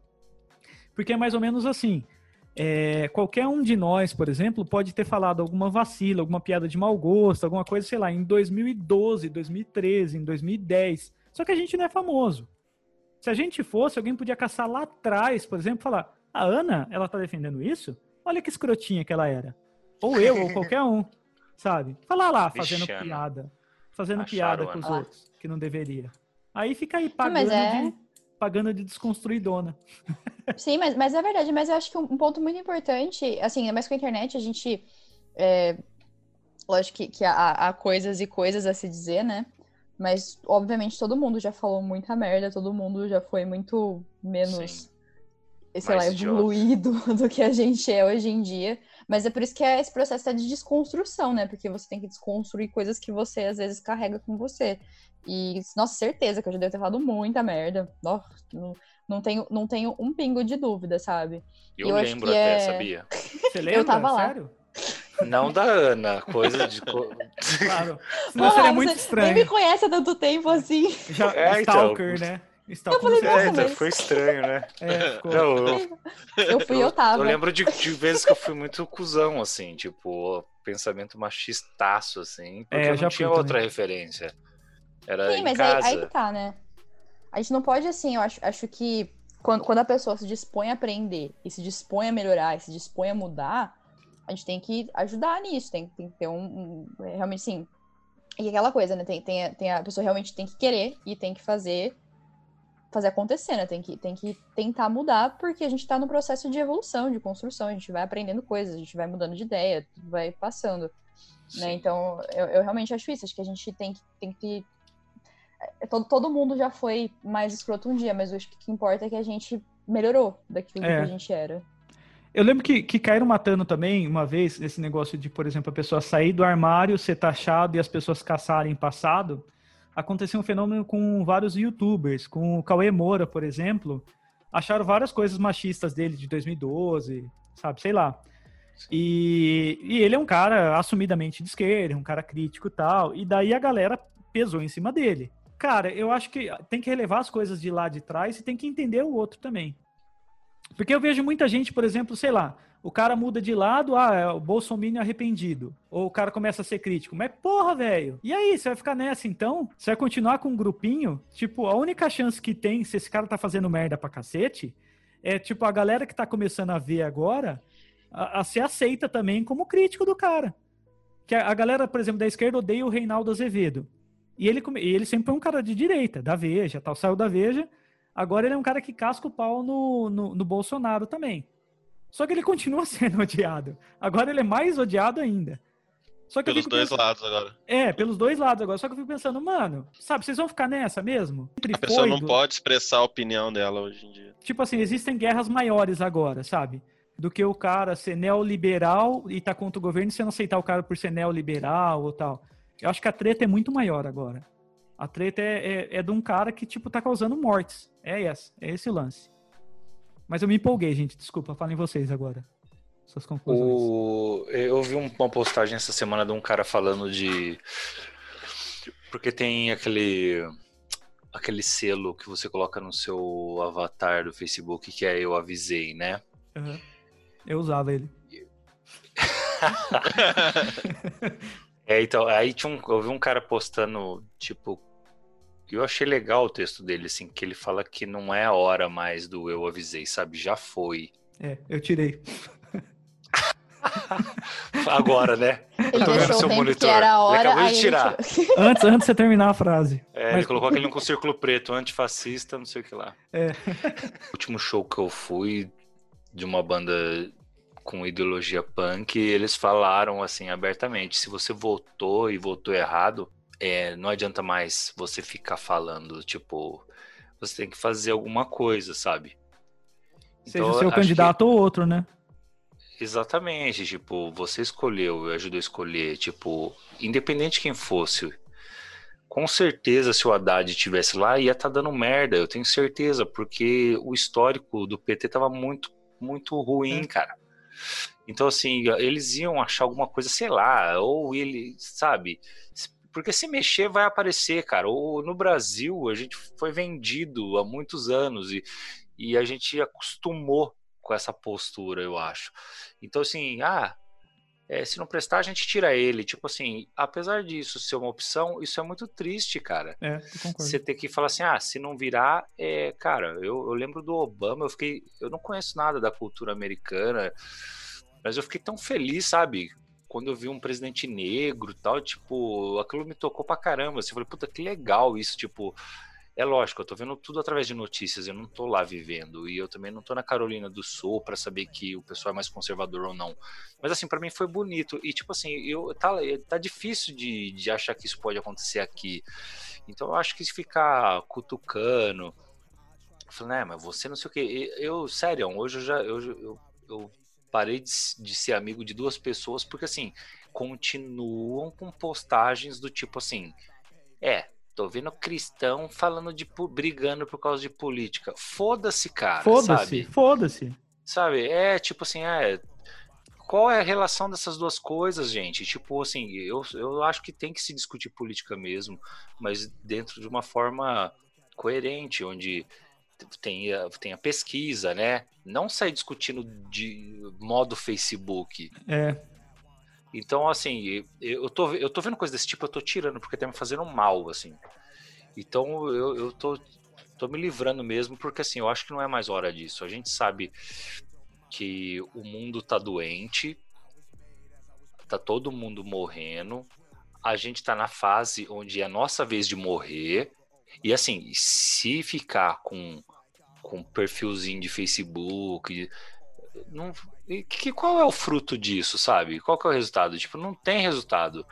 [0.95, 2.05] porque é mais ou menos assim.
[2.55, 6.77] É, qualquer um de nós, por exemplo, pode ter falado alguma vacila, alguma piada de
[6.77, 11.13] mau gosto, alguma coisa, sei lá, em 2012, 2013, em 2010.
[11.33, 12.49] Só que a gente não é famoso.
[13.21, 16.87] Se a gente fosse, alguém podia caçar lá atrás, por exemplo, e falar: a Ana,
[16.91, 17.97] ela tá defendendo isso?
[18.25, 19.57] Olha que escrotinha que ela era.
[20.03, 21.05] Ou eu, ou qualquer um,
[21.57, 21.97] sabe?
[22.07, 23.03] Falar lá, fazendo Vixe, Ana.
[23.03, 23.53] piada.
[23.91, 24.99] Fazendo Acharam, piada com os Ana.
[24.99, 26.11] outros, que não deveria.
[26.55, 27.83] Aí fica aí pagando, é.
[27.83, 27.95] de,
[28.39, 29.77] pagando de desconstruidona.
[30.57, 33.61] Sim, mas, mas é verdade, mas eu acho que um, um ponto muito importante, assim,
[33.63, 34.85] ainda mais com a internet, a gente.
[35.37, 35.77] É,
[36.69, 39.47] lógico que, que há, há coisas e coisas a se dizer, né?
[39.99, 44.91] Mas, obviamente, todo mundo já falou muita merda, todo mundo já foi muito menos,
[45.75, 45.81] Sim.
[45.81, 46.39] sei lá, Mais idiota.
[46.39, 48.79] evoluído do que a gente é hoje em dia.
[49.09, 51.47] Mas é por isso que é esse processo é de desconstrução, né?
[51.49, 54.79] Porque você tem que desconstruir coisas que você, às vezes, carrega com você.
[55.27, 57.91] E, nossa, certeza que eu já devo ter falado muita merda.
[58.03, 58.75] Nossa, não,
[59.09, 61.43] não, tenho, não tenho um pingo de dúvida, sabe?
[61.77, 63.07] Eu, Eu acho lembro que até, é- sabia?
[63.53, 63.85] Você lembra?
[63.85, 64.29] tava lá.
[64.29, 64.51] Sério?
[65.23, 66.81] Não da Ana, coisa de.
[66.81, 67.99] Claro.
[68.31, 69.35] Senão Porra, seria muito estranho.
[69.35, 70.89] Nem me conhece há tanto tempo assim.
[71.11, 71.61] Já, É, então.
[71.61, 72.41] stalker, né?
[72.69, 74.69] Está Eu falei, nossa, É, mas- foi estranho, né?
[74.81, 75.81] É, ficou- Não, eu,
[76.51, 77.23] Eu fui, eu tava.
[77.23, 82.65] eu lembro de, de vezes que eu fui muito cuzão, assim, tipo, pensamento machistaço, assim,
[82.65, 83.63] porque É, eu já não tinha outra também.
[83.65, 84.35] referência.
[85.07, 85.89] Era Sim, em mas aí, casa.
[85.89, 86.55] aí que tá, né?
[87.33, 89.11] A gente não pode, assim, eu acho, acho que
[89.43, 92.71] quando, quando a pessoa se dispõe a aprender e se dispõe a melhorar e se
[92.73, 93.75] dispõe a mudar,
[94.27, 97.67] a gente tem que ajudar nisso, tem, tem que ter um, um- é, realmente, sim.
[98.39, 99.05] E aquela coisa, né?
[99.05, 101.97] Tem, tem, a- tem a pessoa realmente tem que querer e tem que fazer
[102.91, 103.67] fazer acontecer, né?
[103.67, 107.21] Tem que, tem que tentar mudar, porque a gente tá no processo de evolução, de
[107.21, 110.91] construção, a gente vai aprendendo coisas, a gente vai mudando de ideia, vai passando.
[111.57, 111.73] Né?
[111.75, 113.25] Então, eu, eu realmente acho isso.
[113.25, 114.01] Acho que a gente tem que.
[114.21, 114.65] Tem que
[115.81, 118.59] é, todo, todo mundo já foi mais escroto um dia, mas eu acho que o
[118.59, 120.99] que importa é que a gente melhorou daquilo É.
[120.99, 121.63] que a gente era.
[122.33, 125.73] Eu lembro que, que caíram matando também, uma vez, esse negócio de, por exemplo, a
[125.73, 129.45] pessoa sair do armário, ser taxado e as pessoas caçarem passado.
[129.99, 134.01] Aconteceu um fenômeno com vários youtubers, com o Cauê Moura, por exemplo.
[134.53, 138.17] Acharam várias coisas machistas dele de 2012, sabe, sei lá.
[138.93, 143.13] E, e ele é um cara assumidamente de esquerda, um cara crítico e tal.
[143.13, 143.99] E daí a galera
[144.33, 145.33] pesou em cima dele.
[145.59, 148.57] Cara, eu acho que tem que relevar as coisas de lá de trás e tem
[148.57, 149.77] que entender o outro também.
[150.77, 152.57] Porque eu vejo muita gente, por exemplo, sei lá,
[152.89, 155.77] o cara muda de lado, ah, é o Bolsonaro arrependido.
[155.91, 157.15] Ou o cara começa a ser crítico.
[157.15, 158.19] Mas porra, velho.
[158.23, 159.69] E aí, você vai ficar nessa então?
[159.77, 161.23] Você vai continuar com um grupinho?
[161.35, 164.75] Tipo, a única chance que tem, se esse cara tá fazendo merda pra cacete,
[165.23, 167.63] é tipo a galera que tá começando a ver agora,
[168.11, 170.55] a, a ser aceita também como crítico do cara.
[171.27, 173.87] Que a, a galera, por exemplo, da esquerda odeia o Reinaldo Azevedo.
[174.39, 177.29] E ele, e ele sempre foi um cara de direita, da Veja, tal, saiu da
[177.29, 177.69] Veja.
[178.15, 181.45] Agora ele é um cara que casca o pau no, no, no Bolsonaro também.
[182.11, 183.77] Só que ele continua sendo odiado.
[184.01, 185.61] Agora ele é mais odiado ainda.
[186.29, 187.57] Só que Pelos dois pensando- lados agora.
[187.67, 188.77] É, pelos dois lados agora.
[188.77, 191.49] Só que eu fico pensando, mano, sabe, vocês vão ficar nessa mesmo?
[191.55, 194.35] Sempre A pessoa não do- pode expressar a opinião dela hoje em dia.
[194.43, 196.83] Tipo assim, existem guerras maiores agora, sabe?
[197.19, 200.59] Do que o cara ser neoliberal e tá contra o governo e você não aceitar
[200.59, 202.45] o cara por ser neoliberal ou tal.
[202.81, 204.47] Eu acho que a treta é muito maior agora.
[204.99, 207.91] A treta é, é, é de um cara que, tipo, tá causando mortes.
[208.03, 209.31] É essa, é esse o lance.
[210.29, 211.17] Mas eu me empolguei, gente.
[211.17, 212.45] Desculpa, falem vocês agora.
[213.07, 213.71] Suas conclusões.
[213.71, 214.45] O...
[214.51, 217.59] Eu vi um- uma postagem essa semana de um cara falando de.
[219.11, 220.43] Porque tem aquele.
[221.33, 226.21] Aquele selo que você coloca no seu avatar do Facebook que é Eu Avisei, né?
[226.57, 226.79] Uhum.
[227.47, 228.09] Eu usava ele.
[231.91, 234.79] É, então, aí tinha um, eu vi um cara postando, tipo,
[235.77, 238.89] eu achei legal o texto dele, assim, que ele fala que não é a hora
[238.89, 240.37] mais do eu avisei, sabe?
[240.39, 241.11] Já foi.
[241.41, 242.21] É, eu tirei.
[244.87, 245.63] Agora, né?
[245.79, 246.79] Ele Tô vendo deixou seu monitor.
[246.81, 248.17] que era a Ele hora, acabou de ele tirar.
[248.17, 248.55] tirou.
[248.59, 250.05] Antes, antes de você terminar a frase.
[250.13, 253.15] É, Mas- ele colocou aquele com círculo preto, antifascista, não sei o que lá.
[253.33, 253.51] É.
[254.29, 255.71] O último show que eu fui
[256.33, 256.93] de uma banda
[257.85, 264.09] com ideologia punk, eles falaram assim abertamente: se você votou e votou errado, é, não
[264.09, 266.85] adianta mais você ficar falando, tipo,
[267.41, 269.37] você tem que fazer alguma coisa, sabe?
[270.45, 272.07] Seja Então, o seu acho que- candidato ou outro, né?
[273.01, 278.33] Exatamente, tipo, você escolheu, ajudou a escolher, tipo, independente de quem fosse,
[279.29, 283.97] com certeza se o Haddad estivesse lá ia estar dando merda, eu tenho certeza, porque
[284.03, 287.37] o histórico do PT tava muito, muito ruim, cara.
[288.27, 292.41] Então, assim, eles iam achar alguma coisa, sei lá, ou ele, sabe?
[293.13, 294.89] Porque se mexer vai aparecer, cara.
[294.89, 298.63] Ou no Brasil a gente foi vendido há muitos anos e,
[299.19, 302.53] e a gente acostumou com essa postura, eu acho.
[303.01, 303.97] Então, assim, ah,
[304.69, 306.23] é, se não prestar, a gente tira ele.
[306.23, 309.97] Tipo assim, apesar disso ser uma opção, isso é muito triste, cara.
[310.01, 310.19] É.
[310.59, 314.13] Você ter que falar assim, ah, se não virar, é, cara, eu, eu lembro do
[314.13, 317.33] Obama, eu fiquei, eu não conheço nada da cultura americana,
[318.23, 319.71] mas eu fiquei tão feliz, sabe?
[320.09, 324.01] Quando eu vi um presidente negro tal, tipo, aquilo me tocou pra caramba.
[324.01, 325.75] Assim, eu falei, puta, que legal isso, tipo,
[326.39, 329.59] é lógico, eu tô vendo tudo através de notícias, eu não tô lá vivendo, e
[329.59, 332.49] eu também não tô na Carolina do Sul pra saber que o pessoal é mais
[332.49, 333.37] conservador ou não.
[333.83, 336.17] Mas assim, pra mim foi bonito, e tipo assim, eu, tá,
[336.49, 339.21] tá difícil de, de achar que isso pode acontecer aqui.
[339.89, 342.33] Então eu acho que se ficar cutucando,
[343.29, 346.59] falando, né, mas você não sei o que, eu, sério, hoje eu já, eu, eu,
[346.89, 347.11] eu
[347.51, 350.13] parei de, de ser amigo de duas pessoas, porque assim,
[350.53, 353.53] continuam com postagens do tipo assim,
[354.21, 360.77] é, tô vendo cristão falando de, brigando por causa de política, foda-se, cara, Foda-se, foda-se.
[361.05, 361.49] Sabe?
[361.49, 362.61] É tipo assim, é.
[363.49, 365.65] Qual é a relação dessas duas coisas, gente?
[365.65, 369.01] Tipo assim, eu, eu acho que tem que se discutir política mesmo,
[369.41, 371.11] mas dentro de uma forma
[371.57, 372.67] coerente, onde
[373.41, 375.27] tenha, tenha pesquisa, né?
[375.45, 378.71] Não sair discutindo de modo Facebook.
[378.87, 379.21] É.
[380.13, 383.47] Então, assim, eu tô, eu tô vendo coisa desse tipo, eu tô tirando, porque tá
[383.47, 384.57] me fazendo mal, assim.
[385.37, 386.59] Então, eu, eu tô,
[387.19, 389.85] tô me livrando mesmo, porque, assim, eu acho que não é mais hora disso.
[389.85, 390.51] A gente sabe
[391.51, 393.59] que o mundo tá doente,
[395.07, 396.67] tá todo mundo morrendo,
[397.23, 400.33] a gente tá na fase onde é a nossa vez de morrer,
[400.83, 403.03] e, assim, se ficar com,
[403.63, 405.91] com perfilzinho de Facebook,
[406.71, 406.93] não,
[407.49, 409.41] que, qual é o fruto disso, sabe?
[409.41, 410.19] Qual que é o resultado?
[410.19, 411.47] Tipo, não tem resultado.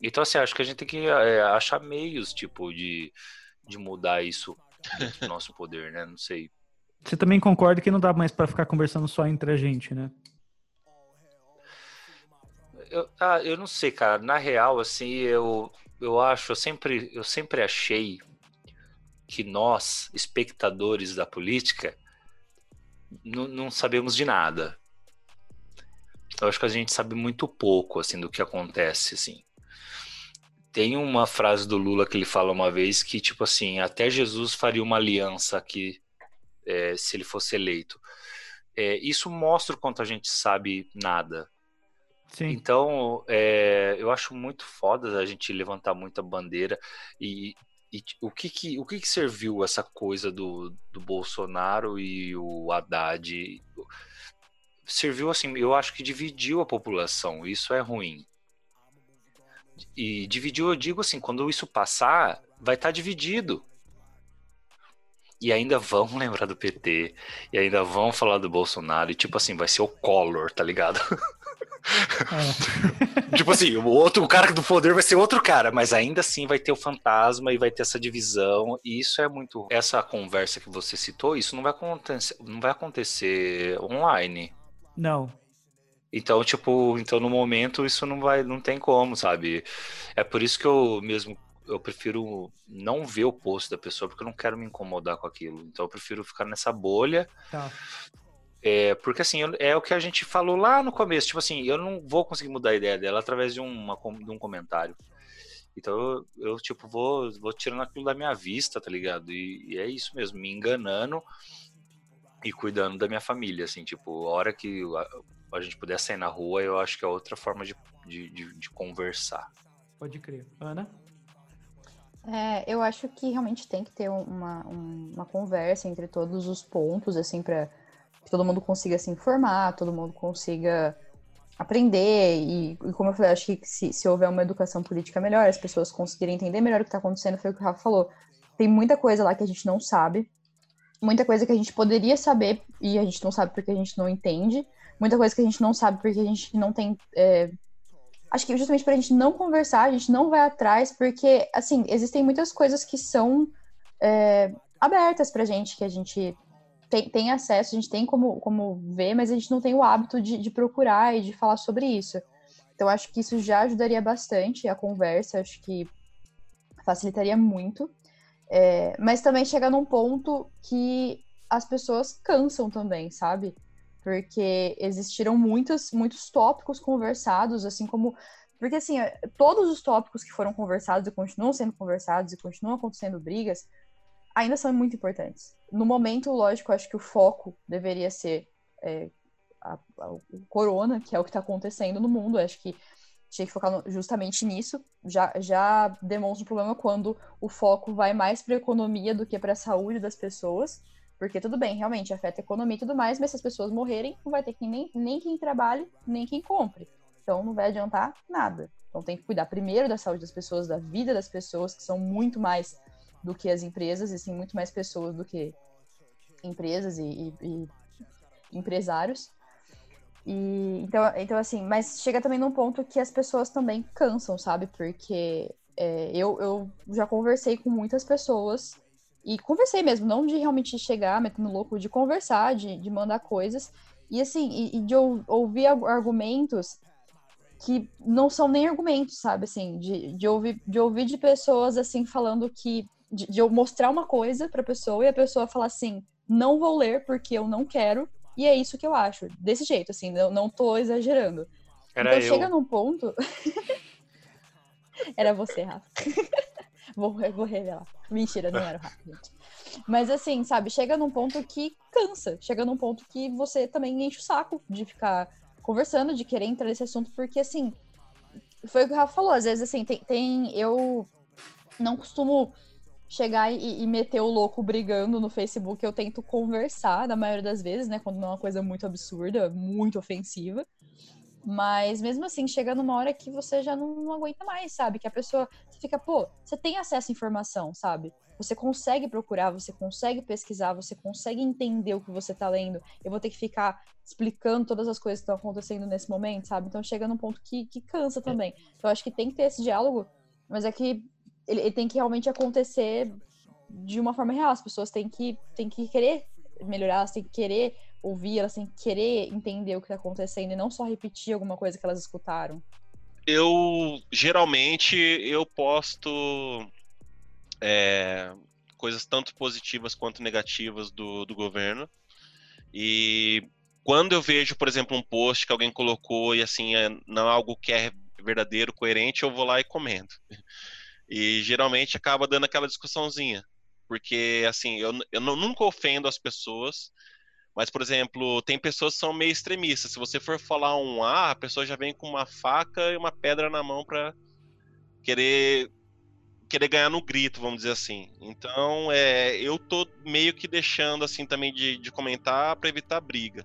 [0.00, 3.12] Então, assim, acho que a gente tem que é, achar meios, tipo, de,
[3.66, 4.56] de mudar isso
[5.20, 6.04] do nosso poder, né?
[6.04, 6.50] Não sei.
[7.04, 10.10] Você também concorda que não dá mais para ficar conversando só entre a gente, né?
[12.90, 14.22] Eu, ah, eu não sei, cara.
[14.22, 15.72] Na real, assim, eu,
[16.02, 18.18] eu acho, eu sempre, eu sempre achei
[19.26, 21.96] que nós, espectadores da política,
[23.24, 24.78] não sabemos de nada.
[26.40, 29.44] Eu acho que a gente sabe muito pouco, assim, do que acontece, assim.
[30.72, 34.54] Tem uma frase do Lula que ele fala uma vez que, tipo assim, até Jesus
[34.54, 36.02] faria uma aliança aqui
[36.66, 38.00] é, se ele fosse eleito.
[38.76, 41.48] É, isso mostra o quanto a gente sabe nada.
[42.32, 42.48] Sim.
[42.48, 46.78] Então, é, eu acho muito foda a gente levantar muita bandeira
[47.20, 47.54] e,
[47.92, 52.72] e o que que, o que que serviu essa coisa do, do Bolsonaro e o
[52.72, 53.62] Haddad?
[54.86, 58.26] Serviu assim, eu acho que dividiu a população, isso é ruim.
[59.94, 63.62] E dividiu, eu digo assim, quando isso passar, vai estar tá dividido.
[65.38, 67.14] E ainda vão lembrar do PT,
[67.52, 70.98] e ainda vão falar do Bolsonaro, e tipo assim, vai ser o Collor, tá ligado?
[73.32, 73.36] É.
[73.36, 76.46] tipo assim, o outro o cara do poder vai ser outro cara, mas ainda assim
[76.46, 78.78] vai ter o fantasma e vai ter essa divisão.
[78.84, 79.66] E isso é muito.
[79.70, 84.52] Essa conversa que você citou, isso não vai acontecer, não vai acontecer online.
[84.96, 85.32] Não.
[86.12, 89.64] Então, tipo, então no momento isso não vai, não tem como, sabe?
[90.14, 91.36] É por isso que eu mesmo
[91.66, 95.26] eu prefiro não ver o post da pessoa porque eu não quero me incomodar com
[95.26, 95.62] aquilo.
[95.62, 97.28] Então eu prefiro ficar nessa bolha.
[97.50, 97.70] Tá.
[98.62, 101.76] É, porque assim, é o que a gente falou lá no começo, tipo assim, eu
[101.76, 104.96] não vou conseguir mudar a ideia dela através de, uma, de um comentário.
[105.76, 109.32] Então eu, eu, tipo, vou, vou tirando aquilo da minha vista, tá ligado?
[109.32, 111.20] E, e, é isso mesmo, me enganando
[112.44, 114.82] e cuidando da minha família, assim, tipo, a hora que
[115.52, 117.74] a, a gente puder sair na rua, eu acho que é outra forma de,
[118.06, 119.50] de, de, de conversar.
[119.98, 120.46] Pode crer.
[120.60, 120.88] Ana?
[122.24, 127.16] É, eu acho que realmente tem que ter uma, uma conversa entre todos os pontos,
[127.16, 127.68] assim, para
[128.24, 130.96] que todo mundo consiga se informar, todo mundo consiga
[131.58, 135.48] aprender e, e como eu falei, acho que se, se houver uma educação política melhor,
[135.48, 138.08] as pessoas conseguirem entender melhor o que está acontecendo, foi o que o Rafa falou.
[138.56, 140.30] Tem muita coisa lá que a gente não sabe,
[141.00, 143.96] muita coisa que a gente poderia saber e a gente não sabe porque a gente
[143.98, 144.66] não entende,
[145.00, 146.96] muita coisa que a gente não sabe porque a gente não tem.
[147.16, 147.50] É...
[148.30, 151.84] Acho que justamente para a gente não conversar, a gente não vai atrás, porque, assim,
[151.88, 153.46] existem muitas coisas que são
[154.00, 156.34] é, abertas para a gente, que a gente
[156.92, 159.82] tem, tem acesso, a gente tem como, como ver, mas a gente não tem o
[159.82, 162.20] hábito de, de procurar e de falar sobre isso.
[162.74, 165.88] Então, acho que isso já ajudaria bastante a conversa, acho que
[166.84, 167.90] facilitaria muito.
[168.50, 173.54] É, mas também chega num ponto que as pessoas cansam também, sabe?
[174.02, 178.14] Porque existiram muitos, muitos tópicos conversados, assim como.
[178.58, 178.98] Porque, assim,
[179.38, 183.66] todos os tópicos que foram conversados e continuam sendo conversados e continuam acontecendo brigas,
[184.34, 185.56] ainda são muito importantes.
[185.70, 188.48] No momento, lógico, acho que o foco deveria ser
[188.82, 189.10] é,
[189.60, 192.38] a, a, o corona, que é o que está acontecendo no mundo.
[192.38, 192.76] Acho que
[193.30, 194.84] tinha que focar no, justamente nisso.
[195.04, 199.38] Já, já demonstra um problema quando o foco vai mais para a economia do que
[199.38, 200.82] para a saúde das pessoas.
[201.18, 204.18] Porque tudo bem, realmente afeta a economia e tudo mais, mas se as pessoas morrerem,
[204.24, 206.88] não vai ter nem, nem quem trabalhe, nem quem compre.
[207.22, 208.68] Então não vai adiantar nada.
[208.88, 211.98] Então tem que cuidar primeiro da saúde das pessoas, da vida das pessoas, que são
[211.98, 212.76] muito mais
[213.22, 215.54] do que as empresas, e sim muito mais pessoas do que
[216.42, 217.68] empresas e, e, e
[218.52, 219.30] empresários.
[220.26, 224.66] E, então, então, assim, mas chega também num ponto que as pessoas também cansam, sabe?
[224.66, 228.80] Porque é, eu, eu já conversei com muitas pessoas
[229.24, 233.72] e conversei mesmo, não de realmente chegar metendo louco, de conversar, de, de mandar coisas,
[234.10, 236.78] e assim, e, e de ou, ouvir argumentos
[237.64, 239.44] que não são nem argumentos, sabe?
[239.44, 243.90] Assim, de, de, ouvir, de ouvir de pessoas assim falando que de, de eu mostrar
[243.90, 247.46] uma coisa para a pessoa e a pessoa falar assim, não vou ler porque eu
[247.46, 249.28] não quero, e é isso que eu acho.
[249.38, 251.46] Desse jeito, assim, não, não tô exagerando.
[251.94, 252.32] Era então eu.
[252.32, 253.14] chega num ponto.
[255.16, 255.86] Era você, Rafa.
[256.96, 257.86] vou, vou revelar.
[258.10, 259.30] Mentira, não era o rato, gente.
[259.88, 262.38] Mas assim, sabe, chega num ponto que cansa.
[262.40, 265.28] Chega num ponto que você também enche o saco de ficar
[265.62, 267.72] conversando, de querer entrar nesse assunto, porque assim,
[268.66, 271.08] foi o que o Rafa falou, às vezes assim, tem, tem eu
[271.78, 272.52] não costumo
[273.12, 277.60] chegar e, e, meter o louco brigando no Facebook, eu tento conversar, na maioria das
[277.60, 277.98] vezes, né?
[277.98, 280.66] Quando não é uma coisa muito absurda, muito ofensiva.
[281.44, 284.98] Mas mesmo assim, chega numa hora que você já não, não aguenta mais, sabe?
[284.98, 285.46] Que a pessoa
[285.78, 288.14] fica, pô, você tem acesso à informação, sabe?
[288.38, 292.80] Você consegue procurar, você consegue pesquisar, você consegue entender o que você tá lendo.
[293.04, 296.68] Eu vou ter que ficar explicando todas as coisas que estão acontecendo nesse momento, sabe?
[296.68, 298.22] Então chega num ponto que, que cansa é.
[298.22, 298.54] também.
[298.76, 300.06] Então eu acho que tem que ter esse diálogo,
[300.48, 301.04] mas é que
[301.46, 303.12] ele, ele tem que realmente acontecer
[303.68, 304.50] de uma forma real.
[304.50, 306.24] As pessoas têm que, têm que querer
[306.62, 310.52] melhorar, elas têm que querer ouvir, elas têm que querer entender o que está acontecendo
[310.52, 312.62] e não só repetir alguma coisa que elas escutaram.
[313.26, 316.10] Eu geralmente eu posto
[317.60, 318.32] é,
[318.76, 321.88] coisas tanto positivas quanto negativas do, do governo.
[322.74, 323.48] E
[323.84, 327.32] quando eu vejo, por exemplo, um post que alguém colocou e assim é, não é
[327.32, 327.92] algo que é
[328.22, 330.16] verdadeiro, coerente, eu vou lá e comento.
[331.14, 333.44] E geralmente acaba dando aquela discussãozinha.
[333.86, 336.90] Porque, assim, eu, eu nunca ofendo as pessoas,
[337.54, 339.92] mas, por exemplo, tem pessoas que são meio extremistas.
[339.92, 343.12] Se você for falar um A, a pessoa já vem com uma faca e uma
[343.12, 344.14] pedra na mão para
[345.02, 345.70] querer
[346.48, 348.10] querer ganhar no grito, vamos dizer assim.
[348.18, 353.44] Então, é, eu tô meio que deixando assim também de, de comentar para evitar briga,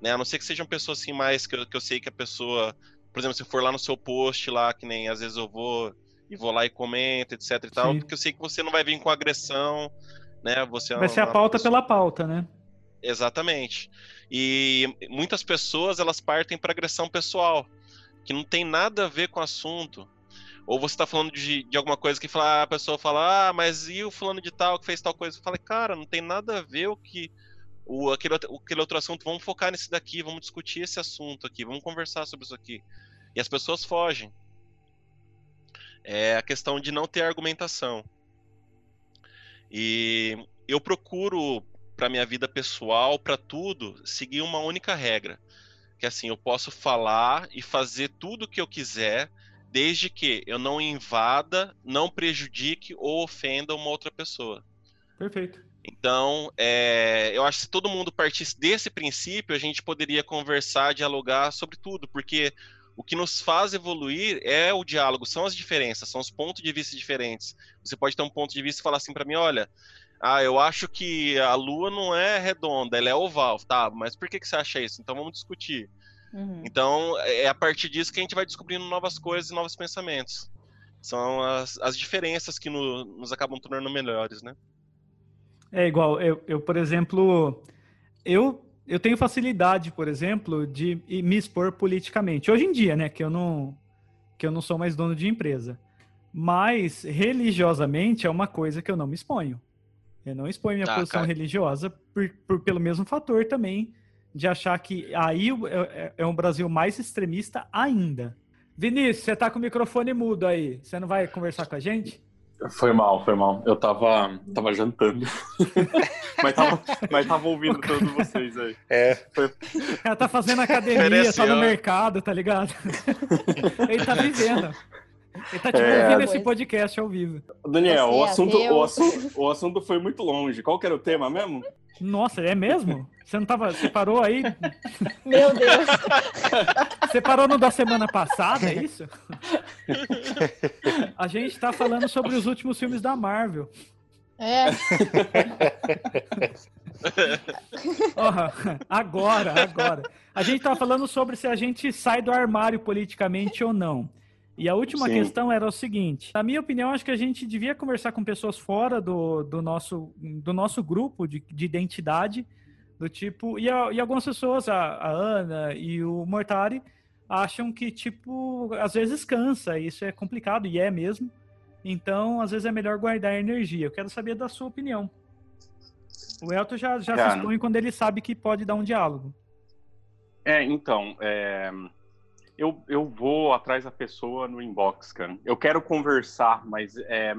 [0.00, 0.12] né?
[0.12, 2.12] A não ser que sejam pessoas assim mais que eu, que eu sei que a
[2.12, 2.76] pessoa,
[3.12, 5.94] por exemplo, se for lá no seu post lá, que nem às vezes eu vou
[6.28, 7.98] e vou lá e comento, etc e tal, Sim.
[8.00, 9.90] porque eu sei que você não vai vir com agressão,
[10.42, 10.64] né?
[10.66, 11.70] Você é vai ser a pauta pessoa...
[11.70, 12.46] pela pauta, né?
[13.02, 13.90] Exatamente.
[14.30, 17.66] E muitas pessoas elas partem para agressão pessoal,
[18.24, 20.08] que não tem nada a ver com o assunto.
[20.66, 23.88] Ou você está falando de, de alguma coisa que fala, a pessoa fala, ah, mas
[23.88, 25.38] e o fulano de tal que fez tal coisa?
[25.38, 27.30] Eu falei, cara, não tem nada a ver o que
[27.86, 31.84] o, aquele, aquele outro assunto, vamos focar nesse daqui, vamos discutir esse assunto aqui, vamos
[31.84, 32.82] conversar sobre isso aqui.
[33.34, 34.32] E as pessoas fogem
[36.06, 38.04] é a questão de não ter argumentação.
[39.70, 40.38] E
[40.68, 41.60] eu procuro
[41.96, 45.40] para minha vida pessoal, para tudo, seguir uma única regra,
[45.98, 49.30] que assim, eu posso falar e fazer tudo o que eu quiser,
[49.70, 54.64] desde que eu não invada, não prejudique ou ofenda uma outra pessoa.
[55.18, 55.64] Perfeito.
[55.82, 60.92] Então, é, eu acho que se todo mundo partisse desse princípio, a gente poderia conversar,
[60.92, 62.52] dialogar sobre tudo, porque
[62.96, 66.72] o que nos faz evoluir é o diálogo, são as diferenças, são os pontos de
[66.72, 67.54] vista diferentes.
[67.84, 69.68] Você pode ter um ponto de vista e falar assim para mim, olha,
[70.20, 73.90] ah, eu acho que a Lua não é redonda, ela é oval, tá?
[73.90, 75.02] Mas por que, que você acha isso?
[75.02, 75.90] Então vamos discutir.
[76.32, 76.62] Uhum.
[76.64, 80.50] Então é a partir disso que a gente vai descobrindo novas coisas e novos pensamentos.
[81.02, 84.56] São as, as diferenças que no, nos acabam tornando melhores, né?
[85.70, 87.62] É igual, eu, eu por exemplo,
[88.24, 92.50] eu eu tenho facilidade, por exemplo, de me expor politicamente.
[92.50, 93.76] Hoje em dia, né, que eu não
[94.38, 95.78] que eu não sou mais dono de empresa.
[96.32, 99.58] Mas religiosamente é uma coisa que eu não me exponho.
[100.26, 101.26] Eu não exponho minha ah, posição cara.
[101.26, 103.94] religiosa por, por, pelo mesmo fator também
[104.34, 108.36] de achar que aí é, é, é um Brasil mais extremista ainda.
[108.76, 110.78] Vinícius, você tá com o microfone mudo aí.
[110.82, 112.20] Você não vai conversar com a gente?
[112.70, 113.62] Foi mal, foi mal.
[113.66, 115.26] Eu tava, tava jantando.
[116.42, 118.76] mas, tava, mas tava ouvindo todos vocês aí.
[118.88, 119.14] É.
[119.32, 119.52] Foi...
[120.02, 121.46] Cara tá fazendo academia, Mereceu.
[121.46, 122.74] tá no mercado, tá ligado?
[123.88, 124.74] Ele tá vivendo.
[125.52, 126.04] Ele tá te é...
[126.04, 127.42] ouvindo esse podcast ao vivo.
[127.68, 130.62] Daniel, o assunto, o, assunto, o assunto foi muito longe.
[130.62, 131.64] Qual que era o tema mesmo?
[132.00, 133.08] Nossa, é mesmo?
[133.24, 133.72] Você não tava.
[133.72, 134.42] Você parou aí?
[135.24, 135.86] Meu Deus!
[137.06, 139.08] Você parou no da semana passada, é isso?
[141.16, 143.70] A gente tá falando sobre os últimos filmes da Marvel.
[144.38, 144.66] É.
[148.14, 150.02] oh, agora, agora.
[150.34, 154.08] A gente tá falando sobre se a gente sai do armário politicamente ou não.
[154.58, 155.14] E a última Sim.
[155.14, 158.58] questão era o seguinte: na minha opinião, acho que a gente devia conversar com pessoas
[158.58, 162.46] fora do, do, nosso, do nosso grupo de, de identidade,
[162.98, 163.58] do tipo.
[163.58, 166.82] E, a, e algumas pessoas, a, a, Ana e o Mortari,
[167.28, 171.30] acham que, tipo, às vezes cansa, isso é complicado, e é mesmo.
[171.84, 173.86] Então, às vezes é melhor guardar energia.
[173.86, 175.08] Eu quero saber da sua opinião.
[176.42, 179.32] O Elton já, já se expõe quando ele sabe que pode dar um diálogo.
[180.44, 181.70] É, então, é,
[182.58, 185.36] eu, eu vou atrás da pessoa no inbox, cara.
[185.44, 187.34] Eu quero conversar, mas é,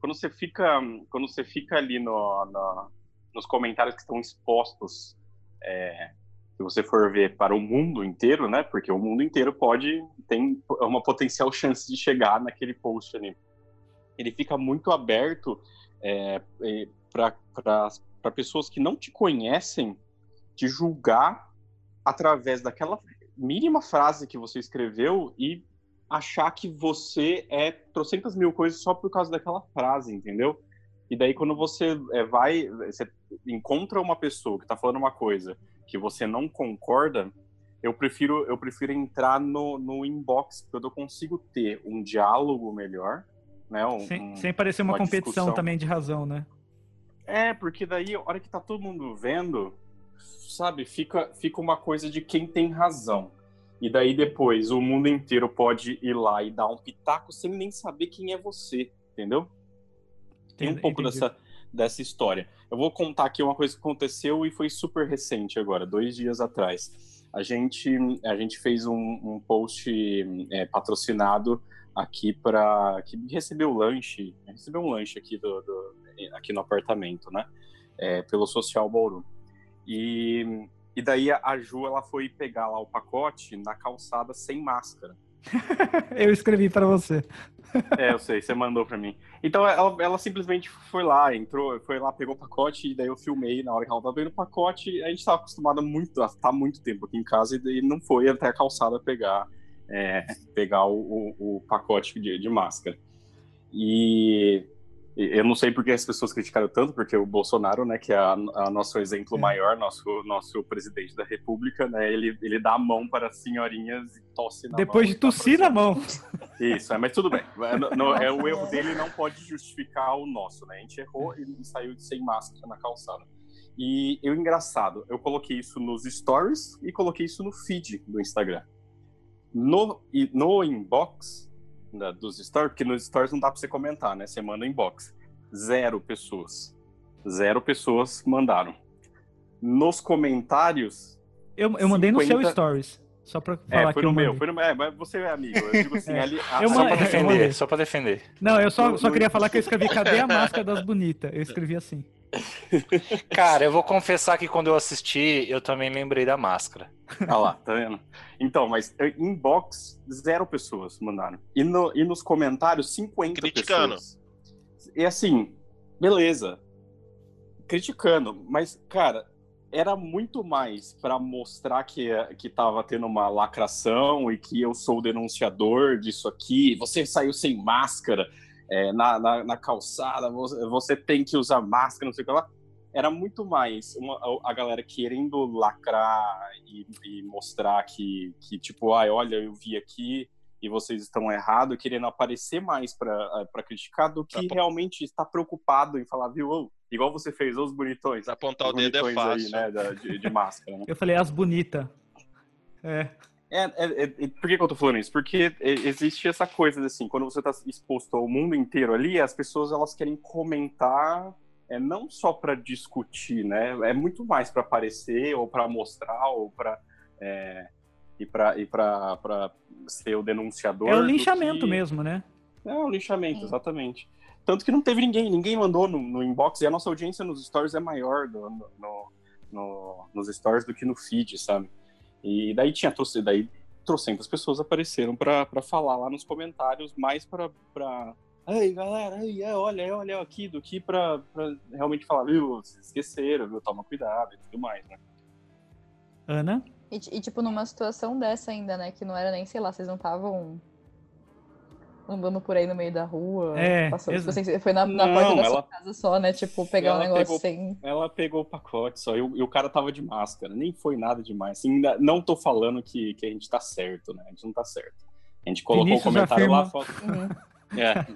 [0.00, 0.80] quando você fica
[1.10, 2.90] quando você fica ali no, no
[3.34, 5.16] nos comentários que estão expostos,
[5.62, 6.12] é,
[6.56, 8.62] se você for ver para o mundo inteiro, né?
[8.62, 13.36] Porque o mundo inteiro pode tem uma potencial chance de chegar naquele post ali.
[14.16, 15.60] ele fica muito aberto
[16.00, 16.40] é,
[17.12, 19.98] para pessoas que não te conhecem
[20.54, 21.52] te julgar
[22.04, 22.96] através daquela
[23.36, 25.64] mínima frase que você escreveu e
[26.08, 30.60] achar que você é trocentas mil coisas só por causa daquela frase, entendeu?
[31.10, 33.08] E daí quando você é, vai, você
[33.46, 35.56] encontra uma pessoa que está falando uma coisa
[35.86, 37.30] que você não concorda,
[37.82, 43.24] eu prefiro eu prefiro entrar no, no inbox porque eu consigo ter um diálogo melhor,
[43.68, 43.84] né?
[43.86, 45.54] Um, sem, sem parecer uma, uma competição discussão.
[45.54, 46.46] também de razão, né?
[47.26, 49.74] É, porque daí a hora que tá todo mundo vendo,
[50.18, 53.30] sabe, fica fica uma coisa de quem tem razão.
[53.80, 57.70] E daí depois o mundo inteiro pode ir lá e dar um pitaco sem nem
[57.70, 59.48] saber quem é você, entendeu?
[60.56, 61.36] Tem um pouco dessa,
[61.72, 62.48] dessa história.
[62.70, 66.40] Eu vou contar aqui uma coisa que aconteceu e foi super recente agora, dois dias
[66.40, 67.24] atrás.
[67.32, 67.90] A gente,
[68.24, 69.90] a gente fez um, um post
[70.50, 71.60] é, patrocinado
[71.94, 75.94] aqui para que recebeu lanche, recebeu um lanche aqui do, do
[76.34, 77.44] aqui no apartamento, né?
[77.98, 79.24] É, pelo Social Bauru.
[79.86, 80.66] E,
[80.96, 85.16] e daí a Ju ela foi pegar lá o pacote na calçada sem máscara.
[86.16, 87.24] eu escrevi para você.
[87.98, 89.16] É, eu sei, você mandou para mim.
[89.42, 93.16] Então ela, ela, simplesmente foi lá, entrou, foi lá, pegou o pacote, e daí eu
[93.16, 95.02] filmei na hora que ela tava vendo o pacote.
[95.02, 98.28] A gente estava acostumado muito, a estar muito tempo aqui em casa e não foi
[98.28, 99.48] até a calçada pegar,
[99.88, 100.24] é,
[100.54, 102.96] pegar o, o, o pacote de, de máscara.
[103.72, 104.64] E
[105.16, 108.32] eu não sei porque as pessoas criticaram tanto, porque o Bolsonaro, né, que é a,
[108.32, 109.40] a nosso exemplo é.
[109.40, 114.16] maior, nosso, nosso presidente da República, né, ele, ele dá a mão para as senhorinhas
[114.16, 115.14] e tosse na Depois mão.
[115.14, 116.02] de tossir na mão.
[116.58, 117.42] Isso, é, mas tudo bem.
[117.62, 120.78] É, no, é, o erro dele não pode justificar o nosso, né?
[120.78, 123.24] A gente errou e saiu sem máscara na calçada.
[123.78, 128.62] E eu, engraçado, eu coloquei isso nos stories e coloquei isso no feed do Instagram.
[129.52, 130.00] No,
[130.32, 131.48] no inbox,
[131.98, 134.26] da, dos stories, porque nos stories não dá pra você comentar, né?
[134.26, 135.14] Você manda inbox.
[135.54, 136.76] Zero pessoas.
[137.28, 138.74] Zero pessoas mandaram.
[139.60, 141.18] Nos comentários.
[141.56, 142.34] Eu, eu mandei 50...
[142.34, 143.00] no seu stories.
[143.24, 144.34] Só pra é, falar foi que no meu.
[144.34, 145.58] Foi no, é, mas você é amigo.
[145.58, 146.20] Eu digo assim, é.
[146.20, 146.38] ali.
[146.60, 148.22] Eu só pra defender, só pra defender.
[148.40, 151.30] Não, eu só, só queria falar que eu escrevi Cadê a máscara das bonitas?
[151.32, 152.04] Eu escrevi assim.
[153.30, 156.90] Cara, eu vou confessar que quando eu assisti, eu também lembrei da máscara.
[157.28, 158.00] Ah lá, tá vendo?
[158.40, 161.38] Então, mas inbox, zero pessoas mandaram.
[161.54, 163.94] E, no, e nos comentários, 50 Criticando.
[163.94, 164.18] pessoas.
[164.94, 165.54] E assim,
[166.00, 166.58] beleza.
[167.66, 169.26] Criticando, mas, cara,
[169.72, 174.98] era muito mais para mostrar que, que tava tendo uma lacração e que eu sou
[174.98, 176.76] o denunciador disso aqui.
[176.76, 178.28] Você saiu sem máscara
[178.70, 182.32] é, na, na, na, calçada, você, você, tem que usar máscara, não sei o que
[182.32, 182.48] lá.
[182.92, 189.12] Era muito mais uma, a galera querendo lacrar e, e, mostrar que, que, tipo, ah,
[189.12, 190.28] olha, eu vi aqui
[190.62, 195.98] e vocês estão errados, querendo aparecer mais para criticar do que tá realmente estar preocupado
[195.98, 198.28] em falar, viu, oh, igual você fez, os bonitões.
[198.28, 199.56] Apontar o dedo é fácil.
[199.56, 200.78] Aí, né, de, de máscara.
[200.78, 200.84] Né?
[200.88, 201.86] Eu falei, as bonitas.
[202.82, 203.10] É.
[203.54, 205.12] É, é, é, por que, que, eu tô falando isso?
[205.12, 209.70] Porque existe essa coisa, assim, quando você tá exposto ao mundo inteiro ali, as pessoas,
[209.70, 211.32] elas querem comentar,
[211.68, 213.78] é, não só para discutir, né?
[213.88, 216.80] É muito mais para aparecer, ou para mostrar, ou para...
[217.20, 217.68] É,
[218.18, 219.52] e para e pra, pra
[219.86, 220.88] ser o denunciador.
[220.88, 221.66] É o linchamento que...
[221.70, 222.24] mesmo, né?
[222.64, 224.08] É o linchamento, exatamente.
[224.44, 227.44] Tanto que não teve ninguém, ninguém mandou no, no inbox, e a nossa audiência nos
[227.46, 229.12] stories é maior do, no,
[229.52, 231.70] no, nos stories do que no feed, sabe?
[232.24, 232.92] E daí tinha
[233.22, 233.48] daí
[233.84, 237.50] trocentas pessoas apareceram para falar lá nos comentários, mais para
[238.46, 242.86] Ei, galera, aí, é, olha, olha aqui, do que pra, pra realmente falar, viu, vocês
[242.86, 244.98] esqueceram, viu, toma cuidado e tudo mais, né?
[246.28, 246.64] Ana?
[246.90, 249.88] E, e, tipo, numa situação dessa ainda, né, que não era nem, sei lá, vocês
[249.88, 250.60] não estavam
[252.08, 253.58] andando por aí no meio da rua.
[253.58, 256.32] É, passando, tipo assim, foi na, na não, porta da ela, sua casa só, né?
[256.32, 257.78] Tipo, pegar um negócio pegou, sem.
[257.82, 260.54] Ela pegou o pacote só e o, e o, cara tava de máscara.
[260.54, 261.58] Nem foi nada demais.
[261.58, 264.22] Assim, não tô falando que, que a gente tá certo, né?
[264.26, 265.04] A gente não tá certo.
[265.46, 266.58] A gente colocou o um comentário afirma...
[266.58, 266.66] lá.
[266.66, 266.78] Só...
[266.78, 267.28] Uhum.
[267.76, 267.94] É.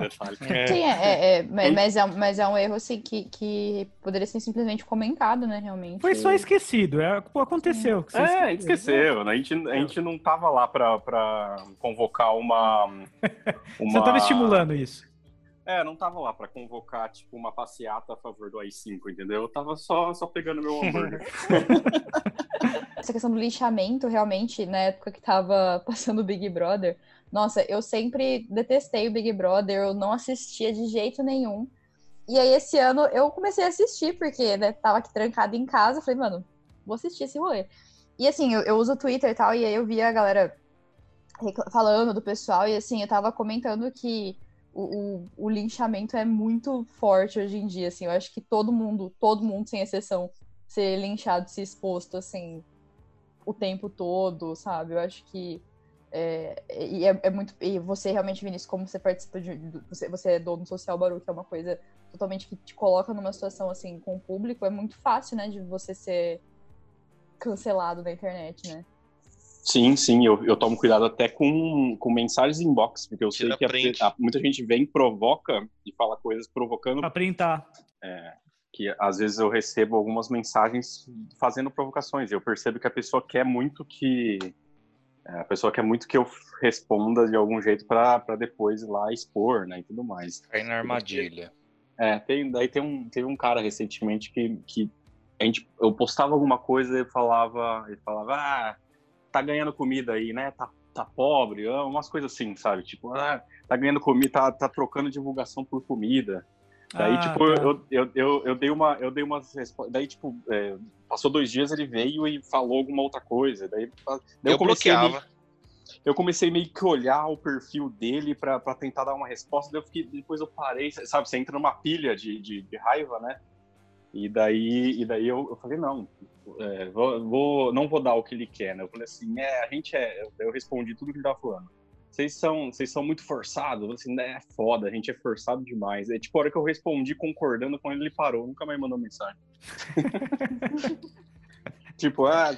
[0.49, 0.67] É.
[0.67, 4.85] Sim, é, é, mas, é, mas é um erro assim que, que poderia ser simplesmente
[4.85, 6.01] comentado, né, realmente.
[6.01, 8.05] Foi só esquecido, é, aconteceu.
[8.15, 8.55] É, esqueceu.
[8.55, 9.25] esqueceu.
[9.25, 9.33] Né?
[9.33, 12.85] A, gente, a gente não tava lá pra, pra convocar uma,
[13.79, 13.91] uma...
[13.93, 15.09] Você tava estimulando isso.
[15.69, 19.43] É, não tava lá para convocar, tipo, uma passeata a favor do AI-5, entendeu?
[19.43, 21.21] Eu tava só, só pegando meu hambúrguer.
[22.97, 26.97] Essa questão do lixamento, realmente, na época que tava passando o Big Brother,
[27.31, 31.69] nossa, eu sempre detestei o Big Brother, eu não assistia de jeito nenhum.
[32.29, 36.01] E aí, esse ano, eu comecei a assistir, porque, né, tava aqui trancada em casa,
[36.01, 36.45] falei, mano,
[36.87, 37.67] vou assistir esse rolê.
[38.19, 40.57] E assim, eu, eu uso o Twitter e tal, e aí eu via a galera
[41.73, 44.37] falando do pessoal, e assim, eu tava comentando que
[44.75, 48.07] o, o, o, linchamento é muito forte hoje em dia, assim.
[48.07, 50.31] Eu acho que todo mundo, todo mundo, sem exceção,
[50.67, 52.63] ser linchado, se exposto, assim,
[53.47, 54.95] o tempo todo, sabe?
[54.95, 55.63] Eu acho que
[56.11, 57.55] é, e é, é, muito.
[57.61, 59.59] E você realmente, Vinícius, como você participa de.
[59.89, 61.79] Você, você é dono social Baru, que é uma coisa
[62.11, 65.61] totalmente que te coloca numa situação assim com o público, é muito fácil, né, de
[65.61, 66.41] você ser
[67.39, 68.85] cancelado na internet, né?
[69.63, 73.93] Sim, sim, eu, eu tomo cuidado até com, com mensagens inbox, porque eu Tira sei
[73.93, 77.01] que a, a, muita gente vem, provoca e fala coisas provocando.
[77.01, 77.67] Pra printar.
[78.03, 78.33] É,
[78.73, 81.07] que às vezes eu recebo algumas mensagens
[81.39, 82.33] fazendo provocações.
[82.33, 84.39] Eu percebo que a pessoa quer muito que
[85.29, 86.27] a pessoa quer muito que eu
[86.61, 90.41] responda de algum jeito para depois ir lá expor, né, e tudo mais.
[90.41, 91.53] Cair na armadilha.
[91.99, 94.91] É, tem, daí tem um, teve um cara recentemente que, que
[95.41, 98.77] a gente, eu postava alguma coisa e falava, ele falava, ah,
[99.31, 103.77] tá ganhando comida aí, né, tá, tá pobre, umas coisas assim, sabe, tipo, ah, tá
[103.77, 106.47] ganhando comida, tá, tá trocando divulgação por comida.
[106.95, 107.63] Daí, ah, tipo, tá.
[107.63, 109.93] eu, eu, eu, eu, dei uma, eu dei uma resposta.
[109.93, 110.77] Daí, tipo, é,
[111.09, 113.69] passou dois dias, ele veio e falou alguma outra coisa.
[113.69, 113.91] Daí,
[114.43, 115.09] daí eu, eu bloqueava.
[115.09, 115.23] Meio,
[116.05, 119.71] eu comecei meio que olhar o perfil dele para tentar dar uma resposta.
[119.71, 121.29] Daí eu fiquei, depois eu parei, sabe?
[121.29, 123.39] Você entra numa pilha de, de, de raiva, né?
[124.15, 126.09] E daí, e daí eu, eu falei, não,
[126.59, 128.83] é, vou, vou, não vou dar o que ele quer, né?
[128.83, 130.27] Eu falei assim, é, a gente é.
[130.39, 131.69] Eu respondi tudo que ele tava falando
[132.11, 136.11] vocês são, vocês são muito forçados, assim, né, é foda, a gente é forçado demais.
[136.11, 138.99] É tipo, a hora que eu respondi concordando com ele, ele parou, nunca mais mandou
[138.99, 139.37] mensagem.
[141.97, 142.51] tipo, ah,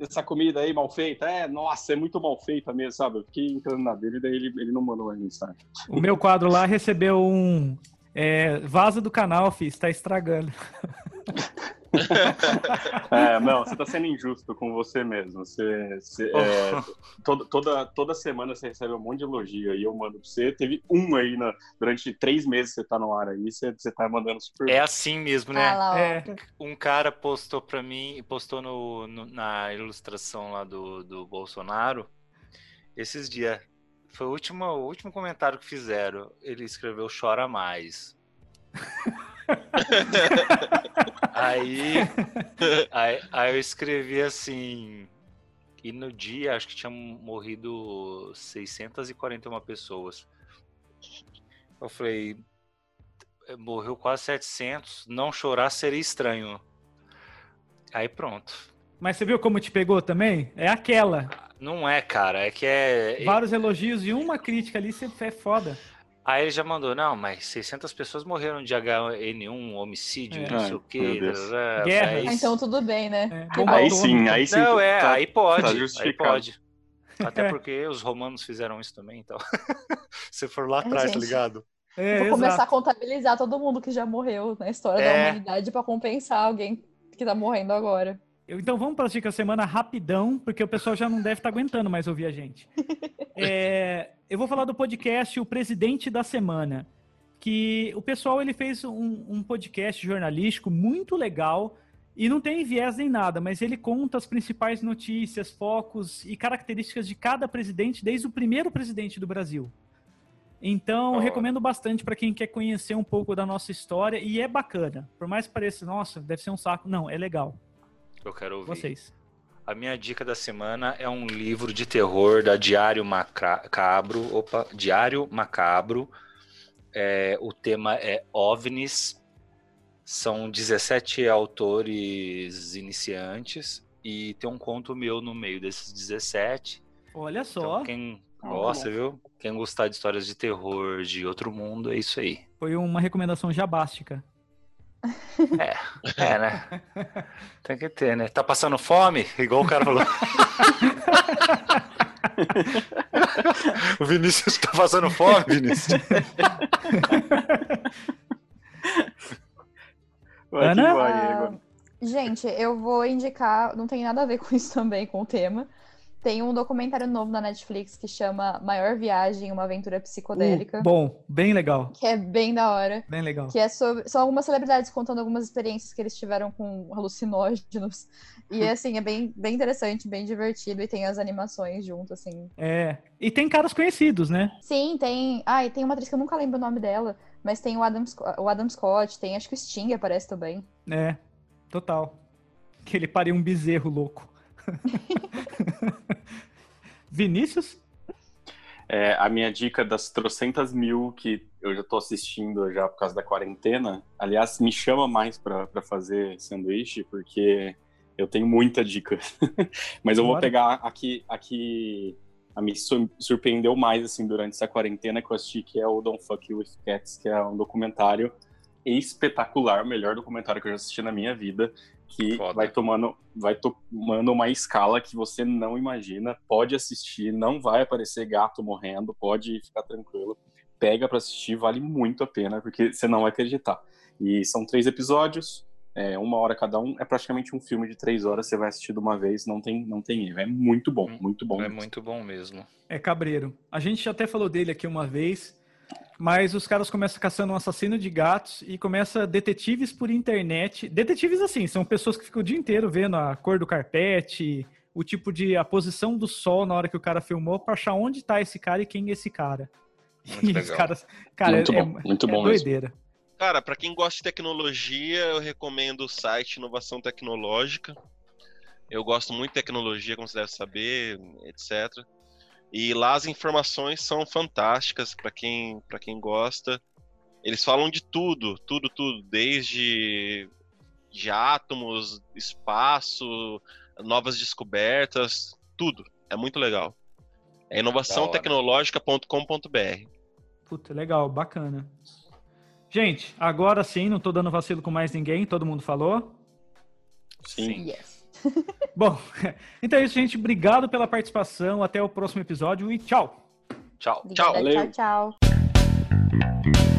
[0.00, 3.18] essa comida aí mal feita, é, nossa, é muito mal feita mesmo, sabe?
[3.18, 5.56] Eu fiquei entrando na dele, daí ele, ele não mandou mais mensagem.
[5.88, 7.76] O meu quadro lá recebeu um
[8.14, 10.52] é, vaza do canal, fi, está estragando.
[13.10, 15.44] é, não, você está sendo injusto com você mesmo.
[15.44, 16.72] Você, você é,
[17.24, 20.52] toda, toda, toda semana você recebe um monte de elogio aí, eu mando pra você.
[20.52, 23.90] Teve um aí na, durante três meses que você tá no ar aí, você, você
[23.92, 24.68] tá mandando super.
[24.68, 25.68] É assim mesmo, né?
[25.68, 26.24] Ah, é.
[26.58, 32.08] Um cara postou pra mim, postou no, no, na ilustração lá do, do Bolsonaro
[32.96, 33.60] esses dias.
[34.08, 36.32] Foi o último, o último comentário que fizeram.
[36.40, 38.16] Ele escreveu Chora Mais.
[41.32, 41.94] aí,
[42.90, 45.08] aí, aí eu escrevi assim.
[45.82, 50.26] E no dia, acho que tinha morrido 641 pessoas.
[51.80, 52.36] Eu falei,
[53.58, 56.60] morreu quase 700, não chorar seria estranho.
[57.92, 58.74] Aí pronto.
[58.98, 60.52] Mas você viu como te pegou também?
[60.56, 61.28] É aquela.
[61.60, 63.22] Não é, cara, é que é...
[63.24, 65.78] Vários elogios e uma crítica ali sempre é foda.
[66.26, 70.50] Aí ele já mandou, não, mas 600 pessoas morreram de H1N1, homicídio, é.
[70.50, 71.20] não sei o quê.
[71.84, 72.24] Guerra.
[72.24, 72.34] Mas...
[72.34, 73.48] Então tudo bem, né?
[73.56, 73.70] É.
[73.70, 74.58] Aí sim, aí sim.
[74.58, 76.60] Não, é, tá, aí pode, tá aí pode.
[77.24, 79.38] Até porque os romanos fizeram isso também, então.
[80.32, 81.64] Se for lá atrás, tá ligado?
[81.96, 85.24] É, Vou começar a contabilizar todo mundo que já morreu na história da é.
[85.30, 86.84] humanidade para compensar alguém
[87.16, 88.20] que tá morrendo agora.
[88.48, 91.48] Então vamos para a dica semana rapidão, porque o pessoal já não deve estar tá
[91.48, 92.68] aguentando mais ouvir a gente.
[93.38, 96.86] É, eu vou falar do podcast O Presidente da Semana,
[97.38, 101.76] que o pessoal ele fez um, um, podcast jornalístico muito legal
[102.16, 107.06] e não tem viés nem nada, mas ele conta as principais notícias, focos e características
[107.06, 109.70] de cada presidente desde o primeiro presidente do Brasil.
[110.62, 111.18] Então, oh.
[111.18, 115.06] recomendo bastante para quem quer conhecer um pouco da nossa história e é bacana.
[115.18, 116.88] Por mais que pareça, nossa, deve ser um saco.
[116.88, 117.54] Não, é legal.
[118.26, 118.66] Eu quero ouvir.
[118.66, 119.14] Vocês.
[119.64, 124.34] A minha dica da semana é um livro de terror da Diário Macabro.
[124.34, 126.10] Opa, Diário Macabro.
[126.92, 129.22] É, o tema é OVNIs.
[130.04, 136.82] São 17 autores iniciantes e tem um conto meu no meio desses 17.
[137.14, 137.60] Olha só.
[137.60, 139.20] Então, quem gosta, viu?
[139.38, 142.40] Quem gostar de histórias de terror de outro mundo, é isso aí.
[142.58, 144.24] Foi uma recomendação jabástica.
[145.58, 145.76] É,
[146.16, 146.64] é, né?
[147.62, 148.28] Tem que ter, né?
[148.28, 149.26] Tá passando fome?
[149.38, 150.02] Igual o cara falou.
[154.00, 156.00] o Vinícius tá passando fome, Vinícius.
[160.52, 161.50] Ana?
[161.50, 161.60] Uh,
[162.00, 165.66] gente, eu vou indicar, não tem nada a ver com isso também, com o tema,
[166.26, 170.80] tem um documentário novo na Netflix que chama Maior Viagem, uma aventura psicodélica.
[170.80, 171.92] Uh, bom, bem legal.
[171.94, 173.04] Que é bem da hora.
[173.08, 173.46] Bem legal.
[173.46, 174.08] Que é sobre.
[174.08, 178.08] São algumas celebridades contando algumas experiências que eles tiveram com alucinógenos.
[178.48, 180.80] E assim, é bem, bem interessante, bem divertido.
[180.80, 182.48] E tem as animações junto, assim.
[182.56, 182.98] É.
[183.20, 184.52] E tem caras conhecidos, né?
[184.60, 185.42] Sim, tem.
[185.44, 187.16] Ah, e tem uma atriz que eu nunca lembro o nome dela.
[187.42, 188.04] Mas tem o Adam,
[188.38, 190.64] o Adam Scott, tem acho que o Sting aparece também.
[190.88, 191.16] É,
[191.68, 192.14] total.
[192.84, 194.35] Que ele pareia um bezerro louco.
[197.10, 197.80] Vinícius?
[198.88, 203.14] É, a minha dica das trocentas mil que eu já tô assistindo já por causa
[203.14, 207.74] da quarentena, aliás, me chama mais para fazer sanduíche, porque
[208.16, 209.18] eu tenho muita dica.
[210.04, 212.16] Mas eu vou pegar aqui, aqui
[212.54, 212.72] a me
[213.18, 216.58] surpreendeu mais assim durante essa quarentena que eu assisti, que é o Don't Fuck You
[216.58, 218.32] With Cats, que é um documentário
[218.84, 221.72] espetacular, o melhor documentário que eu já assisti na minha vida,
[222.08, 222.54] que Foda.
[222.54, 226.36] vai tomando, vai tomando uma escala que você não imagina.
[226.48, 230.36] Pode assistir, não vai aparecer gato morrendo, pode ficar tranquilo.
[230.78, 233.80] Pega para assistir, vale muito a pena, porque você não vai acreditar.
[234.20, 236.94] E são três episódios, é, uma hora cada um.
[237.00, 239.84] É praticamente um filme de três horas, você vai assistir de uma vez, não tem,
[239.86, 240.40] não tem erro.
[240.40, 241.56] É muito bom, hum, muito bom.
[241.56, 241.76] É mesmo.
[241.76, 242.66] muito bom mesmo.
[242.88, 243.56] É cabreiro.
[243.72, 245.56] A gente até falou dele aqui uma vez.
[246.18, 250.88] Mas os caras começam caçando um assassino de gatos e começa detetives por internet.
[250.88, 255.04] Detetives assim, são pessoas que ficam o dia inteiro vendo a cor do carpete, o
[255.04, 258.24] tipo de a posição do sol na hora que o cara filmou para achar onde
[258.24, 259.70] tá esse cara e quem é esse cara.
[260.42, 261.06] Muito e os caras,
[261.36, 262.88] cara, muito é, bom, muito é bom doideira.
[262.88, 263.06] Mesmo.
[263.38, 267.94] Cara, para quem gosta de tecnologia, eu recomendo o site Inovação Tecnológica.
[268.90, 272.02] Eu gosto muito de tecnologia, como você deve saber, etc.
[272.72, 276.80] E lá as informações são fantásticas para quem, para quem gosta.
[277.42, 280.48] Eles falam de tudo, tudo, tudo, desde
[281.10, 283.62] de átomos, espaço,
[284.00, 286.04] novas descobertas, tudo.
[286.28, 286.96] É muito legal.
[287.70, 290.08] É inovaçãotecnológica.com.br.
[290.64, 291.88] Puta, legal, bacana.
[292.90, 296.34] Gente, agora sim, não tô dando vacilo com mais ninguém, todo mundo falou?
[297.44, 297.88] Sim.
[297.88, 298.15] Yes.
[298.96, 299.18] Bom,
[299.82, 300.36] então é isso, gente.
[300.36, 301.82] Obrigado pela participação.
[301.82, 303.48] Até o próximo episódio e tchau.
[303.98, 304.22] Tchau.
[304.24, 304.52] Obrigada, tchau.
[304.52, 304.90] Valeu.
[304.92, 306.95] Tchau, tchau.